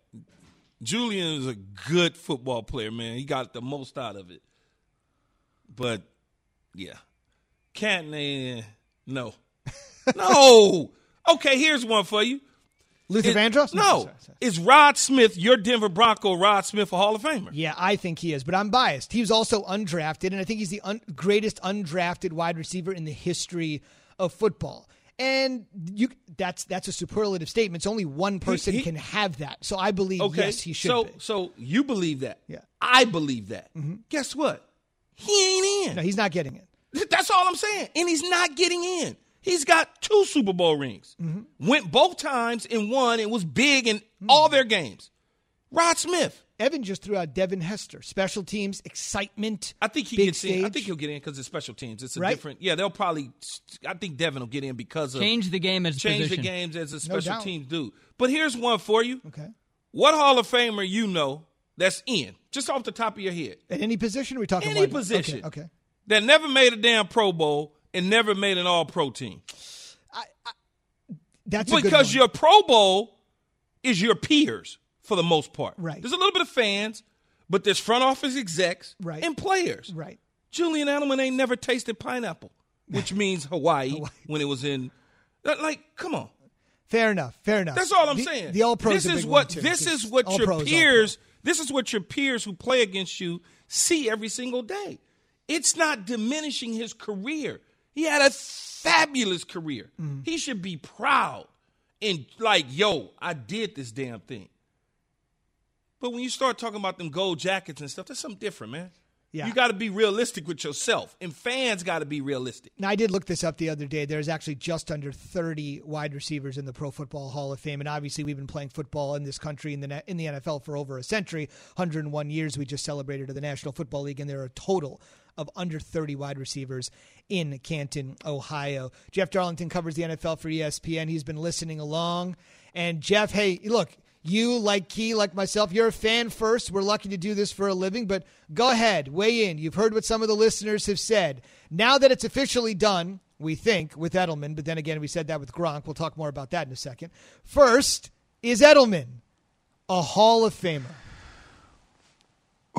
Julian 0.81 1.39
is 1.39 1.47
a 1.47 1.55
good 1.55 2.17
football 2.17 2.61
player, 2.61 2.91
man. 2.91 3.15
He 3.15 3.23
got 3.23 3.53
the 3.53 3.61
most 3.61 3.97
out 3.97 4.17
of 4.17 4.29
it. 4.31 4.41
But 5.73 6.01
yeah. 6.75 6.95
Eh, 7.81 8.61
no. 9.07 9.33
no. 10.15 10.91
Okay, 11.29 11.57
here's 11.57 11.85
one 11.85 12.03
for 12.03 12.21
you. 12.21 12.41
Luther 13.09 13.29
It- 13.29 13.35
Vandross? 13.35 13.73
No. 13.73 14.09
Is 14.41 14.59
Rod 14.59 14.97
Smith, 14.97 15.37
your 15.37 15.57
Denver 15.57 15.89
Bronco, 15.89 16.33
Rod 16.33 16.61
Smith, 16.65 16.91
a 16.93 16.97
Hall 16.97 17.15
of 17.15 17.21
Famer? 17.21 17.49
Yeah, 17.51 17.73
I 17.77 17.95
think 17.95 18.19
he 18.19 18.33
is, 18.33 18.43
but 18.43 18.55
I'm 18.55 18.69
biased. 18.69 19.11
He 19.13 19.19
was 19.21 19.31
also 19.31 19.63
undrafted, 19.63 20.27
and 20.31 20.37
I 20.37 20.43
think 20.43 20.59
he's 20.59 20.69
the 20.69 20.81
un- 20.81 21.01
greatest 21.15 21.61
undrafted 21.61 22.31
wide 22.33 22.57
receiver 22.57 22.91
in 22.93 23.05
the 23.05 23.11
history 23.11 23.81
of 24.19 24.33
football. 24.33 24.89
And 25.19 25.67
you 25.93 26.09
that's 26.37 26.63
that's 26.63 26.87
a 26.87 26.91
superlative 26.91 27.47
statement. 27.47 27.81
It's 27.81 27.87
only 27.87 28.03
one 28.05 28.39
person 28.39 28.73
he- 28.73 28.81
can 28.81 28.95
have 28.95 29.37
that. 29.37 29.63
So 29.63 29.77
I 29.77 29.91
believe 29.91 30.21
Okay. 30.21 30.45
yes, 30.45 30.59
he 30.61 30.73
should 30.73 30.89
so 30.89 31.03
be. 31.03 31.11
So 31.19 31.51
you 31.55 31.83
believe 31.83 32.21
that. 32.21 32.39
Yeah. 32.47 32.61
I 32.81 33.05
believe 33.05 33.49
that. 33.49 33.71
Mm-hmm. 33.75 33.95
Guess 34.09 34.35
what? 34.35 34.67
He 35.15 35.31
ain't 35.57 35.89
in. 35.91 35.95
No, 35.97 36.01
he's 36.01 36.17
not 36.17 36.31
getting 36.31 36.55
in. 36.55 37.07
That's 37.11 37.29
all 37.29 37.47
I'm 37.47 37.55
saying. 37.55 37.89
And 37.95 38.09
he's 38.09 38.23
not 38.23 38.55
getting 38.55 38.83
in. 38.83 39.15
He's 39.43 39.63
got 39.65 40.01
two 40.01 40.25
Super 40.25 40.53
Bowl 40.53 40.75
rings. 40.77 41.15
Mm-hmm. 41.21 41.67
Went 41.67 41.91
both 41.91 42.17
times 42.17 42.65
and 42.65 42.89
won 42.89 43.19
and 43.19 43.29
was 43.31 43.43
big 43.45 43.87
in 43.87 44.01
all 44.27 44.49
their 44.49 44.63
games. 44.63 45.11
Rod 45.69 45.97
Smith. 45.97 46.39
Evan 46.59 46.83
just 46.83 47.01
threw 47.01 47.17
out 47.17 47.33
Devin 47.33 47.61
Hester. 47.61 48.01
Special 48.01 48.43
teams, 48.43 48.81
excitement. 48.85 49.73
I 49.81 49.87
think 49.87 50.07
he 50.07 50.17
big 50.17 50.25
gets 50.27 50.43
in. 50.43 50.51
I 50.51 50.59
stage. 50.59 50.73
think 50.73 50.85
he'll 50.85 50.95
get 50.95 51.09
in 51.09 51.17
because 51.17 51.37
it's 51.37 51.47
special 51.47 51.73
teams. 51.73 52.03
It's 52.03 52.15
a 52.15 52.19
Right? 52.19 52.29
different. 52.35 52.61
Yeah, 52.61 52.75
they'll 52.75 52.89
probably. 52.89 53.31
I 53.85 53.95
think 53.95 54.17
Devin 54.17 54.39
will 54.39 54.47
get 54.47 54.63
in 54.63 54.75
because 54.75 55.15
of 55.15 55.21
Change 55.21 55.49
the 55.49 55.59
game 55.59 55.85
as 55.85 55.97
change 55.97 56.23
position. 56.23 56.41
the 56.43 56.47
games 56.47 56.75
as 56.75 56.93
a 56.93 56.99
special 56.99 57.33
doubt. 57.33 57.43
teams 57.43 57.67
do. 57.67 57.91
But 58.17 58.29
here's 58.29 58.55
one 58.55 58.79
for 58.79 59.03
you. 59.03 59.19
Okay. 59.27 59.47
What 59.91 60.13
Hall 60.15 60.39
of 60.39 60.47
Famer 60.47 60.87
you 60.87 61.07
know 61.07 61.45
that's 61.75 62.01
in 62.05 62.35
just 62.51 62.69
off 62.69 62.83
the 62.83 62.91
top 62.91 63.15
of 63.17 63.19
your 63.21 63.33
head? 63.33 63.57
At 63.69 63.81
any 63.81 63.97
position, 63.97 64.37
are 64.37 64.39
we 64.39 64.47
talking 64.47 64.71
about? 64.71 64.83
Any 64.83 64.91
position. 64.91 65.39
Okay. 65.43 65.61
okay. 65.61 65.69
that 66.07 66.23
never 66.23 66.47
made 66.47 66.73
a 66.73 66.77
damn 66.77 67.07
Pro 67.07 67.31
Bowl 67.33 67.75
and 67.93 68.09
never 68.09 68.33
made 68.35 68.57
an 68.57 68.67
All 68.67 68.85
Pro 68.85 69.09
team. 69.11 69.41
That's 71.45 71.71
a 71.71 71.75
good 71.75 71.83
because 71.83 72.13
your 72.13 72.27
Pro 72.29 72.61
Bowl 72.63 73.19
is 73.83 74.01
your 74.01 74.15
peers 74.15 74.77
for 75.01 75.15
the 75.17 75.23
most 75.23 75.51
part. 75.53 75.73
Right. 75.77 76.01
There's 76.01 76.13
a 76.13 76.17
little 76.17 76.31
bit 76.31 76.41
of 76.41 76.47
fans, 76.47 77.03
but 77.49 77.63
there's 77.63 77.79
front 77.79 78.03
office 78.03 78.37
execs 78.37 78.95
Right. 79.01 79.23
and 79.23 79.35
players. 79.37 79.91
Right. 79.93 80.19
Julian 80.51 80.87
Edelman 80.87 81.19
ain't 81.19 81.35
never 81.35 81.55
tasted 81.55 81.99
pineapple, 81.99 82.51
which 82.87 83.11
means 83.13 83.45
Hawaii, 83.45 83.99
when 84.27 84.39
it 84.41 84.45
was 84.45 84.63
in. 84.63 84.91
Like, 85.43 85.81
come 85.97 86.15
on. 86.15 86.29
Fair 86.87 87.11
enough. 87.11 87.37
Fair 87.43 87.61
enough. 87.61 87.75
That's 87.75 87.91
all 87.91 88.07
I'm 88.07 88.17
The- 88.17 88.23
saying. 88.23 88.51
The 88.53 88.61
All 88.63 88.77
Pros. 88.77 89.03
This 89.03 89.13
a 89.13 89.17
is 89.17 89.25
what 89.25 89.49
this 89.49 89.85
is 89.85 90.05
what 90.07 90.25
All 90.27 90.37
your 90.37 90.45
Pros, 90.47 90.63
peers. 90.63 91.17
This 91.43 91.59
is 91.59 91.71
what 91.71 91.91
your 91.91 92.01
peers 92.01 92.43
who 92.45 92.53
play 92.53 92.81
against 92.83 93.19
you 93.19 93.41
see 93.67 94.09
every 94.09 94.29
single 94.29 94.61
day. 94.61 94.99
It's 95.49 95.75
not 95.75 96.05
diminishing 96.05 96.71
his 96.71 96.93
career. 96.93 97.59
He 97.93 98.03
had 98.03 98.21
a 98.21 98.31
fabulous 98.31 99.43
career. 99.43 99.91
Mm-hmm. 100.01 100.21
He 100.23 100.37
should 100.37 100.61
be 100.61 100.77
proud 100.77 101.47
and 102.03 102.25
like, 102.39 102.65
yo, 102.69 103.11
I 103.19 103.33
did 103.33 103.75
this 103.75 103.91
damn 103.91 104.19
thing. 104.19 104.49
But 105.99 106.11
when 106.11 106.21
you 106.21 106.29
start 106.29 106.57
talking 106.57 106.79
about 106.79 106.97
them 106.97 107.09
gold 107.09 107.39
jackets 107.39 107.79
and 107.79 107.89
stuff, 107.89 108.07
that's 108.07 108.19
something 108.19 108.39
different, 108.39 108.73
man. 108.73 108.91
Yeah. 109.31 109.47
You 109.47 109.53
got 109.53 109.67
to 109.67 109.73
be 109.73 109.89
realistic 109.89 110.47
with 110.47 110.63
yourself, 110.63 111.17
and 111.19 111.35
fans 111.35 111.81
got 111.81 111.99
to 111.99 112.05
be 112.05 112.21
realistic. 112.21 112.71
Now, 112.77 112.89
I 112.89 112.95
did 112.95 113.09
look 113.09 113.25
this 113.25 113.43
up 113.43 113.57
the 113.57 113.69
other 113.69 113.87
day. 113.87 114.05
There's 114.05 114.29
actually 114.29 114.55
just 114.55 114.91
under 114.91 115.11
30 115.11 115.81
wide 115.83 116.13
receivers 116.13 116.59
in 116.59 116.65
the 116.65 116.73
Pro 116.73 116.91
Football 116.91 117.29
Hall 117.29 117.51
of 117.51 117.59
Fame, 117.59 117.81
and 117.81 117.87
obviously 117.87 118.23
we've 118.23 118.37
been 118.37 118.45
playing 118.45 118.69
football 118.69 119.15
in 119.15 119.23
this 119.23 119.39
country 119.39 119.73
in 119.73 119.79
the 119.79 120.03
in 120.05 120.17
the 120.17 120.25
NFL 120.25 120.63
for 120.63 120.77
over 120.77 120.99
a 120.99 121.03
century, 121.03 121.49
101 121.77 122.29
years. 122.29 122.59
We 122.59 122.65
just 122.65 122.85
celebrated 122.85 123.29
at 123.29 123.33
the 123.33 123.41
National 123.41 123.71
Football 123.71 124.03
League, 124.03 124.19
and 124.19 124.29
there 124.29 124.41
are 124.41 124.45
a 124.45 124.49
total 124.49 125.01
of 125.37 125.49
under 125.55 125.79
30 125.79 126.15
wide 126.15 126.37
receivers 126.37 126.91
in 127.29 127.57
Canton, 127.59 128.15
Ohio. 128.25 128.91
Jeff 129.11 129.29
Darlington 129.29 129.69
covers 129.69 129.95
the 129.95 130.03
NFL 130.03 130.39
for 130.39 130.49
ESPN. 130.49 131.09
He's 131.09 131.23
been 131.23 131.37
listening 131.37 131.79
along, 131.79 132.35
and 132.73 133.01
Jeff, 133.01 133.31
hey, 133.31 133.59
look. 133.63 133.89
You, 134.25 134.57
like 134.57 134.87
Key, 134.87 135.15
like 135.15 135.35
myself, 135.35 135.73
you're 135.73 135.87
a 135.87 135.91
fan 135.91 136.29
first. 136.29 136.71
We're 136.71 136.81
lucky 136.81 137.09
to 137.09 137.17
do 137.17 137.33
this 137.33 137.51
for 137.51 137.67
a 137.67 137.73
living, 137.73 138.07
but 138.07 138.23
go 138.53 138.71
ahead, 138.71 139.09
weigh 139.09 139.49
in. 139.49 139.57
You've 139.57 139.75
heard 139.75 139.93
what 139.93 140.05
some 140.05 140.21
of 140.21 140.29
the 140.29 140.33
listeners 140.33 140.85
have 140.85 140.97
said. 140.97 141.41
Now 141.69 141.97
that 141.97 142.09
it's 142.09 142.23
officially 142.23 142.73
done, 142.73 143.19
we 143.37 143.55
think, 143.55 143.97
with 143.97 144.13
Edelman, 144.13 144.55
but 144.55 144.63
then 144.63 144.77
again, 144.77 145.01
we 145.01 145.07
said 145.07 145.27
that 145.27 145.41
with 145.41 145.51
Gronk. 145.51 145.85
We'll 145.85 145.93
talk 145.93 146.15
more 146.15 146.29
about 146.29 146.51
that 146.51 146.67
in 146.67 146.71
a 146.71 146.77
second. 146.77 147.11
First, 147.43 148.11
is 148.41 148.61
Edelman 148.61 149.07
a 149.89 150.01
Hall 150.01 150.45
of 150.45 150.53
Famer? 150.53 150.83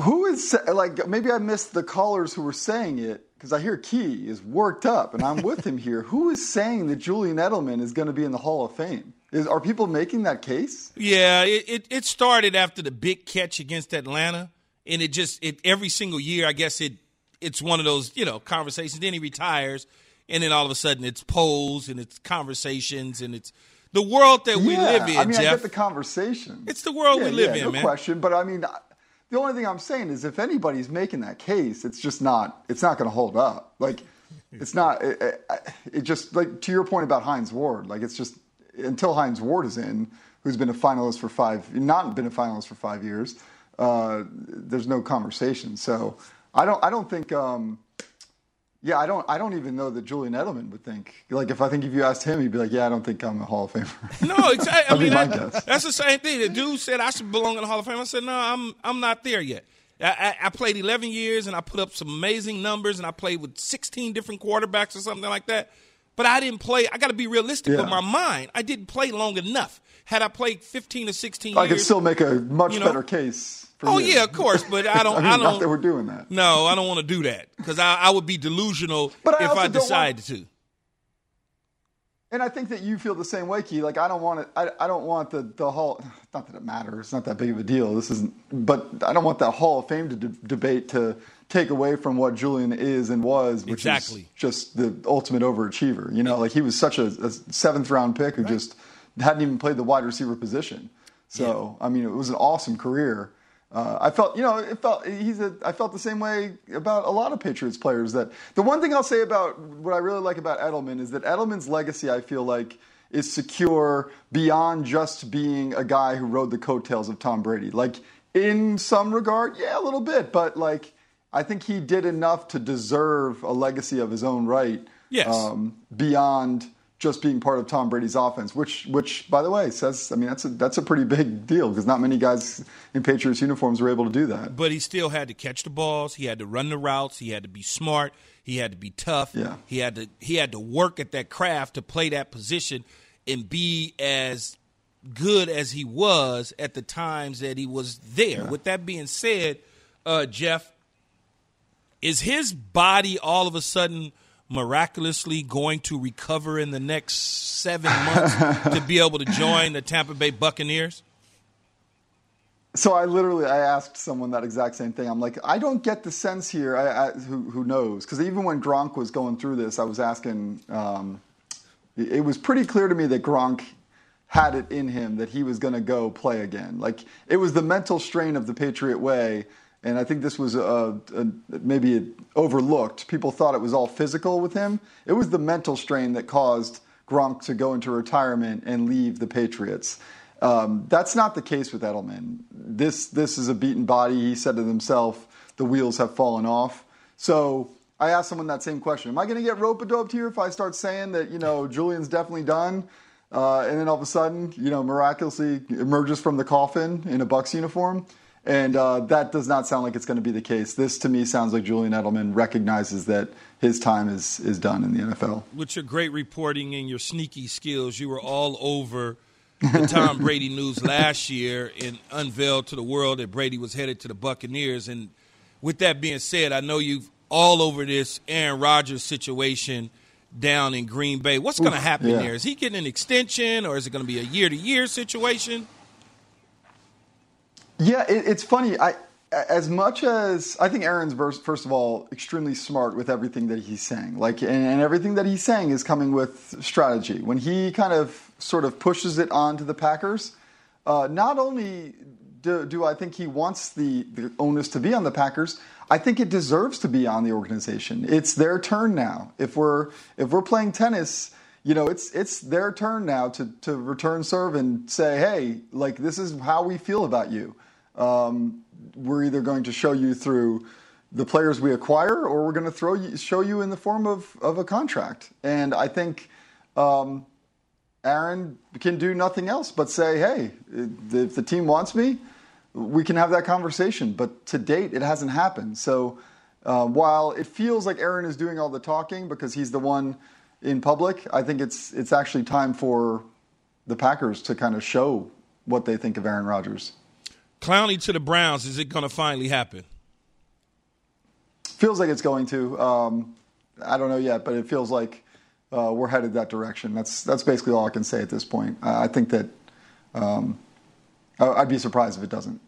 Who 0.01 0.25
is 0.25 0.55
like 0.67 1.07
maybe 1.07 1.31
I 1.31 1.37
missed 1.37 1.73
the 1.73 1.83
callers 1.83 2.33
who 2.33 2.41
were 2.41 2.51
saying 2.53 2.99
it 2.99 3.25
because 3.35 3.53
I 3.53 3.61
hear 3.61 3.77
Key 3.77 4.27
is 4.27 4.41
worked 4.43 4.85
up 4.85 5.13
and 5.13 5.23
I'm 5.23 5.41
with 5.41 5.65
him 5.65 5.77
here. 5.77 6.01
Who 6.03 6.29
is 6.31 6.47
saying 6.51 6.87
that 6.87 6.97
Julian 6.97 7.37
Edelman 7.37 7.81
is 7.81 7.93
going 7.93 8.07
to 8.07 8.13
be 8.13 8.25
in 8.25 8.31
the 8.31 8.37
Hall 8.37 8.65
of 8.65 8.75
Fame? 8.75 9.13
Is 9.31 9.47
are 9.47 9.61
people 9.61 9.87
making 9.87 10.23
that 10.23 10.41
case? 10.41 10.91
Yeah, 10.97 11.43
it, 11.43 11.63
it, 11.67 11.85
it 11.89 12.05
started 12.05 12.55
after 12.55 12.81
the 12.81 12.91
big 12.91 13.25
catch 13.25 13.59
against 13.59 13.93
Atlanta, 13.93 14.51
and 14.85 15.01
it 15.01 15.13
just 15.13 15.41
it 15.43 15.59
every 15.63 15.89
single 15.89 16.19
year. 16.19 16.45
I 16.47 16.51
guess 16.53 16.81
it 16.81 16.93
it's 17.39 17.61
one 17.61 17.79
of 17.79 17.85
those 17.85 18.11
you 18.15 18.25
know 18.25 18.39
conversations. 18.41 18.99
Then 18.99 19.13
he 19.13 19.19
retires, 19.19 19.87
and 20.27 20.43
then 20.43 20.51
all 20.51 20.65
of 20.65 20.71
a 20.71 20.75
sudden 20.75 21.05
it's 21.05 21.23
polls 21.23 21.87
and 21.87 22.01
it's 22.01 22.19
conversations 22.19 23.21
and 23.21 23.33
it's 23.33 23.53
the 23.93 24.01
world 24.01 24.43
that 24.45 24.57
we 24.57 24.73
Yeah, 24.73 24.81
live 24.81 25.09
in. 25.09 25.17
I 25.17 25.25
mean, 25.25 25.37
I 25.37 25.43
get 25.43 25.61
the 25.61 25.69
conversation. 25.69 26.65
it's 26.67 26.81
the 26.81 26.91
world 26.91 27.19
Yeah, 27.19 27.25
we 27.27 27.31
live 27.31 27.51
yeah, 27.55 27.61
in, 27.61 27.63
no 27.67 27.71
man. 27.71 27.81
question. 27.81 28.19
But 28.19 28.33
I 28.33 28.43
mean, 28.43 28.65
I- 28.65 28.79
the 29.31 29.39
only 29.39 29.53
thing 29.53 29.65
I'm 29.65 29.79
saying 29.79 30.09
is 30.09 30.23
if 30.23 30.39
anybody's 30.39 30.89
making 30.89 31.21
that 31.21 31.39
case, 31.39 31.85
it's 31.85 31.99
just 31.99 32.21
not. 32.21 32.63
It's 32.69 32.81
not 32.81 32.97
going 32.97 33.09
to 33.09 33.13
hold 33.13 33.35
up. 33.35 33.75
Like, 33.79 34.01
it's 34.51 34.73
not. 34.73 35.03
It, 35.03 35.21
it, 35.21 35.51
it 35.91 36.01
just 36.01 36.35
like 36.35 36.61
to 36.61 36.71
your 36.71 36.85
point 36.85 37.03
about 37.03 37.23
Hines 37.23 37.51
Ward. 37.51 37.87
Like, 37.87 38.01
it's 38.01 38.15
just 38.15 38.37
until 38.77 39.13
Hines 39.13 39.41
Ward 39.41 39.65
is 39.65 39.77
in, 39.77 40.11
who's 40.43 40.57
been 40.57 40.69
a 40.69 40.73
finalist 40.73 41.19
for 41.19 41.29
five, 41.29 41.73
not 41.73 42.15
been 42.15 42.27
a 42.27 42.31
finalist 42.31 42.67
for 42.67 42.75
five 42.75 43.03
years. 43.03 43.35
Uh, 43.79 44.23
there's 44.29 44.87
no 44.87 45.01
conversation. 45.01 45.75
So 45.75 46.17
I 46.53 46.65
don't. 46.65 46.83
I 46.83 46.89
don't 46.89 47.09
think. 47.09 47.31
Um, 47.31 47.79
yeah, 48.85 48.99
I 48.99 49.07
don't. 49.07 49.25
I 49.27 49.39
don't 49.39 49.53
even 49.57 49.75
know 49.75 49.89
that 49.89 50.05
Julian 50.05 50.33
Edelman 50.35 50.69
would 50.69 50.83
think. 50.83 51.11
Like, 51.31 51.49
if 51.49 51.59
I 51.59 51.69
think 51.69 51.83
if 51.83 51.91
you 51.91 52.03
asked 52.03 52.23
him, 52.23 52.39
he'd 52.39 52.51
be 52.51 52.59
like, 52.59 52.71
"Yeah, 52.71 52.85
I 52.85 52.89
don't 52.89 53.03
think 53.03 53.23
I'm 53.23 53.41
a 53.41 53.45
Hall 53.45 53.65
of 53.65 53.73
Famer." 53.73 54.27
No, 54.27 54.51
exactly. 54.51 54.95
I 54.95 54.99
mean, 55.25 55.49
that's 55.65 55.83
the 55.83 55.91
same 55.91 56.19
thing. 56.19 56.39
The 56.39 56.49
dude 56.49 56.79
said 56.79 56.99
I 56.99 57.09
should 57.09 57.31
belong 57.31 57.55
in 57.55 57.61
the 57.61 57.67
Hall 57.67 57.79
of 57.79 57.85
Fame. 57.85 57.97
I 57.97 58.03
said, 58.03 58.23
no, 58.23 58.31
I'm 58.31 58.75
I'm 58.83 58.99
not 58.99 59.23
there 59.23 59.41
yet. 59.41 59.65
I, 59.99 60.35
I, 60.41 60.47
I 60.47 60.49
played 60.49 60.77
11 60.77 61.09
years 61.09 61.47
and 61.47 61.55
I 61.55 61.61
put 61.61 61.79
up 61.79 61.93
some 61.93 62.09
amazing 62.09 62.61
numbers 62.61 62.99
and 62.99 63.07
I 63.07 63.11
played 63.11 63.41
with 63.41 63.57
16 63.57 64.13
different 64.13 64.41
quarterbacks 64.41 64.95
or 64.95 64.99
something 64.99 65.29
like 65.29 65.47
that. 65.47 65.71
But 66.15 66.25
I 66.27 66.39
didn't 66.39 66.59
play. 66.59 66.85
I 66.91 66.97
got 66.97 67.07
to 67.07 67.13
be 67.13 67.27
realistic 67.27 67.71
Yeah. 67.73 67.81
with 67.81 67.89
my 67.89 68.01
mind. 68.01 68.51
I 68.53 68.61
didn't 68.61 68.85
play 68.87 69.11
long 69.11 69.37
enough. 69.37 69.81
Had 70.05 70.21
I 70.21 70.27
played 70.27 70.61
15 70.61 71.09
or 71.09 71.13
16 71.13 71.57
I 71.57 71.63
years, 71.63 71.71
could 71.71 71.81
still 71.81 72.01
make 72.01 72.21
a 72.21 72.35
much 72.35 72.73
you 72.73 72.79
know- 72.81 72.85
better 72.85 73.03
case. 73.03 73.64
Oh 73.87 73.97
yeah, 73.99 74.23
of 74.23 74.31
course, 74.31 74.63
but 74.63 74.87
I 74.87 75.03
don't. 75.03 75.15
I 75.25 75.33
I, 75.33 75.37
don't. 75.37 75.43
not 75.43 75.59
that 75.59 75.69
we're 75.69 75.77
doing 75.77 76.07
that. 76.07 76.29
No, 76.31 76.65
I 76.65 76.75
don't 76.75 76.87
want 76.87 76.99
to 76.99 77.05
do 77.05 77.23
that 77.23 77.47
because 77.57 77.79
I, 77.79 77.95
I 77.95 78.09
would 78.11 78.25
be 78.25 78.37
delusional 78.37 79.11
But 79.23 79.35
I 79.41 79.45
if 79.45 79.51
I 79.51 79.53
don't 79.53 79.57
want- 79.57 79.73
decided 79.73 80.23
to. 80.25 80.45
And 82.31 82.41
I 82.43 82.49
think 82.49 82.69
that 82.69 82.81
you 82.81 82.97
feel 82.97 83.15
the 83.15 83.23
same 83.23 83.47
way, 83.47 83.61
Key. 83.61 83.81
Like 83.81 83.97
I 83.97 84.07
don't 84.09 84.21
want 84.21 84.41
it. 84.41 84.47
I, 84.57 84.69
I 84.79 84.87
don't 84.87 85.05
want 85.05 85.29
the 85.29 85.43
the 85.43 85.71
hall. 85.71 86.03
Not 86.33 86.47
that 86.47 86.55
it 86.57 86.63
matters. 86.63 86.99
It's 87.05 87.13
not 87.13 87.23
that 87.25 87.37
big 87.37 87.51
of 87.51 87.59
a 87.59 87.63
deal. 87.63 87.93
This 87.95 88.11
isn't. 88.11 88.33
But 88.65 89.03
I 89.05 89.13
don't 89.13 89.23
want 89.23 89.39
that 89.39 89.51
Hall 89.51 89.79
of 89.79 89.87
Fame 89.87 90.09
to 90.09 90.15
de- 90.15 90.27
debate 90.45 90.89
to 90.89 91.15
take 91.47 91.69
away 91.69 91.95
from 91.95 92.17
what 92.17 92.35
Julian 92.35 92.73
is 92.73 93.09
and 93.09 93.23
was, 93.23 93.63
which 93.63 93.73
Exactly. 93.85 94.21
is 94.21 94.27
just 94.35 94.75
the 94.75 94.93
ultimate 95.05 95.43
overachiever. 95.43 96.13
You 96.13 96.23
know, 96.23 96.37
like 96.37 96.51
he 96.51 96.61
was 96.61 96.77
such 96.77 96.97
a, 96.97 97.05
a 97.05 97.29
seventh 97.29 97.89
round 97.89 98.17
pick 98.17 98.35
who 98.35 98.43
just 98.43 98.75
hadn't 99.19 99.41
even 99.43 99.57
played 99.59 99.77
the 99.77 99.83
wide 99.83 100.03
receiver 100.03 100.35
position. 100.35 100.89
So 101.29 101.77
I 101.79 101.87
mean, 101.89 102.03
it 102.03 102.11
was 102.11 102.29
an 102.29 102.35
awesome 102.35 102.75
career. 102.77 103.31
Uh, 103.71 103.97
I 103.99 104.09
felt, 104.09 104.37
you 104.37 104.43
know, 104.43 104.57
it 104.57 104.81
felt 104.81 105.05
he's 105.05 105.39
a. 105.39 105.53
I 105.63 105.71
felt 105.71 105.91
the 105.91 105.99
same 105.99 106.19
way 106.19 106.53
about 106.73 107.05
a 107.05 107.09
lot 107.09 107.31
of 107.31 107.39
Patriots 107.39 107.77
players. 107.77 108.13
That 108.13 108.31
the 108.53 108.61
one 108.61 108.79
thing 108.79 108.93
I'll 108.93 109.03
say 109.03 109.21
about 109.21 109.59
what 109.59 109.93
I 109.93 109.97
really 109.97 110.19
like 110.19 110.37
about 110.37 110.59
Edelman 110.59 110.99
is 110.99 111.11
that 111.11 111.23
Edelman's 111.23 111.67
legacy, 111.67 112.09
I 112.09 112.21
feel 112.21 112.43
like, 112.43 112.77
is 113.11 113.31
secure 113.31 114.11
beyond 114.31 114.85
just 114.85 115.31
being 115.31 115.73
a 115.73 115.83
guy 115.83 116.15
who 116.15 116.25
rode 116.25 116.51
the 116.51 116.57
coattails 116.57 117.09
of 117.09 117.19
Tom 117.19 117.41
Brady. 117.41 117.71
Like 117.71 117.95
in 118.33 118.77
some 118.77 119.13
regard, 119.13 119.57
yeah, 119.57 119.79
a 119.79 119.81
little 119.81 120.01
bit, 120.01 120.31
but 120.31 120.55
like 120.55 120.93
I 121.33 121.43
think 121.43 121.63
he 121.63 121.79
did 121.79 122.05
enough 122.05 122.47
to 122.49 122.59
deserve 122.59 123.43
a 123.43 123.51
legacy 123.51 123.99
of 123.99 124.09
his 124.11 124.23
own 124.23 124.45
right. 124.45 124.81
Yes. 125.09 125.27
Um, 125.27 125.77
beyond 125.95 126.67
just 126.97 127.21
being 127.21 127.39
part 127.39 127.59
of 127.59 127.67
Tom 127.67 127.89
Brady's 127.89 128.15
offense, 128.15 128.55
which, 128.55 128.85
which, 128.85 129.29
by 129.29 129.41
the 129.41 129.49
way, 129.51 129.69
says, 129.69 130.11
I 130.11 130.15
mean, 130.15 130.29
that's 130.29 130.45
a 130.45 130.49
that's 130.49 130.77
a 130.77 130.81
pretty 130.81 131.03
big 131.03 131.45
deal 131.45 131.69
because 131.69 131.85
not 131.85 131.99
many 131.99 132.17
guys 132.17 132.63
in 132.93 133.03
Patriots 133.03 133.41
uniforms 133.41 133.81
were 133.81 133.89
able 133.89 134.05
to 134.05 134.11
do 134.11 134.25
that. 134.27 134.55
But 134.55 134.71
he 134.71 134.79
still 134.79 135.09
had 135.09 135.27
to 135.27 135.33
catch 135.33 135.63
the 135.63 135.69
balls. 135.69 136.15
He 136.15 136.25
had 136.25 136.39
to 136.39 136.45
run 136.45 136.69
the 136.69 136.77
routes. 136.77 137.19
He 137.19 137.31
had 137.31 137.43
to 137.43 137.49
be 137.49 137.61
smart. 137.61 138.13
He 138.43 138.57
had 138.57 138.71
to 138.71 138.77
be 138.77 138.91
tough. 138.91 139.31
Yeah. 139.33 139.55
He 139.65 139.79
had 139.79 139.95
to 139.95 140.07
he 140.19 140.35
had 140.35 140.51
to 140.53 140.59
work 140.59 140.99
at 140.99 141.11
that 141.11 141.29
craft 141.29 141.73
to 141.73 141.81
play 141.81 142.09
that 142.09 142.31
position 142.31 142.85
and 143.27 143.49
be 143.49 143.93
as 143.99 144.57
good 145.13 145.49
as 145.49 145.71
he 145.71 145.83
was 145.83 146.53
at 146.57 146.73
the 146.75 146.81
times 146.81 147.39
that 147.39 147.57
he 147.57 147.65
was 147.65 147.97
there. 147.97 148.45
With 148.45 148.63
that 148.63 148.85
being 148.85 149.07
said, 149.07 149.59
uh, 150.05 150.25
Jeff, 150.25 150.71
is 152.01 152.21
his 152.21 152.53
body 152.53 153.17
all 153.19 153.47
of 153.47 153.55
a 153.55 153.61
sudden 153.61 154.11
miraculously 154.49 155.41
going 155.41 155.79
to 155.81 155.99
recover 155.99 156.59
in 156.59 156.71
the 156.71 156.79
next 156.79 157.15
seven 157.15 157.91
months 157.91 158.35
to 158.75 158.83
be 158.87 158.99
able 158.99 159.19
to 159.19 159.25
join 159.25 159.73
the 159.73 159.81
Tampa 159.81 160.13
Bay 160.13 160.29
Buccaneers? 160.29 161.03
So 162.75 162.93
I 162.93 163.05
literally 163.05 163.45
I 163.45 163.59
asked 163.59 163.95
someone 163.95 164.31
that 164.31 164.43
exact 164.43 164.75
same 164.75 164.91
thing. 164.91 165.07
I'm 165.07 165.21
like, 165.21 165.37
I 165.43 165.57
don't 165.57 165.81
get 165.81 166.03
the 166.03 166.11
sense 166.11 166.49
here. 166.49 166.75
I, 166.75 167.07
I, 167.07 167.11
who, 167.11 167.49
who 167.49 167.63
knows? 167.63 168.05
Because 168.05 168.19
even 168.19 168.43
when 168.43 168.61
Gronk 168.61 168.97
was 168.97 169.11
going 169.11 169.37
through 169.37 169.55
this, 169.55 169.79
I 169.79 169.85
was 169.85 169.99
asking 169.99 170.59
um, 170.67 171.21
it 171.97 172.23
was 172.23 172.37
pretty 172.37 172.65
clear 172.65 172.89
to 172.89 172.95
me 172.95 173.05
that 173.07 173.21
Gronk 173.21 173.63
had 174.27 174.55
it 174.55 174.69
in 174.71 174.89
him 174.89 175.15
that 175.17 175.29
he 175.29 175.43
was 175.43 175.59
going 175.59 175.73
to 175.73 175.79
go 175.79 176.09
play 176.09 176.41
again. 176.41 176.79
Like 176.79 176.99
it 177.27 177.37
was 177.37 177.53
the 177.53 177.61
mental 177.61 177.99
strain 177.99 178.35
of 178.35 178.47
the 178.47 178.53
Patriot 178.53 178.97
way, 178.99 179.45
and 179.85 179.99
I 179.99 180.03
think 180.03 180.23
this 180.23 180.39
was 180.39 180.55
a, 180.55 180.99
a, 181.15 181.27
maybe 181.47 182.11
overlooked. 182.35 183.07
People 183.07 183.31
thought 183.31 183.53
it 183.53 183.61
was 183.61 183.71
all 183.71 183.85
physical 183.85 184.41
with 184.41 184.53
him. 184.53 184.79
It 185.05 185.13
was 185.13 185.29
the 185.29 185.37
mental 185.37 185.77
strain 185.77 186.13
that 186.13 186.23
caused 186.23 186.79
Gronk 187.07 187.43
to 187.43 187.53
go 187.53 187.75
into 187.75 187.91
retirement 187.91 188.63
and 188.65 188.89
leave 188.89 189.19
the 189.19 189.27
Patriots. 189.27 189.99
Um, 190.41 190.85
that's 190.89 191.15
not 191.15 191.35
the 191.35 191.41
case 191.41 191.71
with 191.71 191.83
Edelman. 191.83 192.39
This 192.51 193.07
this 193.07 193.37
is 193.37 193.47
a 193.47 193.53
beaten 193.53 193.85
body. 193.85 194.15
He 194.15 194.35
said 194.35 194.55
to 194.55 194.63
himself, 194.63 195.27
"The 195.57 195.65
wheels 195.65 195.97
have 195.97 196.15
fallen 196.15 196.47
off." 196.47 196.83
So 197.15 197.69
I 197.99 198.09
asked 198.09 198.29
someone 198.29 198.47
that 198.47 198.63
same 198.63 198.79
question: 198.81 199.11
Am 199.11 199.19
I 199.19 199.25
going 199.25 199.37
to 199.37 199.43
get 199.43 199.59
rope 199.59 199.87
doped 199.87 200.11
here 200.11 200.27
if 200.27 200.39
I 200.39 200.49
start 200.49 200.75
saying 200.75 201.11
that 201.11 201.29
you 201.29 201.37
know 201.37 201.67
Julian's 201.67 202.07
definitely 202.07 202.43
done? 202.43 202.89
Uh, 203.31 203.61
and 203.61 203.79
then 203.79 203.87
all 203.87 203.95
of 203.95 204.01
a 204.01 204.05
sudden, 204.05 204.51
you 204.57 204.69
know, 204.69 204.81
miraculously 204.83 205.61
emerges 205.69 206.19
from 206.19 206.37
the 206.37 206.43
coffin 206.43 207.03
in 207.07 207.21
a 207.21 207.25
Bucs 207.25 207.53
uniform. 207.53 208.05
And 208.45 208.75
uh, 208.75 208.99
that 209.01 209.31
does 209.31 209.47
not 209.47 209.67
sound 209.67 209.83
like 209.83 209.95
it's 209.95 210.05
going 210.05 210.17
to 210.17 210.21
be 210.21 210.31
the 210.31 210.41
case. 210.41 210.75
This, 210.75 210.99
to 210.99 211.09
me, 211.09 211.25
sounds 211.25 211.51
like 211.51 211.63
Julian 211.63 211.93
Edelman 211.93 212.35
recognizes 212.35 213.05
that 213.05 213.29
his 213.59 213.79
time 213.79 214.07
is, 214.07 214.39
is 214.39 214.59
done 214.59 214.83
in 214.83 214.93
the 214.93 215.15
NFL. 215.15 215.43
With 215.55 215.75
your 215.75 215.83
great 215.83 216.11
reporting 216.11 216.75
and 216.75 216.87
your 216.87 216.99
sneaky 216.99 217.47
skills, 217.47 217.99
you 217.99 218.07
were 218.07 218.21
all 218.21 218.57
over 218.61 219.17
the 219.61 219.87
Tom 219.87 220.19
Brady 220.19 220.49
news 220.55 220.83
last 220.83 221.29
year 221.29 221.71
and 221.83 221.97
unveiled 222.11 222.67
to 222.67 222.75
the 222.75 222.83
world 222.83 223.17
that 223.17 223.31
Brady 223.31 223.57
was 223.57 223.73
headed 223.73 223.99
to 224.01 224.07
the 224.07 224.13
Buccaneers. 224.13 224.87
And 224.87 225.09
with 225.61 225.79
that 225.79 225.99
being 225.99 226.19
said, 226.19 226.51
I 226.51 226.59
know 226.59 226.77
you've 226.77 227.09
all 227.29 227.63
over 227.63 227.83
this 227.83 228.19
Aaron 228.27 228.59
Rodgers 228.59 229.03
situation– 229.03 229.89
down 230.37 230.73
in 230.73 230.85
Green 230.85 231.19
Bay. 231.19 231.39
What's 231.39 231.59
going 231.59 231.71
to 231.71 231.79
happen 231.79 232.09
yeah. 232.09 232.17
there? 232.17 232.35
Is 232.35 232.43
he 232.43 232.55
getting 232.55 232.77
an 232.77 232.85
extension 232.85 233.65
or 233.65 233.77
is 233.77 233.87
it 233.87 233.91
going 233.91 234.03
to 234.03 234.07
be 234.07 234.19
a 234.19 234.23
year 234.23 234.49
to 234.49 234.55
year 234.55 234.87
situation? 234.87 235.67
Yeah, 237.77 238.05
it, 238.07 238.27
it's 238.27 238.43
funny. 238.43 238.79
I 238.79 238.95
as 239.31 239.69
much 239.69 240.03
as 240.03 240.55
I 240.59 240.69
think 240.69 240.83
Aaron's 240.83 241.13
first 241.13 241.65
of 241.65 241.71
all 241.71 242.07
extremely 242.11 242.55
smart 242.55 242.95
with 242.95 243.09
everything 243.09 243.47
that 243.47 243.59
he's 243.59 243.81
saying, 243.81 244.17
like 244.17 244.41
and, 244.41 244.51
and 244.51 244.81
everything 244.81 245.15
that 245.15 245.25
he's 245.25 245.43
saying 245.43 245.71
is 245.71 245.83
coming 245.83 246.11
with 246.11 246.55
strategy. 246.63 247.19
When 247.21 247.37
he 247.37 247.71
kind 247.71 247.91
of 247.91 248.31
sort 248.39 248.65
of 248.65 248.79
pushes 248.79 249.17
it 249.17 249.29
on 249.31 249.57
to 249.57 249.63
the 249.63 249.73
Packers, 249.73 250.35
uh, 250.85 251.07
not 251.11 251.37
only 251.37 251.95
do, 252.41 252.65
do 252.65 252.85
I 252.85 252.93
think 252.93 253.15
he 253.15 253.27
wants 253.27 253.69
the, 253.69 254.03
the 254.03 254.31
onus 254.39 254.69
to 254.69 254.79
be 254.79 254.93
on 254.93 255.03
the 255.03 255.11
Packers, 255.11 255.59
I 255.89 255.97
think 255.97 256.19
it 256.19 256.29
deserves 256.29 256.79
to 256.79 256.87
be 256.87 257.07
on 257.07 257.23
the 257.23 257.31
organization. 257.31 258.05
It's 258.07 258.35
their 258.35 258.59
turn 258.59 258.95
now. 258.95 259.33
If 259.37 259.57
we're 259.57 259.89
if 260.17 260.29
we're 260.29 260.43
playing 260.43 260.71
tennis, 260.71 261.31
you 261.65 261.73
know, 261.73 261.87
it's 261.87 262.11
it's 262.11 262.41
their 262.41 262.71
turn 262.71 263.05
now 263.07 263.27
to 263.29 263.51
to 263.61 263.75
return 263.75 264.23
serve 264.23 264.53
and 264.53 264.89
say, 264.89 265.17
hey, 265.17 265.61
like 265.71 265.97
this 265.97 266.19
is 266.19 266.39
how 266.39 266.61
we 266.61 266.77
feel 266.77 267.05
about 267.05 267.31
you. 267.31 267.55
Um, 267.95 268.63
we're 268.95 269.25
either 269.25 269.41
going 269.41 269.63
to 269.63 269.71
show 269.71 269.91
you 269.91 270.13
through 270.13 270.67
the 271.11 271.25
players 271.25 271.59
we 271.59 271.73
acquire, 271.73 272.27
or 272.27 272.45
we're 272.45 272.51
going 272.51 272.65
to 272.65 272.71
throw 272.71 272.93
you, 272.93 273.17
show 273.17 273.41
you 273.41 273.61
in 273.61 273.71
the 273.71 273.77
form 273.77 274.05
of 274.05 274.37
of 274.41 274.57
a 274.57 274.63
contract. 274.63 275.31
And 275.43 275.73
I 275.73 275.89
think. 275.89 276.29
Um, 276.77 277.25
Aaron 278.03 278.59
can 278.79 278.99
do 278.99 279.15
nothing 279.15 279.49
else 279.49 279.71
but 279.71 279.89
say, 279.89 280.19
"Hey, 280.19 280.51
if 280.71 281.33
the 281.33 281.41
team 281.41 281.65
wants 281.65 281.95
me, 281.95 282.19
we 282.75 283.03
can 283.03 283.15
have 283.15 283.31
that 283.31 283.45
conversation. 283.45 284.11
But 284.11 284.45
to 284.47 284.59
date, 284.59 284.93
it 284.93 285.01
hasn't 285.01 285.31
happened. 285.31 285.79
So 285.79 286.19
uh, 286.65 286.85
while 286.85 287.31
it 287.31 287.47
feels 287.47 287.87
like 287.87 287.97
Aaron 287.97 288.25
is 288.25 288.35
doing 288.35 288.59
all 288.59 288.69
the 288.69 288.79
talking 288.79 289.27
because 289.27 289.55
he's 289.55 289.71
the 289.71 289.79
one 289.79 290.17
in 290.61 290.81
public, 290.81 291.27
I 291.31 291.43
think 291.43 291.61
it's 291.61 291.93
it's 291.93 292.11
actually 292.11 292.43
time 292.43 292.73
for 292.73 293.23
the 293.87 293.95
Packers 293.95 294.41
to 294.43 294.55
kind 294.55 294.75
of 294.75 294.83
show 294.83 295.29
what 295.65 295.85
they 295.85 295.97
think 295.97 296.17
of 296.17 296.25
Aaron 296.25 296.45
Rodgers. 296.45 296.93
Clowney 297.61 298.01
to 298.03 298.13
the 298.13 298.19
Browns, 298.19 298.65
is 298.65 298.77
it 298.77 298.85
going 298.85 299.03
to 299.03 299.09
finally 299.09 299.47
happen? 299.47 299.83
Feels 301.63 301.99
like 301.99 302.09
it's 302.09 302.21
going 302.21 302.45
to. 302.47 302.79
Um, 302.79 303.35
I 303.83 303.97
don't 303.97 304.09
know 304.09 304.17
yet, 304.17 304.45
but 304.45 304.53
it 304.53 304.67
feels 304.67 304.91
like 304.91 305.23
uh, 305.71 305.91
we're 305.93 306.07
headed 306.07 306.33
that 306.33 306.49
direction. 306.49 306.93
That's 306.93 307.23
that's 307.23 307.43
basically 307.43 307.73
all 307.73 307.85
I 307.85 307.89
can 307.89 308.03
say 308.03 308.21
at 308.21 308.29
this 308.29 308.45
point. 308.45 308.77
Uh, 308.81 308.99
I 308.99 309.07
think 309.07 309.29
that 309.29 309.47
um, 310.13 310.57
I'd 311.39 311.67
be 311.67 311.77
surprised 311.77 312.17
if 312.17 312.23
it 312.23 312.29
doesn't. 312.29 312.61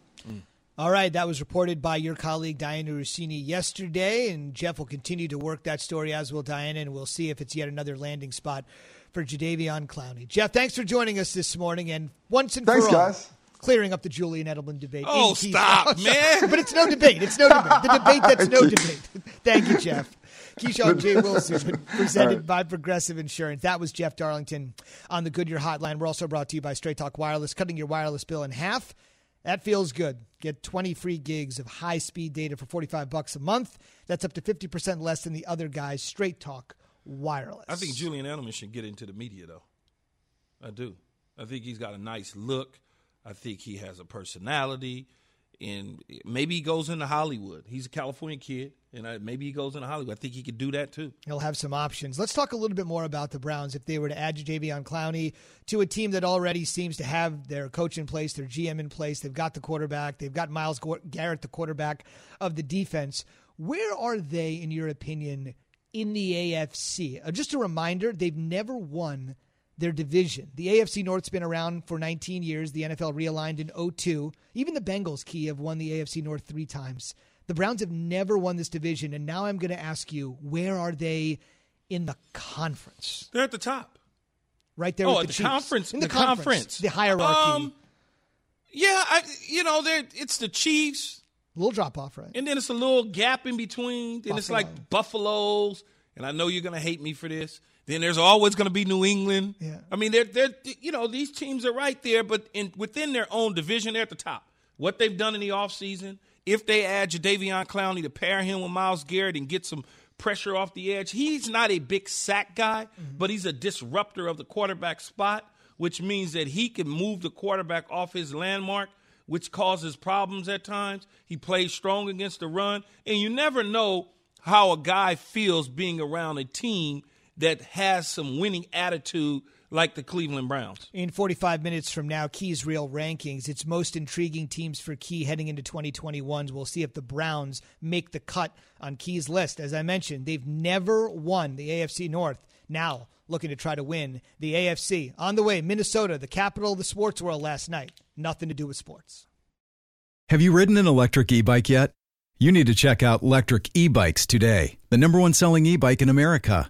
All 0.79 0.91
right, 0.91 1.11
that 1.13 1.25
was 1.25 1.39
reported 1.39 1.81
by 1.81 1.95
your 1.95 2.13
colleague 2.13 2.59
Dianna 2.59 2.89
Russini 2.89 3.43
yesterday, 3.43 4.29
and 4.29 4.53
Jeff 4.53 4.77
will 4.77 4.85
continue 4.85 5.27
to 5.29 5.37
work 5.39 5.63
that 5.63 5.81
story 5.81 6.13
as 6.13 6.31
will 6.31 6.43
Dianna, 6.43 6.83
and 6.83 6.93
we'll 6.93 7.07
see 7.07 7.31
if 7.31 7.41
it's 7.41 7.55
yet 7.55 7.67
another 7.67 7.97
landing 7.97 8.31
spot 8.31 8.63
for 9.11 9.23
Jadeveon 9.25 9.87
Clowney. 9.87 10.27
Jeff, 10.27 10.53
thanks 10.53 10.75
for 10.75 10.83
joining 10.83 11.17
us 11.17 11.33
this 11.33 11.57
morning, 11.57 11.89
and 11.89 12.11
once 12.29 12.57
and 12.57 12.67
thanks, 12.67 12.85
for 12.85 12.95
all, 12.95 13.07
guys. 13.07 13.27
clearing 13.57 13.91
up 13.91 14.03
the 14.03 14.09
Julian 14.09 14.45
Edelman 14.45 14.79
debate. 14.79 15.05
Oh, 15.07 15.33
stop, 15.33 15.97
man! 16.03 16.47
but 16.47 16.59
it's 16.59 16.75
no 16.75 16.87
debate. 16.87 17.23
It's 17.23 17.39
no 17.39 17.49
debate. 17.49 17.81
The 17.81 17.97
debate 17.97 18.21
that's 18.21 18.47
no 18.47 18.61
debate. 18.69 19.01
Thank 19.43 19.69
you, 19.69 19.79
Jeff. 19.79 20.15
Keyshawn 20.59 20.99
J. 20.99 21.15
Wilson, 21.21 21.83
presented 21.87 22.35
right. 22.35 22.45
by 22.45 22.61
Progressive 22.61 23.17
Insurance. 23.17 23.63
That 23.63 23.79
was 23.79 23.91
Jeff 23.91 24.15
Darlington 24.15 24.75
on 25.09 25.23
the 25.23 25.31
Goodyear 25.31 25.57
Hotline. 25.57 25.97
We're 25.97 26.05
also 26.05 26.27
brought 26.27 26.49
to 26.49 26.55
you 26.55 26.61
by 26.61 26.73
Straight 26.73 26.97
Talk 26.97 27.17
Wireless, 27.17 27.55
cutting 27.55 27.77
your 27.77 27.87
wireless 27.87 28.23
bill 28.23 28.43
in 28.43 28.51
half. 28.51 28.93
That 29.47 29.63
feels 29.63 29.93
good. 29.93 30.17
Get 30.41 30.61
20 30.61 30.93
free 30.93 31.17
gigs 31.17 31.57
of 31.57 31.67
high 31.67 31.99
speed 31.99 32.33
data 32.33 32.57
for 32.57 32.65
45 32.65 33.09
bucks 33.09 33.33
a 33.37 33.39
month. 33.39 33.77
That's 34.05 34.25
up 34.25 34.33
to 34.33 34.41
50% 34.41 34.99
less 34.99 35.21
than 35.21 35.31
the 35.31 35.45
other 35.45 35.69
guys. 35.69 36.03
Straight 36.03 36.41
Talk 36.41 36.75
Wireless. 37.05 37.63
I 37.69 37.75
think 37.75 37.95
Julian 37.95 38.25
Edelman 38.25 38.51
should 38.53 38.73
get 38.73 38.83
into 38.83 39.05
the 39.05 39.13
media, 39.13 39.45
though. 39.47 39.63
I 40.61 40.71
do. 40.71 40.97
I 41.37 41.45
think 41.45 41.63
he's 41.63 41.77
got 41.77 41.93
a 41.93 41.97
nice 41.97 42.35
look. 42.35 42.81
I 43.23 43.31
think 43.31 43.61
he 43.61 43.77
has 43.77 44.01
a 44.01 44.03
personality. 44.03 45.07
And 45.59 46.03
maybe 46.23 46.55
he 46.55 46.61
goes 46.61 46.89
into 46.89 47.07
Hollywood. 47.07 47.65
He's 47.67 47.87
a 47.87 47.89
California 47.89 48.37
kid 48.37 48.73
and 48.93 49.23
maybe 49.23 49.45
he 49.45 49.51
goes 49.51 49.75
into 49.75 49.87
Hollywood. 49.87 50.17
I 50.17 50.19
think 50.19 50.33
he 50.33 50.43
could 50.43 50.57
do 50.57 50.71
that 50.71 50.91
too. 50.91 51.13
He'll 51.25 51.39
have 51.39 51.57
some 51.57 51.73
options. 51.73 52.19
Let's 52.19 52.33
talk 52.33 52.51
a 52.51 52.57
little 52.57 52.75
bit 52.75 52.85
more 52.85 53.03
about 53.03 53.31
the 53.31 53.39
Browns. 53.39 53.75
If 53.75 53.85
they 53.85 53.99
were 53.99 54.09
to 54.09 54.17
add 54.17 54.37
Jadeveon 54.37 54.83
Clowney 54.83 55.33
to 55.67 55.81
a 55.81 55.85
team 55.85 56.11
that 56.11 56.23
already 56.23 56.65
seems 56.65 56.97
to 56.97 57.03
have 57.03 57.47
their 57.47 57.69
coach 57.69 57.97
in 57.97 58.05
place, 58.05 58.33
their 58.33 58.45
GM 58.45 58.79
in 58.79 58.89
place, 58.89 59.19
they've 59.19 59.33
got 59.33 59.53
the 59.53 59.59
quarterback, 59.59 60.17
they've 60.17 60.33
got 60.33 60.49
Myles 60.49 60.79
Garrett, 61.09 61.41
the 61.41 61.47
quarterback 61.47 62.05
of 62.39 62.55
the 62.55 62.63
defense. 62.63 63.25
Where 63.57 63.95
are 63.97 64.19
they, 64.19 64.53
in 64.53 64.71
your 64.71 64.87
opinion, 64.87 65.55
in 65.93 66.13
the 66.13 66.33
AFC? 66.33 67.21
Uh, 67.25 67.31
just 67.31 67.53
a 67.53 67.57
reminder, 67.57 68.13
they've 68.13 68.37
never 68.37 68.75
won 68.77 69.35
their 69.77 69.91
division. 69.91 70.51
The 70.55 70.67
AFC 70.67 71.03
North's 71.03 71.29
been 71.29 71.43
around 71.43 71.85
for 71.85 71.99
19 71.99 72.43
years. 72.43 72.71
The 72.71 72.83
NFL 72.83 73.13
realigned 73.13 73.59
in 73.59 73.91
02. 73.95 74.31
Even 74.53 74.73
the 74.73 74.81
Bengals, 74.81 75.23
key, 75.23 75.45
have 75.47 75.59
won 75.59 75.77
the 75.77 75.91
AFC 75.91 76.23
North 76.23 76.43
three 76.45 76.65
times. 76.65 77.13
The 77.47 77.53
Browns 77.53 77.79
have 77.79 77.91
never 77.91 78.37
won 78.37 78.57
this 78.57 78.69
division, 78.69 79.13
and 79.13 79.25
now 79.25 79.45
I'm 79.45 79.57
going 79.57 79.71
to 79.71 79.79
ask 79.79 80.11
you, 80.11 80.37
where 80.41 80.77
are 80.77 80.91
they 80.91 81.39
in 81.89 82.05
the 82.05 82.15
conference? 82.33 83.29
They're 83.31 83.43
at 83.43 83.51
the 83.51 83.57
top, 83.57 83.97
right 84.75 84.95
there. 84.97 85.07
Oh, 85.07 85.19
with 85.19 85.27
the, 85.27 85.33
the 85.33 85.43
conference, 85.43 85.93
in 85.93 86.01
the, 86.01 86.07
the 86.07 86.13
conference, 86.13 86.37
conference, 86.37 86.77
the 86.79 86.89
hierarchy. 86.89 87.63
Um, 87.63 87.73
yeah, 88.73 89.01
I, 89.07 89.23
you 89.47 89.63
know, 89.63 89.81
there 89.81 90.03
it's 90.15 90.37
the 90.37 90.49
Chiefs. 90.49 91.21
A 91.55 91.59
little 91.59 91.71
drop 91.71 91.97
off, 91.97 92.17
right? 92.17 92.29
And 92.35 92.45
then 92.45 92.57
it's 92.57 92.69
a 92.69 92.73
little 92.73 93.05
gap 93.05 93.47
in 93.47 93.55
between. 93.57 94.21
Then 94.21 94.31
Buffalo. 94.31 94.37
it's 94.37 94.49
like 94.49 94.89
Buffaloes, 94.89 95.83
and 96.17 96.25
I 96.25 96.31
know 96.31 96.47
you're 96.47 96.61
going 96.61 96.75
to 96.75 96.81
hate 96.81 97.01
me 97.01 97.13
for 97.13 97.29
this. 97.29 97.61
Then 97.87 98.01
there's 98.01 98.17
always 98.17 98.53
going 98.53 98.67
to 98.67 98.73
be 98.73 98.85
New 98.85 99.05
England. 99.05 99.55
Yeah. 99.59 99.77
I 99.89 99.95
mean, 99.95 100.11
they're 100.11 100.25
they're 100.25 100.53
you 100.81 100.91
know 100.91 101.07
these 101.07 101.31
teams 101.31 101.65
are 101.65 101.73
right 101.73 102.01
there, 102.03 102.23
but 102.23 102.47
in 102.53 102.73
within 102.75 103.13
their 103.13 103.27
own 103.31 103.53
division, 103.53 103.93
they're 103.93 104.03
at 104.03 104.09
the 104.09 104.15
top. 104.15 104.45
What 104.75 104.99
they've 104.99 105.15
done 105.15 105.33
in 105.33 105.41
the 105.41 105.49
offseason, 105.49 106.17
if 106.45 106.65
they 106.65 106.85
add 106.85 107.11
Jadeveon 107.11 107.65
Clowney 107.65 108.03
to 108.03 108.09
pair 108.09 108.43
him 108.43 108.61
with 108.61 108.71
Myles 108.71 109.05
Garrett 109.05 109.37
and 109.37 109.47
get 109.47 109.65
some 109.65 109.85
pressure 110.17 110.55
off 110.55 110.73
the 110.73 110.93
edge, 110.93 111.11
he's 111.11 111.49
not 111.49 111.71
a 111.71 111.79
big 111.79 112.09
sack 112.09 112.55
guy, 112.55 112.87
mm-hmm. 113.01 113.17
but 113.17 113.29
he's 113.29 113.45
a 113.45 113.53
disruptor 113.53 114.27
of 114.27 114.37
the 114.37 114.43
quarterback 114.43 114.99
spot, 114.99 115.49
which 115.77 116.01
means 116.01 116.33
that 116.33 116.47
he 116.47 116.69
can 116.69 116.89
move 116.89 117.21
the 117.21 117.29
quarterback 117.29 117.85
off 117.89 118.11
his 118.13 118.35
landmark, 118.35 118.89
which 119.27 119.51
causes 119.51 119.95
problems 119.95 120.49
at 120.49 120.63
times. 120.63 121.07
He 121.25 121.37
plays 121.37 121.73
strong 121.73 122.09
against 122.09 122.41
the 122.41 122.47
run, 122.47 122.83
and 123.05 123.17
you 123.17 123.29
never 123.29 123.63
know 123.63 124.09
how 124.41 124.73
a 124.73 124.77
guy 124.77 125.15
feels 125.15 125.69
being 125.69 126.01
around 126.01 126.37
a 126.37 126.43
team 126.43 127.03
that 127.37 127.61
has 127.61 128.07
some 128.07 128.39
winning 128.39 128.65
attitude 128.73 129.43
like 129.69 129.95
the 129.95 130.03
Cleveland 130.03 130.47
Browns. 130.47 130.87
In 130.93 131.09
45 131.09 131.61
minutes 131.61 131.91
from 131.91 132.07
now, 132.07 132.27
Key's 132.27 132.65
real 132.65 132.87
rankings. 132.87 133.49
Its 133.49 133.65
most 133.65 133.95
intriguing 133.95 134.47
teams 134.47 134.79
for 134.79 134.95
Key 134.95 135.25
heading 135.25 135.47
into 135.47 135.61
2021. 135.61 136.49
We'll 136.51 136.65
see 136.65 136.83
if 136.83 136.93
the 136.93 137.01
Browns 137.01 137.61
make 137.81 138.11
the 138.11 138.19
cut 138.19 138.55
on 138.79 138.95
Key's 138.95 139.29
list. 139.29 139.59
As 139.59 139.73
I 139.73 139.81
mentioned, 139.81 140.25
they've 140.25 140.45
never 140.45 141.09
won 141.09 141.55
the 141.55 141.69
AFC 141.69 142.09
North. 142.09 142.39
Now, 142.69 143.07
looking 143.27 143.49
to 143.49 143.55
try 143.55 143.75
to 143.75 143.83
win 143.83 144.21
the 144.39 144.53
AFC. 144.53 145.13
On 145.17 145.35
the 145.35 145.43
way, 145.43 145.61
Minnesota, 145.61 146.17
the 146.17 146.27
capital 146.27 146.71
of 146.71 146.77
the 146.77 146.83
sports 146.83 147.21
world 147.21 147.41
last 147.41 147.69
night. 147.69 147.91
Nothing 148.15 148.49
to 148.49 148.55
do 148.55 148.67
with 148.67 148.77
sports. 148.77 149.27
Have 150.29 150.41
you 150.41 150.51
ridden 150.51 150.77
an 150.77 150.87
electric 150.87 151.31
e 151.31 151.41
bike 151.41 151.69
yet? 151.69 151.91
You 152.39 152.51
need 152.51 152.67
to 152.67 152.75
check 152.75 153.01
out 153.01 153.21
Lectric 153.23 153.71
E 153.73 153.87
Bikes 153.87 154.27
today, 154.27 154.77
the 154.89 154.97
number 154.97 155.19
one 155.19 155.33
selling 155.33 155.65
e 155.65 155.75
bike 155.75 156.01
in 156.01 156.09
America. 156.09 156.69